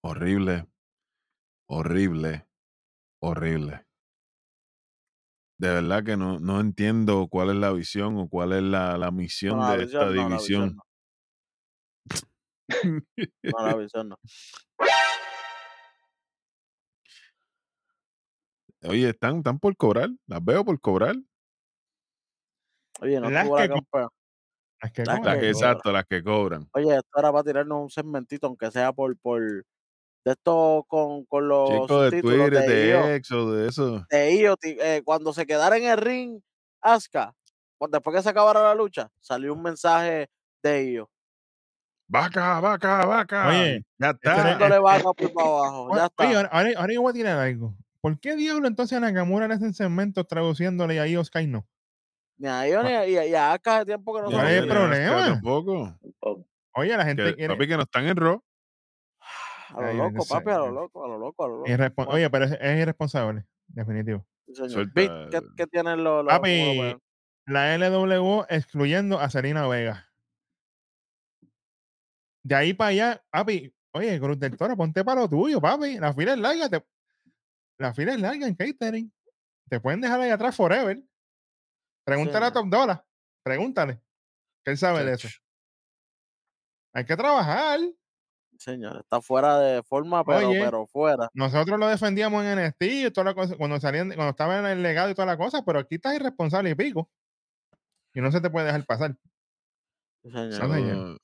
Horrible. 0.02 0.66
Horrible. 1.68 2.48
Horrible. 3.22 3.86
De 5.60 5.70
verdad 5.70 6.06
que 6.06 6.16
no, 6.16 6.40
no 6.40 6.62
entiendo 6.62 7.28
cuál 7.30 7.50
es 7.50 7.58
la 7.58 7.74
visión 7.74 8.18
o 8.18 8.30
cuál 8.30 8.54
es 8.54 8.64
la, 8.64 8.98
la 8.98 9.12
misión 9.12 9.58
No, 9.58 9.64
la 9.64 9.76
de 9.76 9.84
esta 9.84 10.06
visión 10.06 10.16
no, 10.16 10.30
la 10.30 10.38
visión 10.38 10.62
división. 10.62 10.76
no. 10.76 10.84
No, 13.44 13.68
la 13.68 13.76
visión 13.76 14.10
no. 14.10 14.20
Oye, 18.84 19.10
están, 19.10 19.40
están 19.40 19.60
por 19.60 19.76
cobrar. 19.76 20.10
Las 20.28 20.46
veo 20.46 20.64
por 20.64 20.80
cobrar. 20.80 21.16
Oye, 23.02 23.20
no 23.20 23.30
Las 23.30 23.46
tuvo 23.46 23.60
la 23.60 23.68
campeona. 23.68 24.08
Las 24.82 24.92
que 24.92 25.06
Las 25.06 25.20
que 25.40 25.50
exacto, 25.50 25.92
las 25.92 26.06
que 26.06 26.24
cobran. 26.24 26.68
Oye, 26.74 26.96
esto 26.96 27.20
era 27.20 27.32
para 27.32 27.44
tirarnos 27.44 27.82
un 27.82 27.90
segmentito, 27.90 28.48
aunque 28.48 28.72
sea 28.72 28.94
por, 28.94 29.18
por 29.18 29.42
de 29.42 30.32
esto 30.32 30.86
con, 30.88 31.26
con 31.26 31.48
los 31.48 31.70
Chicos 31.70 32.12
de 32.12 32.22
Twitter, 32.22 32.52
de 32.52 32.76
de 32.76 33.16
Exo, 33.16 33.52
de 33.54 33.68
eso. 33.68 34.06
de 34.10 34.56
ti- 34.62 34.78
eh, 34.80 35.02
cuando 35.04 35.34
se 35.34 35.46
quedara 35.46 35.78
en 35.78 35.86
el 35.86 35.98
ring, 35.98 36.42
Asuka, 36.82 37.34
pues 37.78 37.92
después 37.92 38.16
que 38.16 38.24
se 38.24 38.30
acabara 38.30 38.62
la 38.62 38.76
lucha, 38.76 39.10
salió 39.20 39.54
un 39.54 39.62
mensaje 39.64 40.28
de 40.64 40.84
IO. 40.92 41.10
Vaca, 42.08 42.60
vaca, 42.60 43.06
vaca. 43.06 43.50
Oye, 43.50 43.84
ya 44.00 44.10
este 44.10 44.30
está. 44.30 44.80
vaca 44.80 45.14
por 45.14 45.34
para 45.34 45.48
abajo. 45.48 45.90
Ya 45.96 46.06
Oye, 46.06 46.06
está. 46.06 46.24
ahora, 46.26 46.50
ahora, 46.52 46.70
ahora 46.78 46.94
yo 46.94 47.02
voy 47.02 47.10
a 47.12 47.14
tirar 47.14 47.38
algo. 47.40 47.76
¿Por 48.02 48.20
qué 48.20 48.36
diablo 48.36 48.68
entonces 48.68 48.98
a 48.98 49.02
Nakamura 49.02 49.48
le 49.48 49.54
hacen 49.56 49.74
segmentos 49.74 50.26
traduciéndole 50.28 51.00
ahí 51.00 51.16
a 51.16 51.24
Sky 51.24 51.48
no? 51.48 51.68
IO 52.48 52.84
ni 52.84 52.90
a, 52.94 53.08
y 53.08 53.18
a, 53.18 53.26
y 53.28 53.34
a 53.36 53.52
Asuka 53.52 53.76
hace 53.78 53.86
tiempo 53.88 54.16
que 54.16 54.22
no 54.22 54.32
Ya 54.32 54.38
¿Cuál 54.38 54.48
se 54.48 54.58
es 54.60 54.66
lo 54.66 54.74
el 54.74 54.80
viene 54.90 54.96
tiran. 54.96 55.42
problema? 55.42 56.00
Tampoco. 56.14 56.46
Oye, 56.76 56.98
la 56.98 57.06
gente 57.06 57.24
Que, 57.24 57.36
quiere. 57.36 57.54
papi, 57.54 57.68
que 57.68 57.76
no 57.78 57.84
están 57.84 58.08
en 58.08 58.16
Raw. 58.18 58.44
A 59.70 59.82
lo 59.82 59.94
loco, 59.94 60.26
papi, 60.28 60.50
a 60.50 60.58
lo 60.58 60.72
loco, 60.72 61.06
a 61.06 61.08
lo 61.08 61.18
loco, 61.20 61.44
a 61.44 61.48
lo 61.48 61.58
loco. 61.58 61.70
irrespo- 61.70 61.96
Bueno, 61.98 62.12
Oye, 62.14 62.30
pero 62.30 62.46
es, 62.46 62.52
es 62.60 62.80
irresponsable, 62.80 63.46
definitivo. 63.68 64.26
señor. 64.54 64.92
¿qué, 64.94 65.42
qué 65.58 65.68
tienen 65.68 66.04
los, 66.04 66.24
los 66.26 66.34
Papi, 66.34 66.96
la 67.46 67.76
LW 67.78 68.46
excluyendo 68.50 69.20
a 69.20 69.30
Selena 69.30 69.68
Vega. 69.68 70.08
De 72.44 72.56
ahí 72.56 72.74
para 72.74 72.90
allá, 72.90 73.24
papi, 73.30 73.74
oye, 73.92 74.20
Cruz 74.20 74.40
del 74.40 74.56
Toro, 74.58 74.76
ponte 74.78 75.04
para 75.04 75.22
lo 75.22 75.30
tuyo, 75.30 75.60
papi. 75.62 76.00
La 76.00 76.14
fila 76.14 76.34
es 76.34 76.40
larga, 76.40 76.70
te- 76.70 76.86
la 77.78 77.94
fila 77.94 78.14
es 78.14 78.20
larga 78.22 78.48
en 78.48 78.56
catering. 78.56 79.12
Te 79.70 79.80
pueden 79.80 80.02
dejar 80.02 80.20
ahí 80.22 80.30
atrás 80.32 80.56
forever. 80.56 81.00
Pregúntale 82.10 82.45
a. 82.47 82.51
Top 82.51 82.68
Dollar, 82.68 83.05
pregúntale. 83.43 84.01
Que 84.64 84.72
él 84.72 84.78
sabe 84.78 85.03
de 85.05 85.14
eso. 85.14 85.28
Hay 86.93 87.05
que 87.05 87.16
trabajar. 87.16 87.80
Señor, 88.57 88.97
está 88.97 89.22
fuera 89.22 89.60
de 89.60 89.84
forma, 89.84 90.24
pero, 90.26 90.49
Oye. 90.49 90.60
pero 90.60 90.88
fuera. 90.88 91.30
Nosotros 91.34 91.80
lo 91.80 91.88
defendíamos 91.88 92.43
en 92.43 92.60
NXT 92.60 92.82
y 92.82 93.12
toda 93.12 93.26
la 93.26 93.34
cosa, 93.36 93.55
cuando 93.55 93.80
salían, 93.80 94.07
cuando 94.07 94.32
estaba 94.32 94.60
en 94.60 94.66
el 94.66 94.84
legado 94.84 95.10
y 95.12 95.14
toda 95.14 95.28
la 95.28 95.38
cosa, 95.38 95.64
pero 95.64 95.80
aquí 95.80 95.95
estás 95.95 96.16
irresponsable 96.16 96.72
y 96.72 96.76
pico. 96.76 97.10
Y 98.14 98.22
no 98.22 98.32
se 98.32 98.41
te 98.41 98.49
puede 98.49 98.66
dejar 98.66 98.86
pasar. 98.86 99.16
Señor. 100.24 101.20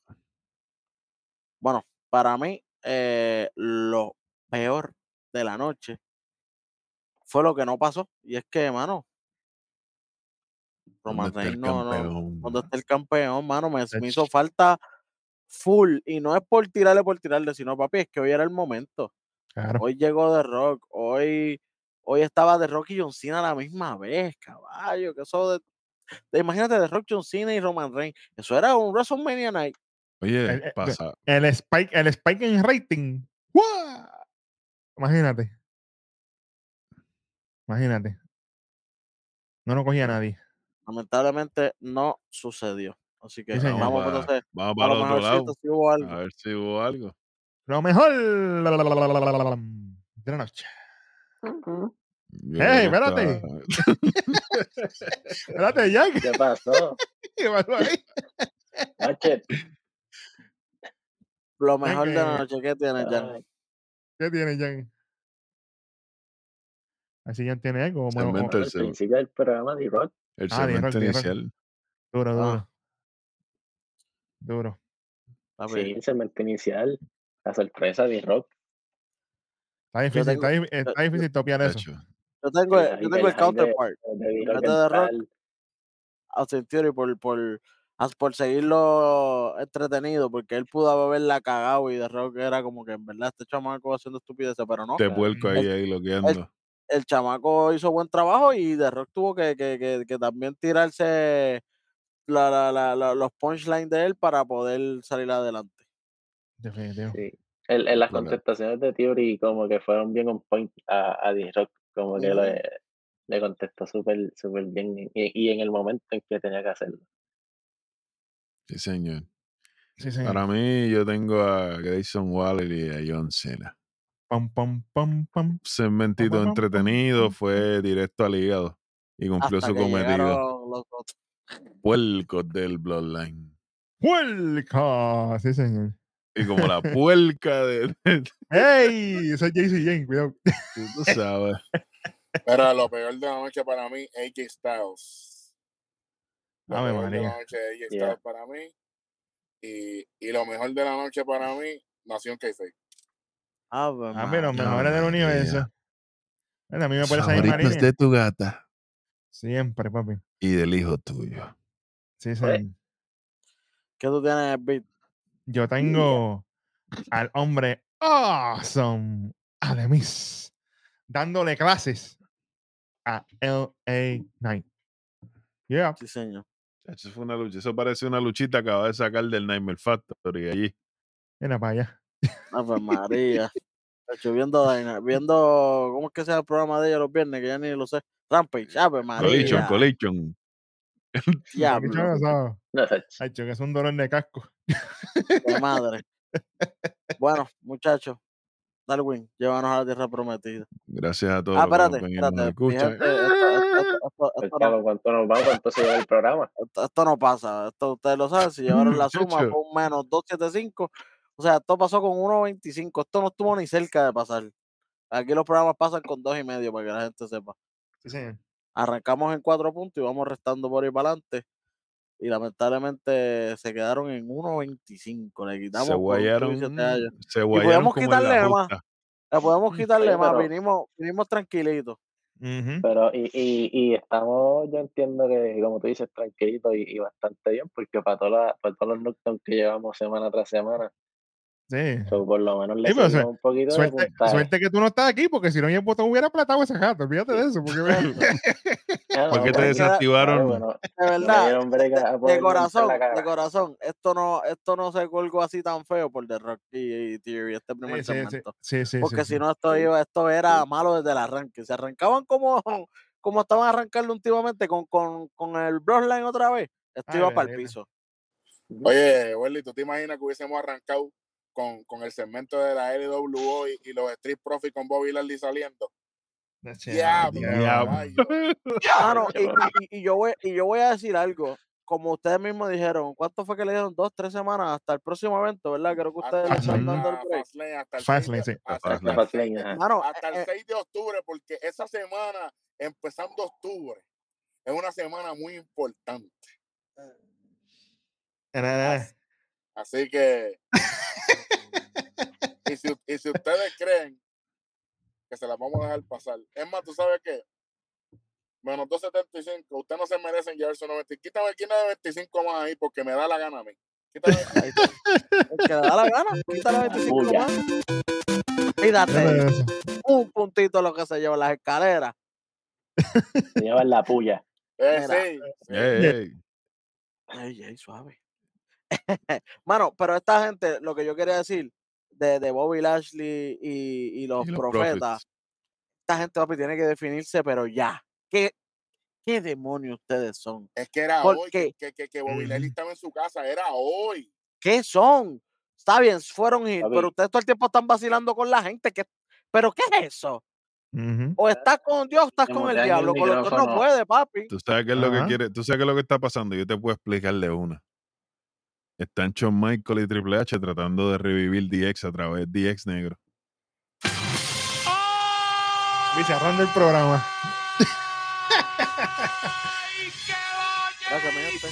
Bueno, 1.59 1.83
para 2.11 2.37
mí, 2.37 2.63
eh, 2.83 3.49
lo 3.55 4.15
peor 4.49 4.93
de 5.33 5.43
la 5.43 5.57
noche 5.57 5.97
fue 7.25 7.41
lo 7.43 7.55
que 7.55 7.65
no 7.65 7.77
pasó. 7.77 8.07
Y 8.21 8.37
es 8.37 8.45
que, 8.49 8.71
mano, 8.71 9.05
¿Dónde 9.05 9.14
Roman 11.05 11.27
el 11.27 11.33
Reigns 11.33 11.57
no, 11.59 11.83
no? 11.83 12.31
¿dónde 12.41 12.59
está 12.59 12.75
el 12.77 12.83
campeón, 12.83 13.45
mano? 13.47 13.69
Me, 13.69 13.85
me 14.01 14.07
hizo 14.07 14.25
falta 14.25 14.77
full. 15.47 15.99
Y 16.05 16.19
no 16.19 16.35
es 16.35 16.41
por 16.47 16.67
tirarle 16.67 17.03
por 17.03 17.19
tirarle, 17.19 17.53
sino 17.53 17.77
papi, 17.77 17.99
es 17.99 18.07
que 18.11 18.19
hoy 18.19 18.31
era 18.31 18.43
el 18.43 18.49
momento. 18.49 19.13
Claro. 19.53 19.79
Hoy 19.81 19.95
llegó 19.95 20.35
The 20.35 20.43
Rock, 20.43 20.85
hoy, 20.89 21.61
hoy 22.01 22.21
estaba 22.21 22.59
The 22.59 22.67
Rock 22.67 22.89
y 22.89 22.99
John 22.99 23.13
Cena 23.13 23.39
a 23.39 23.43
la 23.43 23.55
misma 23.55 23.97
vez, 23.97 24.35
caballo. 24.39 25.13
Que 25.13 25.21
eso 25.21 25.51
de, 25.51 25.59
de- 26.31 26.39
imagínate 26.39 26.77
The 26.79 26.87
Rock, 26.87 27.05
John 27.09 27.23
Cena 27.23 27.53
y 27.53 27.59
Roman 27.59 27.93
Reigns. 27.93 28.15
Eso 28.35 28.57
era 28.57 28.75
un 28.75 28.91
WrestleMania 28.93 29.51
Night. 29.51 29.75
Oye, 30.21 30.55
eh, 30.55 30.71
pasa. 30.75 31.13
El 31.25 31.45
spike, 31.45 31.91
el 31.93 32.07
spike 32.07 32.41
en 32.41 32.63
rating. 32.63 33.25
¡Guau! 33.53 34.07
Imagínate. 34.97 35.51
Imagínate. 37.67 38.17
No 39.65 39.75
lo 39.75 39.83
cogía 39.83 40.07
nadie. 40.07 40.39
Lamentablemente 40.87 41.73
no 41.79 42.19
sucedió. 42.29 42.95
Así 43.21 43.43
que 43.43 43.59
Sí, 43.59 43.65
vamos 43.65 43.79
Vamos, 43.81 44.05
entonces. 44.05 44.43
vamos 44.53 44.73
A 44.73 44.75
para 44.75 44.87
lo 44.93 44.93
el 44.93 45.01
otro 45.01 45.15
mejorcito 45.15 45.45
lado. 45.45 45.53
si 45.61 45.69
hubo 45.69 45.89
algo. 45.91 46.11
A 46.11 46.15
ver 46.17 46.31
si 46.33 46.53
hubo 46.53 46.81
algo. 46.81 47.15
Lo 47.67 47.81
mejor 47.81 48.11
de 48.13 48.61
la 50.31 50.37
noche. 50.37 50.65
Yo 51.41 52.63
¡Ey, 52.63 52.89
creo 52.89 53.13
que 53.13 53.23
espérate! 53.23 53.41
Espérate, 55.25 55.91
Jack. 55.91 56.21
¿Qué 56.21 56.31
pasó? 56.37 56.95
¿Qué 57.35 57.49
pasó 57.49 57.75
ahí? 57.75 58.03
Lo 61.59 61.77
mejor 61.77 62.07
de 62.09 62.13
la 62.15 62.23
que- 62.23 62.37
noche 62.39 62.61
que 62.61 62.75
tiene, 62.75 63.05
Jan. 63.05 63.45
¿Qué 64.19 64.29
tiene, 64.31 64.57
Jan? 64.57 64.91
Así 67.25 67.45
ya 67.45 67.55
tiene 67.55 67.83
algo. 67.83 68.09
como- 68.09 68.37
el 68.37 68.69
principio 68.71 69.15
del 69.17 69.29
programa 69.29 69.75
de 69.75 69.89
rock. 69.89 70.11
El 70.37 70.49
Ah, 70.51 70.65
segmento 70.67 70.97
inicial. 71.01 71.51
Duro, 72.11 72.33
duro. 72.33 72.45
Ah. 72.45 72.67
Duro. 74.39 74.79
papi. 75.55 75.73
Sí, 75.73 75.91
el 75.91 76.03
segmento 76.03 76.41
inicial. 76.41 76.99
La 77.45 77.53
sorpresa 77.53 78.05
de 78.07 78.21
rock. 78.21 78.47
Está 79.87 80.01
difícil, 80.01 80.25
tengo- 80.25 80.43
está, 80.45 80.51
dif- 80.51 80.67
está 80.71 80.93
yo- 81.03 81.03
difícil 81.11 81.31
topiar 81.31 81.61
eso. 81.61 81.79
Yo 82.43 82.51
tengo, 82.51 82.79
el- 82.79 82.99
yo 82.99 83.09
tengo 83.09 83.33
counterpart. 83.35 83.95
De 84.15 84.25
de 84.25 84.61
The 84.61 84.89
Rock, 84.89 85.29
Austin 86.29 86.65
Theory 86.65 86.91
por, 86.91 87.17
por, 87.17 87.61
por 88.17 88.35
seguirlo 88.35 89.55
entretenido, 89.59 90.29
porque 90.29 90.55
él 90.57 90.65
pudo 90.65 90.89
haberla 90.89 91.39
cagado 91.39 91.89
y 91.89 91.97
The 91.97 92.09
Rock 92.09 92.37
era 92.37 92.61
como 92.61 92.83
que 92.83 92.91
en 92.93 93.05
verdad 93.05 93.29
este 93.29 93.45
chamaco 93.45 93.95
haciendo 93.95 94.17
estupideces, 94.17 94.65
pero 94.67 94.85
no. 94.85 94.97
Te 94.97 95.09
puerco 95.09 95.47
ahí, 95.47 95.65
ahí 95.65 95.87
loqueando. 95.89 96.51
El 96.87 97.03
chamaco 97.05 97.73
hizo 97.73 97.91
buen 97.91 98.07
trabajo 98.07 98.53
y 98.53 98.77
The 98.77 98.91
Rock 98.91 99.09
tuvo 99.13 99.33
que, 99.35 99.55
que, 99.55 99.77
que, 99.79 100.03
que 100.07 100.17
también 100.17 100.55
tirarse 100.55 101.63
la, 102.27 102.49
la, 102.49 102.71
la- 102.71 102.95
la- 102.95 103.15
los 103.15 103.31
punchlines 103.39 103.89
de 103.89 104.05
él 104.05 104.15
para 104.15 104.45
poder 104.45 105.01
salir 105.03 105.29
adelante. 105.31 105.73
Definitivo. 106.57 107.11
Sí. 107.15 107.31
El- 107.67 107.87
en 107.87 107.99
las 107.99 108.09
Claro. 108.11 108.25
contestaciones 108.25 108.79
de 108.79 108.93
Theory 108.93 109.39
como 109.39 109.67
que 109.67 109.79
fueron 109.79 110.13
bien 110.13 110.27
on 110.29 110.41
point 110.47 110.71
a, 110.87 111.27
a 111.27 111.33
D-Rock, 111.33 111.71
como 111.95 112.19
que 112.19 112.33
le, 112.33 112.61
le 113.27 113.39
contestó 113.39 113.87
súper 113.87 114.31
súper 114.35 114.65
bien 114.65 114.95
y, 114.99 115.09
y 115.15 115.49
en 115.49 115.59
el 115.61 115.71
momento 115.71 116.05
en 116.11 116.21
que 116.29 116.39
tenía 116.39 116.61
que 116.61 116.69
hacerlo. 116.69 116.99
Sí, 118.67 118.77
señor. 118.79 119.23
Sí, 119.97 120.11
señor. 120.11 120.33
Para 120.33 120.45
mí, 120.47 120.89
yo 120.89 121.05
tengo 121.05 121.41
a 121.41 121.77
Grayson 121.79 122.29
Waller 122.31 122.71
y 122.71 122.89
a 122.89 123.15
John 123.15 123.31
Cena. 123.31 123.75
Pam, 124.27 124.49
pam, 124.53 124.83
pam, 124.93 125.27
pam. 125.31 125.59
Segmentito 125.63 126.31
pam, 126.31 126.39
pam, 126.39 126.47
entretenido, 126.49 127.23
pam, 127.25 127.31
fue 127.33 127.81
directo 127.81 128.25
al 128.25 128.35
hígado 128.35 128.79
y 129.17 129.27
cumplió 129.29 129.59
Hasta 129.59 129.67
su 129.69 129.73
que 129.75 129.81
cometido. 129.81 130.83
Puercos 131.81 132.49
del 132.49 132.77
Bloodline. 132.79 133.55
¡Puerca! 133.99 135.37
Sí, 135.39 135.53
señor. 135.53 135.93
Y 136.35 136.45
como 136.45 136.65
la 136.67 136.81
puerca 136.81 137.65
de, 137.65 137.95
¡Ey! 138.49 139.31
Ese 139.31 139.45
es 139.47 139.53
JC 139.53 139.85
Jane, 139.85 140.05
cuidado. 140.05 140.35
tú 140.73 141.03
sabes. 141.05 141.55
Pero 142.45 142.73
lo 142.73 142.89
peor 142.89 143.13
de 143.13 143.27
la 143.27 143.35
noche 143.39 143.63
para 143.63 143.87
mí, 143.89 144.05
AJ 144.17 144.49
Styles. 144.49 145.53
Lo 146.67 146.77
Ave 146.77 146.91
peor 146.91 147.09
de 147.11 147.17
la 147.17 147.23
María. 147.23 147.37
noche, 147.39 147.57
AJ 147.57 147.77
Yeah. 147.91 148.05
Styles 148.07 148.19
para 148.21 148.45
mí. 148.47 148.69
Y, 149.61 150.03
y 150.19 150.31
lo 150.33 150.45
mejor 150.45 150.73
de 150.73 150.83
la 150.83 150.97
noche 150.97 151.23
para 151.23 151.55
mí, 151.55 151.81
Nación 152.03 152.37
Keife. 152.37 152.73
Ah, 153.69 153.91
pero 154.31 154.53
María. 154.53 154.69
mejores 154.69 154.93
del 154.93 155.03
universo. 155.03 155.71
Bueno, 156.69 156.85
a 156.85 156.89
mí 156.89 156.95
me 156.97 157.05
parece 157.07 157.21
Favoritos 157.21 157.77
de 157.77 157.93
tu 157.93 158.09
gata 158.09 158.65
Siempre, 159.31 159.91
papi. 159.91 160.13
y 160.39 160.51
del 160.53 160.73
hijo 160.73 160.97
tuyo. 160.97 161.55
Sí, 162.17 162.29
Pues, 162.29 162.39
señor. 162.39 162.75
¿Qué 163.97 164.07
tú 164.07 164.21
tienes, 164.21 164.57
Beat? 164.63 164.83
Yo 165.45 165.67
tengo 165.67 166.45
al 167.11 167.29
hombre 167.33 167.83
awesome, 167.99 169.31
Ademis, 169.59 170.53
dándole 171.07 171.55
clases 171.57 172.17
a 173.05 173.25
LA 173.39 174.23
Knight. 174.39 174.65
Yeah. 175.67 175.95
Sí, 175.99 176.07
señor. 176.07 176.45
Eso 176.85 177.09
fue 177.11 177.23
una 177.23 177.35
lucha. 177.35 177.59
Eso 177.59 177.75
parece 177.75 178.05
una 178.05 178.19
luchita 178.19 178.61
que 178.63 178.69
acaba 178.69 178.87
de 178.87 178.93
sacar 178.93 179.23
del 179.25 179.45
Nightmare 179.47 179.77
Factory 179.77 180.49
allí. 180.49 180.75
Mira 181.39 181.59
para 181.59 181.71
allá. 181.73 182.01
Ave 182.51 182.79
María. 182.79 183.51
Chacho, 184.09 184.33
viendo, 184.33 184.67
viendo, 185.01 185.89
¿cómo 185.93 186.07
es 186.07 186.13
que 186.13 186.21
se 186.23 186.27
llama 186.31 186.39
el 186.39 186.45
programa 186.45 186.79
de 186.81 186.89
ellos 186.89 186.99
los 186.99 187.11
viernes? 187.11 187.41
Que 187.41 187.47
ya 187.47 187.57
ni 187.57 187.71
lo 187.71 187.87
sé. 187.87 188.01
Rampage, 188.29 188.77
Ave 188.77 189.01
Collision, 189.03 189.61
María. 189.61 189.67
collision. 189.67 190.35
Aquí 191.13 191.23
Diablo, 191.53 192.57
Sach, 193.09 193.31
que 193.35 193.49
es 193.49 193.59
un 193.59 193.73
dolor 193.73 193.93
de 193.95 194.09
casco. 194.09 194.47
de 194.67 195.59
madre. 195.59 196.03
Bueno, 197.19 197.47
muchachos, 197.61 198.17
Darwin, 198.87 199.27
llévanos 199.39 199.71
a 199.71 199.77
la 199.79 199.85
tierra 199.85 200.07
prometida. 200.09 200.65
Gracias 200.85 201.31
a 201.31 201.41
todos 201.43 201.57
Ah, 201.57 201.63
espérate, 201.63 201.97
espérate. 201.97 202.53
¿cuánto 202.53 202.89
nos 205.11 205.27
vamos? 205.27 205.43
¿Cuánto 205.45 205.71
se 205.71 205.81
lleva 205.81 205.95
el 205.97 206.05
programa? 206.05 206.49
esto- 206.57 206.83
esto 206.83 207.05
no 207.05 207.17
pasa. 207.17 207.67
Esto 207.69 207.93
ustedes 207.93 208.17
lo 208.17 208.29
saben. 208.29 208.51
Si 208.51 208.61
llevaron 208.63 208.97
la 208.97 209.09
suma 209.09 209.37
fue 209.39 209.47
un 209.49 209.73
menos 209.75 210.07
275. 210.09 210.91
O 211.37 211.43
sea, 211.43 211.57
esto 211.57 211.77
pasó 211.77 212.01
con 212.01 212.11
1.25. 212.11 213.01
Esto 213.01 213.21
no 213.21 213.27
estuvo 213.27 213.55
ni 213.55 213.67
cerca 213.67 214.05
de 214.05 214.13
pasar. 214.13 214.49
Aquí 215.09 215.33
los 215.33 215.43
programas 215.45 215.75
pasan 215.77 216.01
con 216.01 216.21
dos 216.23 216.37
y 216.37 216.43
medio 216.43 216.71
para 216.73 216.85
que 216.85 216.91
la 216.93 217.01
gente 217.03 217.27
sepa. 217.27 217.53
Sí, 217.99 218.09
señor. 218.09 218.37
arrancamos 218.73 219.33
en 219.33 219.41
cuatro 219.41 219.73
puntos 219.73 220.01
y 220.01 220.05
vamos 220.05 220.27
restando 220.27 220.69
por 220.69 220.83
ahí 220.83 220.91
para 220.91 221.09
adelante. 221.09 221.43
Y 222.19 222.27
lamentablemente 222.29 223.55
se 223.57 223.73
quedaron 223.73 224.09
en 224.09 224.27
1.25. 224.27 225.45
Le 225.51 225.59
quitamos 225.59 225.87
Se 225.87 225.93
guayaron, 225.93 226.53
y 226.55 226.59
se 227.27 227.43
guayaron 227.43 227.65
podíamos 227.67 227.93
como 227.93 228.03
en 228.03 228.07
quitarle 228.09 228.35
la 228.41 228.49
más. 228.49 228.67
Le 229.31 229.41
podemos 229.41 229.75
quitarle 229.77 230.17
más. 230.17 230.31
pero- 230.37 230.49
Vinimos, 230.49 230.85
vinimos 230.97 231.27
tranquilitos. 231.27 231.97
Pero, 232.81 233.11
y, 233.13 233.29
y, 233.33 233.69
y 233.71 233.93
estamos, 233.95 234.69
yo 234.71 234.79
entiendo 234.79 235.25
que, 235.27 235.57
como 235.63 235.79
tú 235.79 235.87
dices, 235.87 236.09
tranquilito 236.13 236.73
y, 236.73 236.83
y 236.85 236.99
bastante 236.99 237.51
bien, 237.51 237.69
porque 237.73 238.01
para, 238.01 238.17
toda 238.17 238.29
la- 238.31 238.57
para 238.61 238.75
todos 238.75 238.93
los 238.97 239.03
knockdowns 239.03 239.41
que 239.43 239.55
llevamos 239.55 239.97
semana 239.97 240.29
tras 240.31 240.49
semana, 240.49 240.91
Sí. 241.67 241.97
so, 242.09 242.25
por 242.25 242.39
lo 242.39 242.59
menos 242.59 242.77
le 242.77 242.89
Sí, 242.89 242.93
pero 242.95 243.29
un 243.29 243.37
poquito 243.37 243.71
de 243.71 243.75
Suerte, 243.75 244.05
puntaje. 244.07 244.31
suerte 244.31 244.59
que 244.59 244.69
tú 244.69 244.79
no 244.79 244.87
estás 244.87 245.09
aquí, 245.09 245.27
porque 245.27 245.51
si 245.51 245.59
no, 245.61 245.67
el 245.67 245.81
botón 245.81 246.11
hubiera 246.11 246.29
platado 246.29 246.61
ese 246.61 246.77
gato. 246.77 247.03
Olvídate 247.03 247.33
de 247.33 247.47
eso. 247.47 247.63
Porque 247.63 247.81
Ah, 249.17 249.29
¿Por 249.29 249.43
qué 249.43 249.51
te 249.51 249.61
desactivaron? 249.61 250.37
claro, 250.37 250.47
bueno, 250.47 250.79
De 250.97 251.09
verdad, 251.09 252.19
de 252.21 252.39
corazón, 252.39 252.87
de 253.15 253.23
corazón. 253.23 253.77
Esto 253.79 254.13
no, 254.13 254.43
esto 254.43 254.75
no 254.75 254.91
se 254.91 255.07
colgó 255.09 255.41
así 255.41 255.63
tan 255.63 255.85
feo 255.85 256.09
por 256.11 256.27
The 256.27 256.37
Rock 256.37 256.59
y, 256.71 257.13
y 257.13 257.19
Theory, 257.19 257.55
este 257.55 257.75
primer 257.75 258.03
sí, 258.03 258.11
sí, 258.11 258.19
sí, 258.19 258.23
segmento. 258.25 258.55
sí, 258.61 258.85
sí, 258.85 258.99
Porque 258.99 259.23
sí, 259.25 259.33
si 259.33 259.39
no, 259.39 259.51
esto 259.51 259.75
iba, 259.77 259.99
esto 260.01 260.29
era 260.29 260.65
malo 260.65 260.95
desde 260.95 261.11
el 261.11 261.17
arranque. 261.17 261.65
Se 261.65 261.73
arrancaban 261.73 262.25
como, 262.25 262.61
como 263.21 263.41
estaban 263.41 263.67
arrancando 263.69 264.13
últimamente 264.13 264.67
con, 264.67 264.85
con, 264.85 265.29
con 265.29 265.55
el 265.55 265.79
Bloodline 265.79 266.25
otra 266.25 266.51
vez. 266.51 266.69
Esto 266.93 267.11
Ay, 267.13 267.19
iba 267.19 267.31
para 267.31 267.49
el 267.49 267.57
piso. 267.57 267.87
Oye, 268.83 269.35
Welly, 269.35 269.63
¿tú 269.63 269.73
te 269.73 269.81
imaginas 269.83 270.17
que 270.17 270.23
hubiésemos 270.23 270.57
arrancado 270.59 271.09
con, 271.55 271.83
con 271.85 272.03
el 272.03 272.11
segmento 272.11 272.59
de 272.61 272.75
la 272.75 272.93
LWO 272.97 273.67
y, 273.67 273.79
y 273.85 273.93
los 273.93 274.11
Street 274.11 274.37
Profits 274.43 274.73
con 274.73 274.87
Bobby 274.87 275.11
Lashley 275.13 275.37
saliendo? 275.39 275.91
Diablo, 276.85 277.39
diablo. 277.39 277.91
Ah, 278.93 279.27
y, 279.89 279.99
y- 279.99 280.03
yo 280.03 280.15
voy, 280.15 280.33
y 280.41 280.53
yo 280.53 280.65
voy 280.65 280.79
a 280.81 280.91
decir 280.91 281.15
algo. 281.15 281.57
Como 281.87 282.11
ustedes 282.13 282.39
mismos 282.39 282.69
dijeron, 282.71 283.13
¿cuánto 283.13 283.45
fue 283.45 283.55
que 283.55 283.63
le 283.63 283.71
dieron? 283.71 283.93
Dos, 283.93 284.11
tres 284.15 284.33
semanas 284.33 284.71
hasta 284.71 284.93
el 284.93 284.99
próximo 284.99 285.39
evento, 285.39 285.71
¿verdad? 285.73 285.93
Creo 285.95 286.11
que 286.11 286.19
ustedes 286.19 286.49
le 286.49 286.55
están 286.57 286.83
dando 286.85 287.09
el 287.09 287.15
break. 287.17 287.45
Fastlane, 287.45 287.75
hasta 287.75 287.97
el 287.97 288.03
Fastlane, 288.03 288.43
6 288.43 288.45
de- 288.45 288.53
sí. 288.53 288.59
hasta- 288.65 288.89
Fastlane. 288.89 288.95
hasta 288.95 289.09
el 289.11 289.15
Fastlane, 289.27 289.45
6 289.45 289.53
de- 289.55 289.61
ajá. 289.69 289.75
Mano, 289.75 290.03
hasta 290.03 290.29
el 290.29 290.35
eh, 290.35 290.45
6 290.47 290.65
de 290.65 290.73
octubre, 290.73 291.19
porque 291.23 291.59
esa 291.61 291.87
semana, 291.87 292.51
empezando 292.79 293.35
octubre, 293.37 294.01
es 294.65 294.73
una 294.73 294.91
semana 294.91 295.33
muy 295.35 295.55
importante. 295.57 296.31
Nada, 298.53 299.07
Así 299.75 300.09
que, 300.09 300.59
y 302.65 302.77
si, 302.77 302.87
y 303.07 303.17
si 303.17 303.29
ustedes 303.29 303.75
creen 303.77 304.19
que 305.29 305.37
se 305.37 305.47
las 305.47 305.57
vamos 305.57 305.79
a 305.81 305.87
dejar 305.87 306.03
pasar, 306.03 306.39
es 306.53 306.71
más, 306.71 306.83
¿tú 306.83 306.93
sabes 306.93 307.19
qué? 307.23 307.43
Menos 308.61 308.89
275, 308.89 309.77
ustedes 309.77 310.01
no 310.01 310.07
se 310.07 310.17
merecen 310.17 310.57
llevar 310.57 310.75
su 310.75 310.87
90. 310.87 311.15
Quítame 311.17 311.49
aquí 311.49 311.65
una 311.65 311.75
de 311.75 311.87
25 311.87 312.43
más 312.43 312.63
ahí 312.63 312.75
porque 312.75 313.03
me 313.03 313.11
da 313.11 313.27
la 313.27 313.37
gana 313.37 313.59
a 313.59 313.63
mí. 313.63 313.71
Quítale. 314.11 314.37
Ahí 314.63 314.71
que 315.67 315.73
le 315.73 315.81
da 315.81 315.95
la 315.95 316.09
gana, 316.09 316.41
quítale 316.47 316.79
25 316.89 317.17
Puya. 317.17 317.39
más. 317.39 317.51
Fíjate 318.77 319.75
un 320.05 320.31
puntito 320.31 320.81
lo 320.81 320.93
que 320.93 321.05
se 321.05 321.19
lleva 321.19 321.35
en 321.35 321.39
las 321.39 321.51
escaleras. 321.53 322.15
Se 323.53 323.59
llevan 323.59 323.89
la 323.89 324.03
puya. 324.03 324.43
Eh, 324.77 325.05
sí, 325.07 325.39
sí. 325.67 325.73
Ey, 325.73 326.05
ey. 326.05 326.33
Ey, 327.27 327.63
ey, 327.63 327.77
suave. 327.77 328.21
Mano, 329.65 329.93
pero 329.97 330.15
esta 330.15 330.45
gente, 330.45 330.79
lo 330.81 330.95
que 330.95 331.05
yo 331.05 331.15
quería 331.15 331.37
decir 331.37 331.71
de, 332.15 332.39
de 332.39 332.51
Bobby 332.51 332.81
Lashley 332.81 333.57
y, 333.61 334.23
y 334.23 334.27
los 334.27 334.47
Y 334.47 334.51
los 334.51 334.59
profetas, 334.59 335.23
Profits. 335.23 335.27
esta 336.01 336.17
gente, 336.19 336.39
papi, 336.39 336.57
tiene 336.57 336.75
que 336.75 336.83
definirse, 336.83 337.43
pero 337.43 337.67
ya. 337.67 338.01
¿Qué, 338.29 338.51
qué 339.25 339.41
demonios 339.41 339.99
ustedes 339.99 340.37
son? 340.37 340.69
Es 340.75 340.89
que 340.89 341.01
era 341.01 341.21
¿Por 341.21 341.37
hoy 341.37 341.49
que, 341.51 341.73
que, 341.77 341.91
que, 341.93 342.07
que 342.07 342.21
Bobby. 342.21 342.45
Leslie 342.45 342.69
estaba 342.69 342.91
en 342.91 342.97
su 342.97 343.11
casa, 343.11 343.47
era 343.47 343.63
hoy. 343.71 344.31
¿Qué 344.59 344.83
son? 344.83 345.41
Está 345.77 345.99
bien, 345.99 346.19
fueron 346.21 346.65
hit, 346.65 346.83
pero 346.89 347.09
ustedes 347.09 347.29
todo 347.29 347.39
el 347.39 347.45
tiempo 347.45 347.67
están 347.67 347.85
vacilando 347.85 348.33
con 348.33 348.49
la 348.49 348.63
gente. 348.63 348.91
¿qué, 348.91 349.03
¿Pero 349.51 349.71
qué 349.71 349.83
es 349.99 350.07
eso? 350.15 350.43
O 351.35 351.49
estás 351.49 351.79
con 351.83 352.07
Dios 352.07 352.23
o 352.23 352.27
estás 352.27 352.47
con 352.47 352.69
el 352.69 352.81
diablo. 352.83 353.13
Con 353.13 353.27
los 353.27 353.49
dos 353.49 353.65
no 353.67 353.75
puede, 353.75 354.05
papi. 354.05 354.47
Tú 354.47 354.57
sabes 354.65 354.85
qué 354.85 354.93
es 354.93 354.97
lo 354.97 355.11
que 355.11 355.25
quiere, 355.27 355.49
tú 355.49 355.61
sabes 355.63 355.77
qué 355.79 355.83
es 355.83 355.87
lo 355.87 355.93
que 355.93 356.01
está 356.01 356.17
pasando. 356.17 356.55
Yo 356.55 356.65
te 356.65 356.77
puedo 356.77 356.93
explicarle 356.95 357.49
una. 357.49 357.83
Están 358.97 359.31
Shawn 359.33 359.59
Michael 359.59 359.99
y 359.99 360.07
Triple 360.07 360.37
H 360.37 360.57
tratando 360.57 361.11
de 361.11 361.17
revivir 361.17 361.67
DX 361.69 362.05
a 362.05 362.11
través 362.11 362.49
de 362.49 362.73
DX 362.73 362.87
negro. 362.87 363.17
Y 366.17 366.23
cerrando 366.23 366.63
el 366.63 366.69
programa. 366.69 367.25
Gracias, 371.09 371.33
mi 371.33 371.41
gente. 371.41 371.67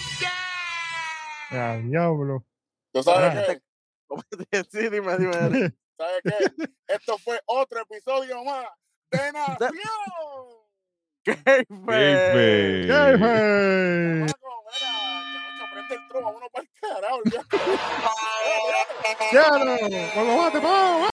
Ya, 1.50 1.78
diablo. 1.78 2.46
¿Tú 2.92 3.04
sabes 3.04 3.38
Ajá. 3.38 3.46
qué? 3.46 4.64
sí, 4.70 4.90
dime, 4.90 5.18
dime. 5.18 5.34
¿Sabes 5.98 6.22
qué? 6.24 6.68
Esto 6.88 7.18
fue 7.20 7.40
otro 7.46 7.82
episodio 7.82 8.44
más 8.44 8.66
de 9.12 9.32
Nación. 9.32 9.70
¡Qué 11.24 11.36
fe! 11.36 11.66
¡Qué 11.68 13.18
fe! 13.18 14.26
El 15.94 16.08
tro, 16.08 16.22
vámonos 16.24 16.50
para 16.52 16.64
el 16.64 16.70
carajo. 16.82 17.22
¡Con 20.14 20.28
los 20.28 20.38
bates, 20.38 20.64
vamos! 20.64 21.13